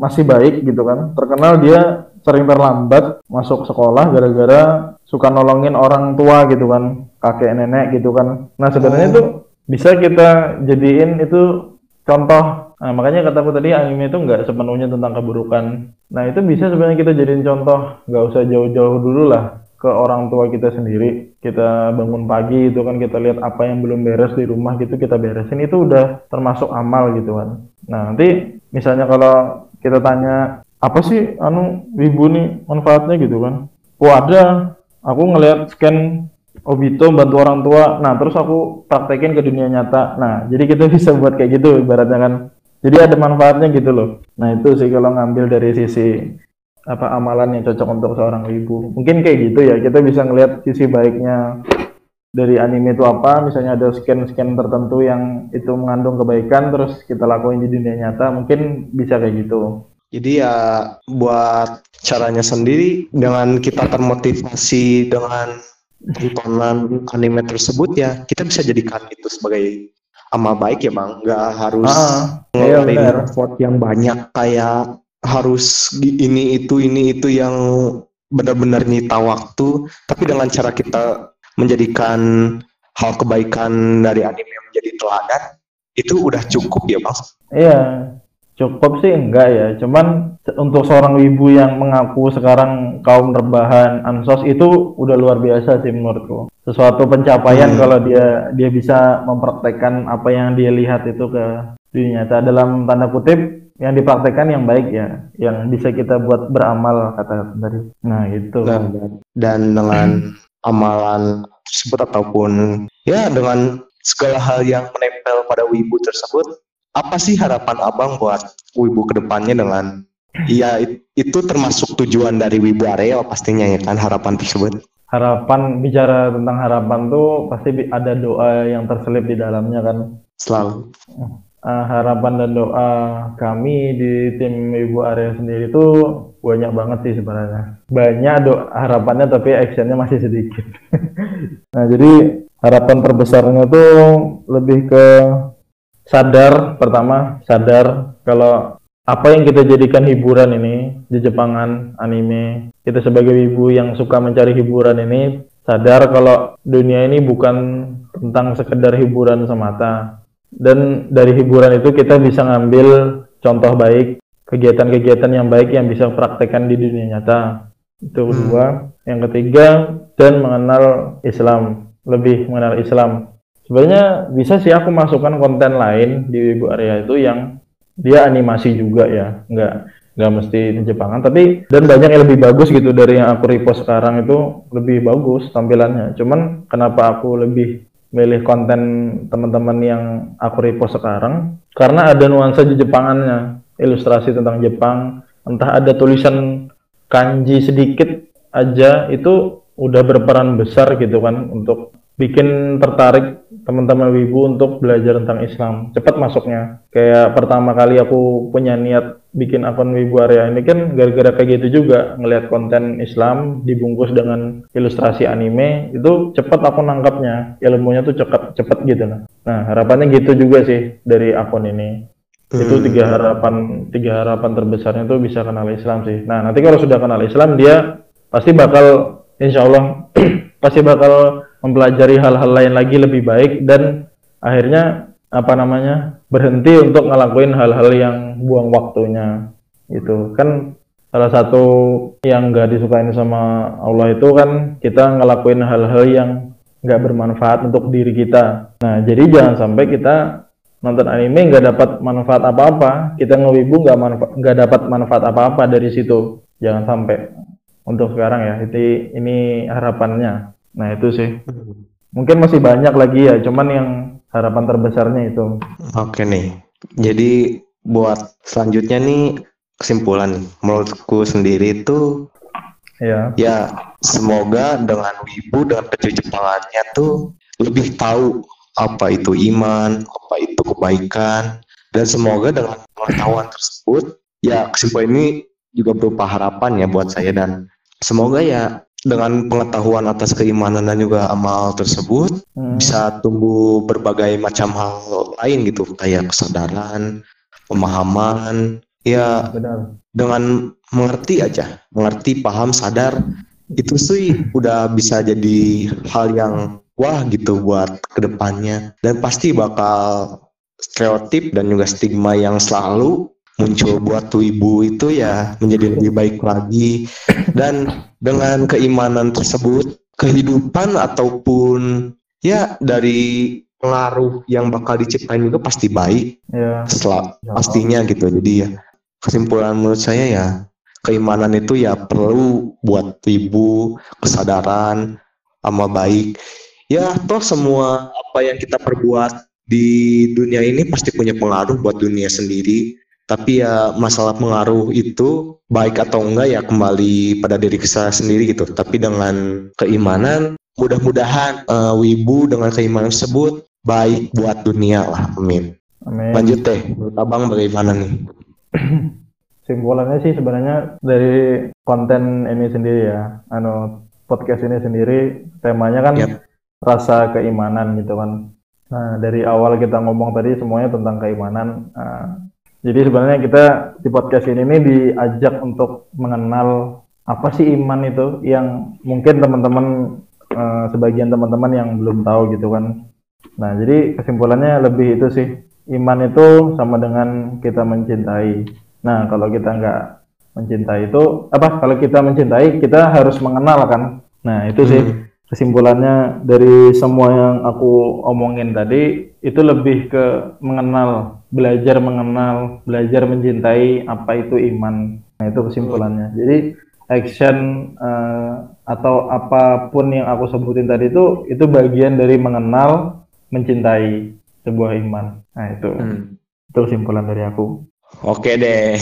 masih 0.00 0.24
baik 0.24 0.64
gitu 0.64 0.80
kan, 0.86 1.12
terkenal 1.12 1.60
dia 1.60 2.08
sering 2.24 2.48
terlambat 2.48 3.20
masuk 3.28 3.68
sekolah 3.68 4.10
gara-gara 4.10 4.62
suka 5.04 5.28
nolongin 5.28 5.76
orang 5.76 6.16
tua 6.16 6.48
gitu 6.48 6.66
kan, 6.66 7.06
kakek 7.20 7.52
nenek 7.54 8.00
gitu 8.00 8.10
kan. 8.16 8.50
Nah 8.56 8.68
sebenarnya 8.72 9.08
oh. 9.12 9.14
tuh 9.14 9.26
bisa 9.68 9.94
kita 10.00 10.60
jadiin 10.64 11.20
itu 11.20 11.72
contoh 12.02 12.64
Nah, 12.84 12.92
makanya 12.92 13.32
kataku 13.32 13.48
tadi 13.54 13.72
anime 13.72 14.12
itu 14.12 14.18
nggak 14.20 14.44
sepenuhnya 14.44 14.92
tentang 14.92 15.16
keburukan. 15.16 15.64
Nah, 16.12 16.22
itu 16.28 16.44
bisa 16.44 16.68
sebenarnya 16.68 17.00
kita 17.00 17.16
jadiin 17.16 17.40
contoh, 17.40 18.02
nggak 18.04 18.24
usah 18.28 18.42
jauh-jauh 18.44 18.98
dulu 19.00 19.22
lah 19.30 19.64
ke 19.78 19.88
orang 19.88 20.28
tua 20.28 20.52
kita 20.52 20.68
sendiri. 20.68 21.32
Kita 21.40 21.96
bangun 21.96 22.28
pagi 22.28 22.68
itu 22.68 22.80
kan 22.84 23.00
kita 23.00 23.16
lihat 23.20 23.38
apa 23.40 23.68
yang 23.68 23.80
belum 23.80 24.04
beres 24.04 24.36
di 24.36 24.48
rumah 24.48 24.80
gitu 24.80 25.00
kita 25.00 25.20
beresin 25.20 25.60
itu 25.64 25.84
udah 25.84 26.28
termasuk 26.28 26.72
amal 26.72 27.16
gitu 27.16 27.36
kan. 27.36 27.48
Nah, 27.88 28.00
nanti 28.12 28.58
misalnya 28.68 29.08
kalau 29.08 29.64
kita 29.80 30.00
tanya 30.00 30.63
apa 30.84 31.00
sih 31.00 31.40
anu 31.40 31.88
ibu 31.96 32.24
nih 32.28 32.68
manfaatnya 32.68 33.16
gitu 33.16 33.40
kan. 33.40 33.72
Oh 33.96 34.12
ada, 34.12 34.76
aku 35.00 35.22
ngelihat 35.32 35.72
scan 35.72 36.28
Obito 36.64 37.10
bantu 37.10 37.36
orang 37.42 37.60
tua. 37.66 37.98
Nah, 37.98 38.14
terus 38.14 38.32
aku 38.38 38.86
praktekin 38.86 39.34
ke 39.34 39.42
dunia 39.42 39.66
nyata. 39.68 40.16
Nah, 40.16 40.34
jadi 40.48 40.64
kita 40.70 40.84
bisa 40.94 41.10
buat 41.12 41.34
kayak 41.34 41.60
gitu 41.60 41.82
ibaratnya 41.82 42.18
kan. 42.20 42.32
Jadi 42.84 42.96
ada 43.00 43.16
manfaatnya 43.16 43.72
gitu 43.72 43.90
loh. 43.96 44.08
Nah 44.36 44.60
itu 44.60 44.76
sih 44.76 44.92
kalau 44.92 45.16
ngambil 45.16 45.48
dari 45.48 45.72
sisi 45.72 46.20
apa 46.84 47.16
amalan 47.16 47.56
yang 47.56 47.64
cocok 47.64 47.88
untuk 47.96 48.12
seorang 48.12 48.44
ibu. 48.52 48.92
Mungkin 48.92 49.24
kayak 49.24 49.38
gitu 49.40 49.60
ya. 49.64 49.80
Kita 49.80 50.04
bisa 50.04 50.20
ngelihat 50.20 50.60
sisi 50.68 50.84
baiknya 50.84 51.64
dari 52.28 52.60
anime 52.60 52.92
itu 52.92 53.00
apa. 53.08 53.40
Misalnya 53.40 53.80
ada 53.80 53.88
scan-scan 53.88 54.52
tertentu 54.52 55.00
yang 55.00 55.48
itu 55.56 55.72
mengandung 55.72 56.20
kebaikan, 56.20 56.76
terus 56.76 57.00
kita 57.08 57.24
lakuin 57.24 57.64
di 57.64 57.72
dunia 57.72 58.04
nyata. 58.04 58.28
Mungkin 58.36 58.92
bisa 58.92 59.16
kayak 59.16 59.48
gitu. 59.48 59.88
Jadi 60.12 60.44
ya 60.44 60.54
buat 61.10 61.82
caranya 62.04 62.44
sendiri 62.44 63.10
dengan 63.10 63.58
kita 63.58 63.88
termotivasi 63.88 65.10
dengan 65.10 65.58
tontonan 66.12 67.08
anime 67.16 67.40
tersebut 67.48 67.96
ya 67.96 68.22
kita 68.28 68.44
bisa 68.44 68.60
jadikan 68.60 69.00
itu 69.08 69.26
sebagai 69.32 69.88
amal 70.30 70.54
baik 70.54 70.84
ya 70.84 70.92
bang. 70.92 71.10
Nggak 71.24 71.48
harus 71.56 71.90
ah, 71.90 72.44
iya, 72.52 72.84
ngeluarin 72.84 73.24
effort 73.24 73.52
yang 73.58 73.74
banyak 73.80 74.18
kayak 74.36 75.00
harus 75.24 75.90
ini 76.04 76.60
itu 76.60 76.84
ini 76.84 77.16
itu 77.16 77.32
yang 77.32 77.54
benar-benar 78.28 78.84
nyita 78.84 79.18
waktu. 79.18 79.88
Tapi 80.06 80.22
dengan 80.28 80.46
cara 80.52 80.70
kita 80.70 81.32
menjadikan 81.58 82.20
hal 82.98 83.12
kebaikan 83.18 84.04
dari 84.04 84.22
anime 84.22 84.54
menjadi 84.70 84.90
teladan 84.98 85.42
itu 85.94 86.14
udah 86.18 86.42
cukup 86.50 86.82
ya 86.86 86.98
bang. 87.02 87.18
Iya 87.54 87.78
cukup 88.54 89.02
sih 89.02 89.12
enggak 89.14 89.48
ya. 89.50 89.66
Cuman 89.78 90.38
untuk 90.58 90.86
seorang 90.86 91.18
ibu 91.22 91.50
yang 91.50 91.78
mengaku 91.78 92.30
sekarang 92.30 93.02
kaum 93.02 93.34
rebahan 93.34 94.06
ansos 94.06 94.42
itu 94.46 94.94
udah 94.98 95.16
luar 95.18 95.38
biasa 95.42 95.82
sih 95.82 95.90
menurutku. 95.90 96.50
Sesuatu 96.64 97.04
pencapaian 97.04 97.74
hmm. 97.74 97.78
kalau 97.78 97.98
dia 98.02 98.50
dia 98.54 98.68
bisa 98.70 99.22
mempraktekkan 99.26 100.08
apa 100.08 100.28
yang 100.32 100.54
dia 100.56 100.70
lihat 100.70 101.06
itu 101.10 101.26
ke 101.28 101.44
dunia 101.90 102.24
nyata. 102.24 102.42
Dalam 102.42 102.86
tanda 102.86 103.10
kutip 103.10 103.38
yang 103.82 103.92
dipraktekkan 103.94 104.48
yang 104.54 104.64
baik 104.64 104.86
ya. 104.90 105.06
Yang 105.36 105.56
bisa 105.74 105.88
kita 105.90 106.22
buat 106.22 106.48
beramal 106.54 107.18
kata 107.18 107.58
tadi. 107.58 107.80
Nah 108.06 108.22
itu 108.30 108.58
dan, 108.62 108.82
dan 109.34 109.60
dengan 109.74 110.08
amalan 110.64 111.44
tersebut 111.68 112.00
ataupun 112.08 112.50
ya 113.04 113.28
dengan 113.28 113.82
segala 114.04 114.36
hal 114.36 114.60
yang 114.64 114.84
menempel 114.92 115.48
pada 115.48 115.64
wibu 115.64 115.96
tersebut 116.04 116.63
apa 116.94 117.16
sih 117.18 117.34
harapan 117.34 117.76
abang 117.82 118.16
buat 118.22 118.40
Wibu 118.78 119.06
ke 119.10 119.18
depannya 119.18 119.54
dengan 119.54 120.06
Iya 120.50 120.82
itu 121.14 121.38
termasuk 121.46 121.94
tujuan 121.94 122.42
dari 122.42 122.58
Wibu 122.58 122.90
Areo 122.90 123.22
pastinya 123.22 123.70
ya 123.70 123.78
kan 123.78 123.94
harapan 123.94 124.34
tersebut. 124.34 124.82
Harapan 125.06 125.78
bicara 125.78 126.34
tentang 126.34 126.58
harapan 126.58 127.06
tuh 127.06 127.46
pasti 127.46 127.70
ada 127.86 128.18
doa 128.18 128.66
yang 128.66 128.90
terselip 128.90 129.30
di 129.30 129.38
dalamnya 129.38 129.78
kan. 129.86 129.96
Selalu. 130.34 130.90
Uh, 131.64 131.84
harapan 131.86 132.44
dan 132.44 132.50
doa 132.58 132.90
kami 133.38 133.94
di 133.94 134.12
tim 134.42 134.74
Wibu 134.74 135.06
Areo 135.06 135.38
sendiri 135.38 135.70
tuh 135.70 136.34
banyak 136.42 136.74
banget 136.74 136.98
sih 137.06 137.14
sebenarnya. 137.22 137.78
Banyak 137.94 138.36
doa 138.42 138.74
harapannya 138.74 139.30
tapi 139.30 139.54
actionnya 139.54 139.94
masih 139.94 140.18
sedikit. 140.18 140.66
nah 141.78 141.86
jadi 141.86 142.42
harapan 142.58 143.06
terbesarnya 143.06 143.70
tuh 143.70 143.94
lebih 144.50 144.90
ke 144.90 145.06
sadar 146.04 146.76
pertama 146.76 147.40
sadar 147.48 148.16
kalau 148.24 148.76
apa 149.04 149.26
yang 149.36 149.44
kita 149.44 149.68
jadikan 149.68 150.08
hiburan 150.08 150.56
ini 150.56 151.04
di 151.08 151.18
Jepangan 151.20 152.00
anime 152.00 152.72
kita 152.84 153.04
sebagai 153.04 153.36
ibu 153.36 153.68
yang 153.72 153.96
suka 153.96 154.20
mencari 154.20 154.56
hiburan 154.56 155.00
ini 155.04 155.44
sadar 155.64 156.12
kalau 156.12 156.56
dunia 156.60 157.08
ini 157.08 157.24
bukan 157.24 157.56
tentang 158.14 158.54
sekedar 158.54 158.94
hiburan 158.94 159.48
semata. 159.48 160.22
Dan 160.54 161.10
dari 161.10 161.34
hiburan 161.34 161.82
itu 161.82 161.90
kita 161.90 162.20
bisa 162.22 162.46
ngambil 162.46 162.86
contoh 163.42 163.74
baik 163.74 164.22
kegiatan-kegiatan 164.46 165.30
yang 165.34 165.50
baik 165.50 165.74
yang 165.74 165.90
bisa 165.90 166.14
praktekkan 166.14 166.70
di 166.70 166.78
dunia 166.78 167.18
nyata. 167.18 167.72
Itu 167.98 168.30
kedua 168.30 168.64
hmm. 168.70 169.08
yang 169.10 169.18
ketiga 169.28 169.66
dan 170.14 170.38
mengenal 170.38 171.18
Islam. 171.26 171.90
Lebih 172.06 172.52
mengenal 172.52 172.78
Islam 172.78 173.33
sebenarnya 173.66 174.30
bisa 174.32 174.60
sih 174.60 174.72
aku 174.72 174.88
masukkan 174.92 175.36
konten 175.40 175.76
lain 175.76 176.28
di 176.28 176.56
Ibu 176.56 176.64
Area 176.72 177.04
itu 177.04 177.14
yang 177.20 177.60
dia 177.94 178.26
animasi 178.26 178.74
juga 178.76 179.08
ya. 179.08 179.44
Nggak 179.48 179.74
nggak 180.14 180.30
mesti 180.30 180.60
di 180.78 180.82
Jepangan 180.86 181.26
tapi 181.26 181.66
dan 181.66 181.90
banyak 181.90 182.10
yang 182.14 182.22
lebih 182.22 182.38
bagus 182.38 182.70
gitu 182.70 182.94
dari 182.94 183.18
yang 183.18 183.34
aku 183.34 183.50
repost 183.50 183.82
sekarang 183.82 184.22
itu 184.22 184.66
lebih 184.70 185.02
bagus 185.02 185.50
tampilannya. 185.50 186.14
Cuman 186.14 186.70
kenapa 186.70 187.18
aku 187.18 187.34
lebih 187.42 187.82
milih 188.14 188.46
konten 188.46 188.80
teman-teman 189.26 189.78
yang 189.82 190.02
aku 190.38 190.58
repost 190.62 190.94
sekarang? 190.94 191.58
Karena 191.74 192.14
ada 192.14 192.30
nuansa 192.30 192.62
di 192.62 192.78
Jepangannya 192.78 193.58
ilustrasi 193.82 194.30
tentang 194.30 194.62
Jepang 194.62 195.26
entah 195.44 195.82
ada 195.82 195.92
tulisan 195.98 196.70
kanji 197.10 197.58
sedikit 197.60 198.08
aja 198.54 199.10
itu 199.10 199.60
udah 199.74 200.02
berperan 200.06 200.54
besar 200.54 200.94
gitu 201.02 201.18
kan 201.18 201.50
untuk 201.50 201.90
bikin 202.14 202.78
tertarik 202.78 203.43
teman-teman 203.64 204.12
wibu 204.12 204.54
untuk 204.54 204.78
belajar 204.78 205.20
tentang 205.20 205.40
Islam. 205.44 205.74
Cepat 205.96 206.14
masuknya. 206.20 206.84
Kayak 206.92 207.32
pertama 207.34 207.72
kali 207.72 207.98
aku 207.98 208.52
punya 208.52 208.76
niat 208.76 209.24
bikin 209.34 209.66
akun 209.66 209.90
wibu 209.96 210.22
area 210.22 210.46
ini 210.46 210.62
kan 210.62 210.94
gara-gara 210.94 211.34
kayak 211.34 211.58
gitu 211.58 211.82
juga 211.82 212.14
ngelihat 212.22 212.46
konten 212.52 213.02
Islam 213.02 213.66
dibungkus 213.66 214.14
dengan 214.14 214.62
ilustrasi 214.70 215.26
anime 215.26 215.90
itu 215.96 216.36
cepat 216.36 216.60
aku 216.62 216.80
nangkapnya. 216.84 217.58
Ilmunya 217.58 218.06
tuh 218.06 218.14
cepat 218.14 218.54
cepat 218.54 218.86
gitu. 218.86 219.04
Nah 219.08 219.26
nah 219.42 219.60
harapannya 219.66 220.12
gitu 220.14 220.38
juga 220.38 220.62
sih 220.62 221.02
dari 221.02 221.34
akun 221.34 221.66
ini. 221.66 221.90
Hmm. 222.54 222.60
itu 222.60 222.76
tiga 222.86 223.10
harapan 223.10 223.88
tiga 223.90 224.22
harapan 224.22 224.50
terbesarnya 224.54 225.04
tuh 225.10 225.18
bisa 225.18 225.42
kenal 225.42 225.66
Islam 225.66 226.06
sih. 226.06 226.22
Nah 226.22 226.44
nanti 226.44 226.60
kalau 226.62 226.78
sudah 226.78 227.00
kenal 227.02 227.18
Islam 227.24 227.56
dia 227.58 228.04
pasti 228.30 228.54
bakal 228.54 229.18
insya 229.42 229.66
Allah 229.66 230.12
pasti 230.62 230.80
bakal 230.84 231.43
mempelajari 231.64 232.20
hal-hal 232.20 232.50
lain 232.52 232.72
lagi 232.76 233.00
lebih 233.00 233.24
baik 233.24 233.64
dan 233.64 234.12
akhirnya 234.44 235.16
apa 235.32 235.52
namanya 235.56 236.20
berhenti 236.28 236.76
untuk 236.76 237.08
ngelakuin 237.08 237.56
hal-hal 237.56 237.88
yang 237.96 238.16
buang 238.44 238.68
waktunya 238.68 239.48
itu 239.88 240.36
kan 240.36 240.76
salah 241.08 241.30
satu 241.32 241.64
yang 242.20 242.52
nggak 242.52 242.76
disukain 242.76 243.08
sama 243.16 243.74
Allah 243.80 244.12
itu 244.12 244.28
kan 244.36 244.76
kita 244.84 245.16
ngelakuin 245.16 245.64
hal-hal 245.64 246.04
yang 246.04 246.30
nggak 246.84 247.00
bermanfaat 247.00 247.64
untuk 247.64 247.88
diri 247.88 248.12
kita. 248.12 248.76
Nah, 248.84 249.00
jadi 249.08 249.24
jangan 249.24 249.54
sampai 249.56 249.84
kita 249.88 250.44
nonton 250.84 251.08
anime 251.08 251.48
nggak 251.48 251.64
dapat 251.64 251.90
manfaat 252.04 252.44
apa-apa, 252.44 253.16
kita 253.16 253.40
ngewibu 253.40 253.88
nggak 253.88 253.96
nggak 254.36 254.56
dapat 254.68 254.80
manfaat 254.92 255.24
apa-apa 255.24 255.64
dari 255.64 255.88
situ. 255.88 256.44
Jangan 256.60 256.84
sampai 256.84 257.32
untuk 257.88 258.12
sekarang 258.12 258.40
ya. 258.44 258.54
Itu 258.68 258.76
ini 259.16 259.64
harapannya. 259.64 260.53
Nah, 260.74 260.94
itu 260.94 261.08
sih. 261.14 261.28
Mungkin 262.14 262.38
masih 262.38 262.62
banyak 262.62 262.94
lagi 262.94 263.20
ya, 263.26 263.38
cuman 263.42 263.66
yang 263.70 263.88
harapan 264.34 264.64
terbesarnya 264.66 265.22
itu. 265.30 265.58
Oke 265.94 266.26
nih. 266.26 266.58
Jadi 266.98 267.62
buat 267.84 268.40
selanjutnya 268.42 268.98
nih 268.98 269.24
kesimpulan 269.78 270.40
menurutku 270.64 271.26
sendiri 271.26 271.82
itu 271.82 272.30
ya 273.02 273.34
ya 273.34 273.56
semoga 274.00 274.78
dengan 274.78 275.12
wibu 275.26 275.66
dengan 275.66 275.84
Jepangannya 275.90 276.82
tuh 276.94 277.34
lebih 277.58 277.98
tahu 277.98 278.40
apa 278.78 279.12
itu 279.12 279.34
iman 279.54 280.02
apa 280.02 280.34
itu 280.40 280.60
kebaikan 280.62 281.60
dan 281.92 282.04
semoga 282.06 282.54
dengan 282.54 282.78
pengetahuan 282.94 283.46
tersebut 283.50 284.04
ya 284.42 284.70
kesimpulan 284.70 285.10
ini 285.10 285.26
juga 285.74 285.92
berupa 285.94 286.24
harapan 286.26 286.82
ya 286.82 286.86
buat 286.86 287.10
saya 287.10 287.34
dan 287.34 287.66
semoga 288.02 288.38
ya 288.38 288.83
dengan 289.04 289.52
pengetahuan 289.52 290.08
atas 290.08 290.32
keimanan 290.32 290.88
dan 290.88 290.96
juga 290.96 291.28
amal 291.28 291.76
tersebut 291.76 292.40
hmm. 292.56 292.80
bisa 292.80 293.20
tumbuh 293.20 293.84
berbagai 293.84 294.40
macam 294.40 294.72
hal 294.72 295.36
lain 295.44 295.68
gitu. 295.68 295.84
Kayak 296.00 296.32
kesadaran 296.32 297.20
pemahaman 297.68 298.80
ya 299.04 299.52
Benar. 299.52 300.00
dengan 300.16 300.72
mengerti 300.90 301.44
aja. 301.44 301.84
Mengerti 301.92 302.40
paham 302.40 302.72
sadar. 302.72 303.20
Itu 303.76 303.96
sih 304.00 304.52
udah 304.56 304.92
bisa 304.92 305.20
jadi 305.20 305.92
hal 306.08 306.32
yang 306.32 306.54
wah 306.96 307.20
gitu 307.28 307.60
buat 307.60 308.00
ke 308.16 308.24
depannya. 308.24 308.96
Dan 309.04 309.20
pasti 309.20 309.52
bakal 309.52 310.40
stereotip 310.80 311.52
dan 311.52 311.68
juga 311.68 311.84
stigma 311.84 312.36
yang 312.36 312.56
selalu 312.56 313.33
muncul 313.58 314.02
buat 314.02 314.34
tuh 314.34 314.42
ibu 314.42 314.82
itu 314.82 315.14
ya 315.14 315.54
menjadi 315.62 315.94
lebih 315.98 316.10
baik 316.10 316.36
lagi. 316.42 317.06
Dan 317.58 317.90
dengan 318.18 318.66
keimanan 318.66 319.30
tersebut 319.30 319.98
kehidupan 320.18 320.98
ataupun 320.98 322.10
ya 322.42 322.78
dari 322.82 323.62
pengaruh 323.78 324.42
yang 324.48 324.72
bakal 324.72 324.96
diciptain 324.96 325.44
juga 325.44 325.60
pasti 325.60 325.86
baik. 325.92 326.40
Ya. 326.50 326.86
setelah 326.88 327.36
pastinya 327.44 328.02
gitu. 328.06 328.30
Jadi 328.30 328.52
ya 328.64 328.68
kesimpulan 329.22 329.76
menurut 329.76 330.00
saya 330.00 330.24
ya 330.26 330.46
keimanan 331.04 331.52
itu 331.52 331.76
ya 331.84 331.94
perlu 331.94 332.74
buat 332.80 333.20
ibu 333.28 334.00
kesadaran 334.24 335.20
sama 335.60 335.86
baik. 335.86 336.40
Ya 336.88 337.16
toh 337.28 337.40
semua 337.40 338.12
apa 338.12 338.44
yang 338.44 338.60
kita 338.60 338.76
perbuat 338.76 339.48
di 339.64 340.28
dunia 340.36 340.60
ini 340.60 340.84
pasti 340.84 341.08
punya 341.16 341.32
pengaruh 341.32 341.80
buat 341.80 341.96
dunia 341.96 342.28
sendiri 342.28 343.00
tapi 343.24 343.64
ya 343.64 343.96
masalah 343.96 344.36
pengaruh 344.36 344.92
itu 344.92 345.56
baik 345.72 345.96
atau 346.00 346.24
enggak 346.24 346.52
ya 346.52 346.60
kembali 346.60 347.40
pada 347.40 347.56
diri 347.56 347.80
kita 347.80 348.12
sendiri 348.12 348.52
gitu 348.52 348.68
tapi 348.70 349.00
dengan 349.00 349.66
keimanan 349.80 350.60
mudah-mudahan 350.76 351.64
uh, 351.70 351.96
wibu 351.96 352.50
dengan 352.50 352.68
keimanan 352.68 353.08
tersebut 353.08 353.64
baik 353.84 354.32
buat 354.36 354.60
dunia 354.64 355.08
lah 355.08 355.32
amin 355.40 355.72
Amin. 356.04 356.32
Lanjut 356.36 356.60
teh, 356.60 356.80
menurut 356.92 357.16
abang 357.16 357.48
bagaimana 357.48 357.96
nih? 357.96 358.12
Simpulannya 359.66 360.20
sih 360.20 360.36
sebenarnya 360.36 361.00
dari 361.00 361.68
konten 361.80 362.44
ini 362.44 362.68
sendiri 362.68 363.08
ya, 363.08 363.40
anu 363.48 364.04
podcast 364.28 364.60
ini 364.60 364.76
sendiri 364.84 365.48
temanya 365.64 366.04
kan 366.04 366.14
yep. 366.20 366.44
rasa 366.84 367.32
keimanan 367.32 367.96
gitu 367.96 368.20
kan. 368.20 368.52
Nah 368.92 369.16
dari 369.16 369.40
awal 369.48 369.80
kita 369.80 369.96
ngomong 370.04 370.36
tadi 370.36 370.60
semuanya 370.60 370.92
tentang 370.92 371.16
keimanan. 371.16 371.88
Nah, 371.96 372.44
jadi 372.84 373.00
sebenarnya 373.08 373.38
kita 373.40 373.64
di 374.04 374.08
podcast 374.12 374.46
ini, 374.46 374.62
ini 374.62 374.76
diajak 374.84 375.64
untuk 375.64 376.12
mengenal 376.14 377.00
apa 377.24 377.48
sih 377.56 377.64
iman 377.72 378.04
itu 378.04 378.44
yang 378.44 379.00
mungkin 379.00 379.40
teman-teman 379.40 379.86
uh, 380.52 380.86
sebagian 380.92 381.32
teman-teman 381.32 381.72
yang 381.72 381.88
belum 381.96 382.20
tahu 382.20 382.52
gitu 382.52 382.68
kan. 382.68 383.08
Nah 383.56 383.70
jadi 383.80 384.20
kesimpulannya 384.20 384.84
lebih 384.84 385.16
itu 385.16 385.26
sih 385.32 385.46
iman 385.96 386.28
itu 386.28 386.76
sama 386.76 387.00
dengan 387.00 387.58
kita 387.64 387.80
mencintai 387.80 388.84
Nah, 389.04 389.28
kalau 389.28 389.52
kita 389.52 389.68
nggak 389.68 390.00
mencintai 390.56 391.12
itu 391.12 391.22
apa? 391.52 391.68
Kalau 391.84 391.94
kita 392.00 392.18
mencintai, 392.24 392.80
kita 392.80 393.12
harus 393.12 393.36
mengenal 393.44 393.84
kan. 393.84 394.02
Nah, 394.40 394.72
itu 394.72 394.82
sih 394.88 395.02
hmm. 395.04 395.33
Kesimpulannya 395.48 396.44
dari 396.44 396.96
semua 396.96 397.28
yang 397.30 397.54
aku 397.68 398.24
omongin 398.24 398.72
tadi 398.72 399.32
itu 399.44 399.60
lebih 399.60 400.08
ke 400.08 400.56
mengenal, 400.64 401.40
belajar 401.52 402.00
mengenal, 402.00 402.80
belajar 402.88 403.28
mencintai 403.28 404.08
apa 404.08 404.30
itu 404.40 404.56
iman. 404.74 405.20
Nah, 405.36 405.46
itu 405.50 405.60
kesimpulannya. 405.68 406.32
Jadi 406.32 406.56
action 407.12 407.56
uh, 408.00 408.72
atau 408.88 409.28
apa 409.28 409.92
pun 409.92 410.08
yang 410.08 410.24
aku 410.24 410.48
sebutin 410.48 410.88
tadi 410.88 411.12
itu 411.12 411.44
itu 411.52 411.64
bagian 411.68 412.16
dari 412.16 412.40
mengenal, 412.40 413.22
mencintai 413.52 414.32
sebuah 414.64 414.90
iman. 415.04 415.44
Nah, 415.52 415.66
itu. 415.76 415.90
Hmm. 415.92 416.40
Itu 416.72 416.88
kesimpulan 416.88 417.28
dari 417.28 417.44
aku. 417.44 417.84
Oke 418.24 418.56
deh. 418.56 418.96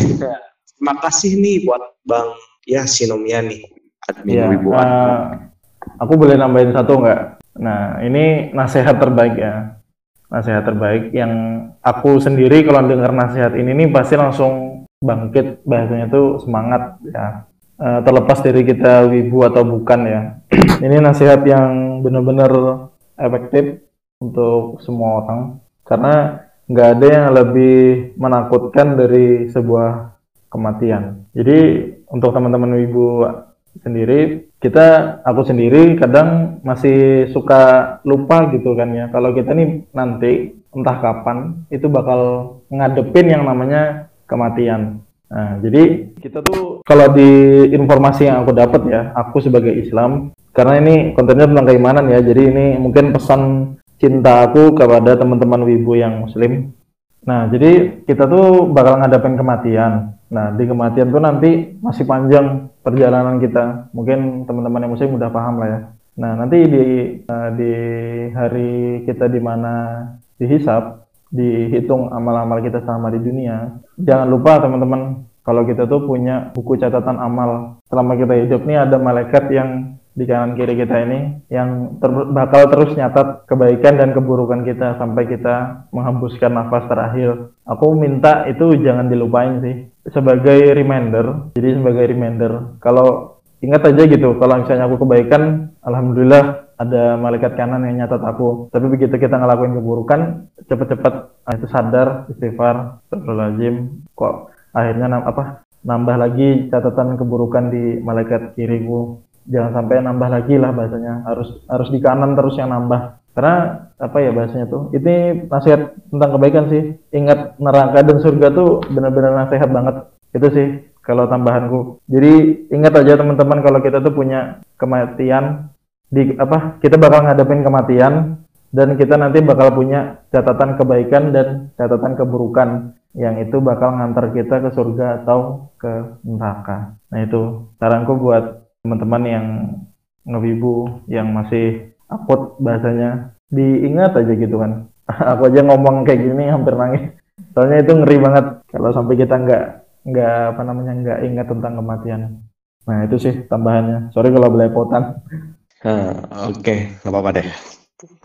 Terima 0.75 0.99
kasih 0.99 1.39
nih 1.39 1.63
buat 1.63 1.83
Bang 2.03 2.35
ya 2.67 2.83
Sinomia 2.87 3.39
nih 3.39 3.63
admin 4.11 4.35
ya, 4.35 4.45
Wibuan. 4.51 4.87
Uh, 4.87 5.52
aku 5.99 6.13
boleh 6.15 6.37
nambahin 6.39 6.75
satu 6.75 6.99
nggak? 6.99 7.23
Nah 7.61 8.03
ini 8.05 8.55
nasihat 8.55 8.97
terbaik 8.99 9.35
ya. 9.37 9.79
Nasihat 10.33 10.65
terbaik 10.65 11.13
yang 11.13 11.33
aku 11.85 12.17
sendiri 12.17 12.65
kalau 12.65 12.89
dengar 12.89 13.13
nasihat 13.13 13.53
ini 13.53 13.77
nih 13.77 13.89
pasti 13.93 14.17
langsung 14.17 14.85
bangkit 15.05 15.67
bahasanya 15.69 16.09
tuh 16.09 16.41
semangat 16.41 16.99
ya. 17.05 17.47
Uh, 17.83 17.99
terlepas 18.07 18.39
dari 18.47 18.63
kita 18.63 19.11
wibu 19.11 19.43
atau 19.43 19.67
bukan 19.67 20.01
ya. 20.07 20.21
ini 20.87 21.03
nasihat 21.03 21.43
yang 21.43 22.01
benar-benar 22.01 22.53
efektif 23.19 23.83
untuk 24.23 24.79
semua 24.87 25.25
orang 25.25 25.41
karena 25.83 26.47
nggak 26.71 26.89
ada 26.99 27.07
yang 27.11 27.27
lebih 27.35 27.79
menakutkan 28.17 28.95
dari 28.95 29.51
sebuah 29.51 30.15
kematian. 30.47 31.27
Jadi 31.35 31.59
untuk 32.13 32.31
teman-teman 32.31 32.87
ibu 32.87 33.25
sendiri, 33.81 34.52
kita 34.63 35.19
aku 35.27 35.43
sendiri 35.43 35.99
kadang 35.99 36.63
masih 36.63 37.27
suka 37.35 37.99
lupa 38.07 38.47
gitu 38.55 38.79
kan 38.79 38.95
ya. 38.95 39.11
Kalau 39.11 39.35
kita 39.35 39.51
nih 39.53 39.91
nanti 39.91 40.55
entah 40.71 41.03
kapan 41.03 41.67
itu 41.69 41.91
bakal 41.91 42.21
ngadepin 42.71 43.27
yang 43.27 43.43
namanya 43.43 44.09
kematian. 44.31 45.03
Nah, 45.33 45.59
jadi 45.59 46.15
kita 46.23 46.45
tuh 46.47 46.87
kalau 46.87 47.11
di 47.11 47.31
informasi 47.75 48.31
yang 48.31 48.47
aku 48.47 48.53
dapat 48.55 48.87
ya, 48.87 49.11
aku 49.19 49.43
sebagai 49.43 49.75
Islam 49.75 50.31
karena 50.55 50.79
ini 50.79 50.95
kontennya 51.19 51.51
tentang 51.51 51.67
keimanan 51.67 52.07
ya. 52.07 52.23
Jadi 52.23 52.43
ini 52.47 52.67
mungkin 52.79 53.11
pesan 53.11 53.75
cinta 53.99 54.47
aku 54.47 54.79
kepada 54.79 55.19
teman-teman 55.19 55.67
wibu 55.67 55.99
yang 55.99 56.23
muslim. 56.23 56.71
Nah, 57.23 57.47
jadi 57.47 58.03
kita 58.03 58.27
tuh 58.27 58.71
bakal 58.75 58.99
ngadapin 58.99 59.39
kematian. 59.39 60.19
Nah, 60.33 60.51
di 60.57 60.65
kematian 60.67 61.13
tuh 61.13 61.23
nanti 61.23 61.77
masih 61.79 62.03
panjang 62.09 62.73
perjalanan 62.83 63.39
kita. 63.39 63.95
Mungkin 63.95 64.49
teman-teman 64.49 64.83
yang 64.83 64.93
muslim 64.93 65.15
udah 65.15 65.31
paham 65.31 65.55
lah 65.63 65.69
ya. 65.69 65.81
Nah, 66.19 66.33
nanti 66.37 66.59
di 66.67 66.85
uh, 67.25 67.51
di 67.57 67.73
hari 68.35 68.73
kita 69.07 69.31
di 69.31 69.41
mana 69.41 70.05
dihisap, 70.37 71.09
dihitung 71.31 72.11
amal-amal 72.11 72.61
kita 72.61 72.83
selama 72.83 73.15
di 73.15 73.21
dunia. 73.23 73.81
Jangan 73.97 74.27
lupa 74.29 74.59
teman-teman, 74.61 75.25
kalau 75.43 75.67
kita 75.67 75.87
tuh 75.91 76.07
punya 76.07 76.51
buku 76.55 76.79
catatan 76.79 77.19
amal 77.19 77.83
selama 77.91 78.15
kita 78.15 78.35
hidup 78.47 78.63
nih 78.63 78.87
ada 78.87 78.97
malaikat 78.99 79.51
yang 79.51 79.99
di 80.13 80.29
kanan 80.29 80.53
kiri 80.53 80.77
kita 80.77 80.97
ini 81.09 81.21
yang 81.49 81.97
ter 81.97 82.13
bakal 82.13 82.69
terus 82.69 82.93
nyatat 82.93 83.49
kebaikan 83.49 83.97
dan 83.97 84.13
keburukan 84.13 84.61
kita 84.61 85.01
sampai 85.01 85.25
kita 85.25 85.89
menghembuskan 85.89 86.53
nafas 86.53 86.85
terakhir. 86.85 87.57
Aku 87.65 87.97
minta 87.97 88.45
itu 88.45 88.77
jangan 88.77 89.09
dilupain 89.09 89.65
sih 89.65 89.89
sebagai 90.13 90.77
reminder. 90.77 91.57
Jadi 91.57 91.81
sebagai 91.81 92.05
reminder 92.13 92.53
kalau 92.85 93.41
ingat 93.65 93.89
aja 93.89 94.03
gitu 94.05 94.37
kalau 94.37 94.61
misalnya 94.61 94.85
aku 94.85 95.01
kebaikan, 95.01 95.73
alhamdulillah 95.81 96.77
ada 96.77 97.17
malaikat 97.17 97.57
kanan 97.57 97.89
yang 97.89 98.05
nyatat 98.05 98.21
aku. 98.21 98.69
Tapi 98.69 98.87
begitu 98.93 99.17
kita 99.17 99.39
ngelakuin 99.39 99.79
keburukan, 99.81 100.21
cepet-cepet 100.69 101.15
ah, 101.49 101.53
itu 101.57 101.67
sadar, 101.73 102.29
istighfar, 102.29 103.01
lazim 103.13 104.05
kok 104.13 104.53
akhirnya 104.73 105.25
apa 105.25 105.65
nambah 105.83 106.17
lagi 106.17 106.71
catatan 106.71 107.19
keburukan 107.19 107.73
di 107.73 107.99
malaikat 108.01 108.55
kiriku 108.55 109.21
jangan 109.49 109.73
sampai 109.83 110.03
nambah 110.03 110.29
lagi 110.29 110.55
lah 110.59 110.71
bahasanya. 110.71 111.27
Harus 111.27 111.49
harus 111.67 111.89
di 111.91 111.99
kanan 111.99 112.39
terus 112.39 112.55
yang 112.59 112.71
nambah. 112.71 113.23
Karena 113.33 113.89
apa 113.97 114.19
ya 114.21 114.31
bahasanya 114.31 114.67
tuh? 114.69 114.93
Ini 114.93 115.47
nasihat 115.49 115.97
tentang 116.13 116.31
kebaikan 116.37 116.65
sih. 116.69 116.83
Ingat 117.17 117.57
neraka 117.57 118.05
dan 118.05 118.19
surga 118.21 118.49
tuh 118.53 118.85
benar-benar 118.93 119.47
nasihat 119.47 119.69
banget. 119.73 119.97
Itu 120.37 120.49
sih 120.53 120.67
kalau 121.03 121.27
tambahanku. 121.27 122.01
Jadi 122.07 122.67
ingat 122.71 122.95
aja 122.95 123.19
teman-teman 123.19 123.61
kalau 123.61 123.83
kita 123.83 123.99
tuh 124.05 124.15
punya 124.15 124.63
kematian 124.79 125.73
di 126.13 126.37
apa 126.37 126.77
kita 126.85 127.01
bakal 127.01 127.25
ngadepin 127.25 127.65
kematian 127.65 128.45
dan 128.73 128.89
kita 128.97 129.17
nanti 129.17 129.41
bakal 129.41 129.73
punya 129.73 130.25
catatan 130.33 130.77
kebaikan 130.77 131.33
dan 131.33 131.47
catatan 131.77 132.17
keburukan 132.17 132.69
yang 133.13 133.37
itu 133.41 133.61
bakal 133.61 133.93
ngantar 133.93 134.33
kita 134.33 134.65
ke 134.65 134.71
surga 134.73 135.25
atau 135.25 135.69
ke 135.77 136.21
neraka. 136.25 136.97
Nah 137.13 137.21
itu 137.21 137.69
saranku 137.77 138.17
buat 138.17 138.62
teman-teman 138.83 139.23
yang 139.23 139.47
ngewibu 140.27 141.07
yang 141.07 141.31
masih 141.31 141.95
akut 142.11 142.59
bahasanya 142.59 143.35
diingat 143.51 144.15
aja 144.19 144.33
gitu 144.35 144.59
kan. 144.59 144.91
Aku 145.35 145.51
aja 145.51 145.63
ngomong 145.63 146.03
kayak 146.03 146.27
gini 146.27 146.51
hampir 146.51 146.75
nangis. 146.75 147.15
Soalnya 147.55 147.87
itu 147.87 147.93
ngeri 147.95 148.17
banget 148.19 148.47
kalau 148.71 148.91
sampai 148.91 149.15
kita 149.19 149.35
nggak 149.39 149.65
nggak 150.03 150.39
apa 150.55 150.63
namanya 150.67 150.93
nggak 150.99 151.19
ingat 151.31 151.47
tentang 151.47 151.73
kematian. 151.79 152.23
Nah 152.91 152.99
itu 153.07 153.17
sih 153.23 153.35
tambahannya. 153.47 154.11
Sorry 154.11 154.35
kalau 154.35 154.51
belepotan. 154.51 155.23
Nah, 155.87 156.15
Oke, 156.51 156.59
okay. 156.59 156.79
nggak 157.03 157.13
apa-apa 157.15 157.31
deh. 157.39 157.49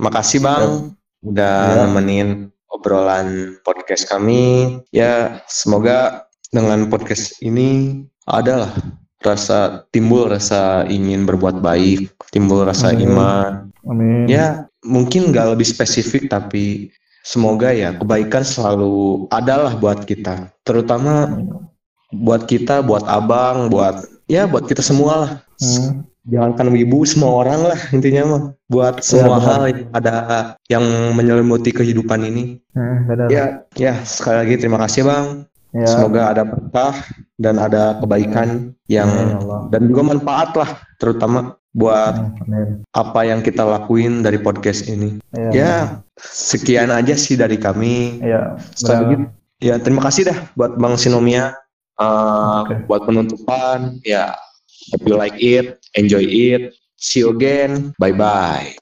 Makasih 0.02 0.42
bang, 0.42 0.94
udah 1.22 1.58
ya. 1.70 1.78
nemenin 1.86 2.50
obrolan 2.74 3.58
podcast 3.62 4.10
kami. 4.10 4.78
Ya, 4.90 5.42
semoga 5.46 6.26
dengan 6.50 6.90
podcast 6.90 7.38
ini 7.46 8.02
adalah 8.26 8.74
rasa 9.22 9.88
timbul 9.90 10.30
rasa 10.30 10.86
ingin 10.88 11.26
berbuat 11.26 11.62
baik, 11.62 12.14
timbul 12.30 12.66
rasa 12.66 12.94
Amin. 12.94 13.10
iman. 13.10 13.52
Amin. 13.88 14.26
Ya, 14.30 14.70
mungkin 14.86 15.34
nggak 15.34 15.58
lebih 15.58 15.68
spesifik 15.68 16.30
tapi 16.30 16.94
semoga 17.26 17.74
ya 17.74 17.96
kebaikan 17.98 18.46
selalu 18.46 19.28
adalah 19.34 19.76
buat 19.76 20.06
kita, 20.06 20.54
terutama 20.64 21.42
buat 22.14 22.48
kita, 22.48 22.86
buat 22.86 23.04
abang, 23.10 23.68
buat 23.68 24.06
ya 24.30 24.46
buat 24.46 24.70
kita 24.70 24.86
semua 24.86 25.14
lah. 25.16 25.32
Hmm 25.60 26.08
jangankan 26.28 26.68
wibu 26.76 27.08
semua 27.08 27.32
orang 27.44 27.72
lah 27.72 27.80
intinya 27.96 28.24
mah 28.28 28.42
buat 28.68 29.00
iya, 29.00 29.04
semua 29.04 29.40
ya, 29.40 29.44
hal 29.48 29.62
yang 29.72 29.82
ada 29.96 30.16
yang 30.68 30.86
menyelimuti 31.16 31.72
kehidupan 31.72 32.20
ini 32.28 32.44
hmm, 32.76 33.32
ya 33.32 33.64
ya 33.80 33.96
sekali 34.04 34.44
lagi 34.44 34.54
terima 34.60 34.78
kasih 34.84 35.08
bang 35.08 35.48
ya. 35.74 35.88
semoga 35.88 36.22
ada 36.36 36.44
berkah 36.48 36.96
dan 37.38 37.62
ada 37.62 37.98
kebaikan 38.04 38.74
yang 38.90 39.10
ya, 39.10 39.68
dan 39.72 39.82
juga 39.92 40.02
manfaat 40.16 40.50
lah 40.56 40.70
terutama 40.98 41.60
buat 41.78 42.16
Amin. 42.48 42.82
apa 42.98 43.22
yang 43.28 43.46
kita 43.46 43.62
lakuin 43.62 44.26
dari 44.26 44.42
podcast 44.42 44.90
ini 44.90 45.22
ya, 45.36 45.50
ya 45.54 45.74
sekian 46.18 46.90
aja 46.90 47.14
sih 47.14 47.38
dari 47.38 47.60
kami 47.62 48.24
ya 48.24 48.58
ya 49.62 49.76
terima 49.78 50.02
kasih 50.10 50.34
dah 50.34 50.38
buat 50.58 50.78
bang 50.82 50.96
Sinomia 50.98 51.54
uh, 52.02 52.66
okay. 52.66 52.82
buat 52.90 53.06
penutupan 53.06 54.02
ya 54.02 54.34
Hope 54.92 55.04
you 55.10 55.16
like 55.18 55.36
it, 55.44 55.84
enjoy 55.96 56.24
it. 56.24 56.74
See 56.96 57.20
you 57.20 57.30
again. 57.30 57.94
Bye 58.00 58.16
bye. 58.16 58.78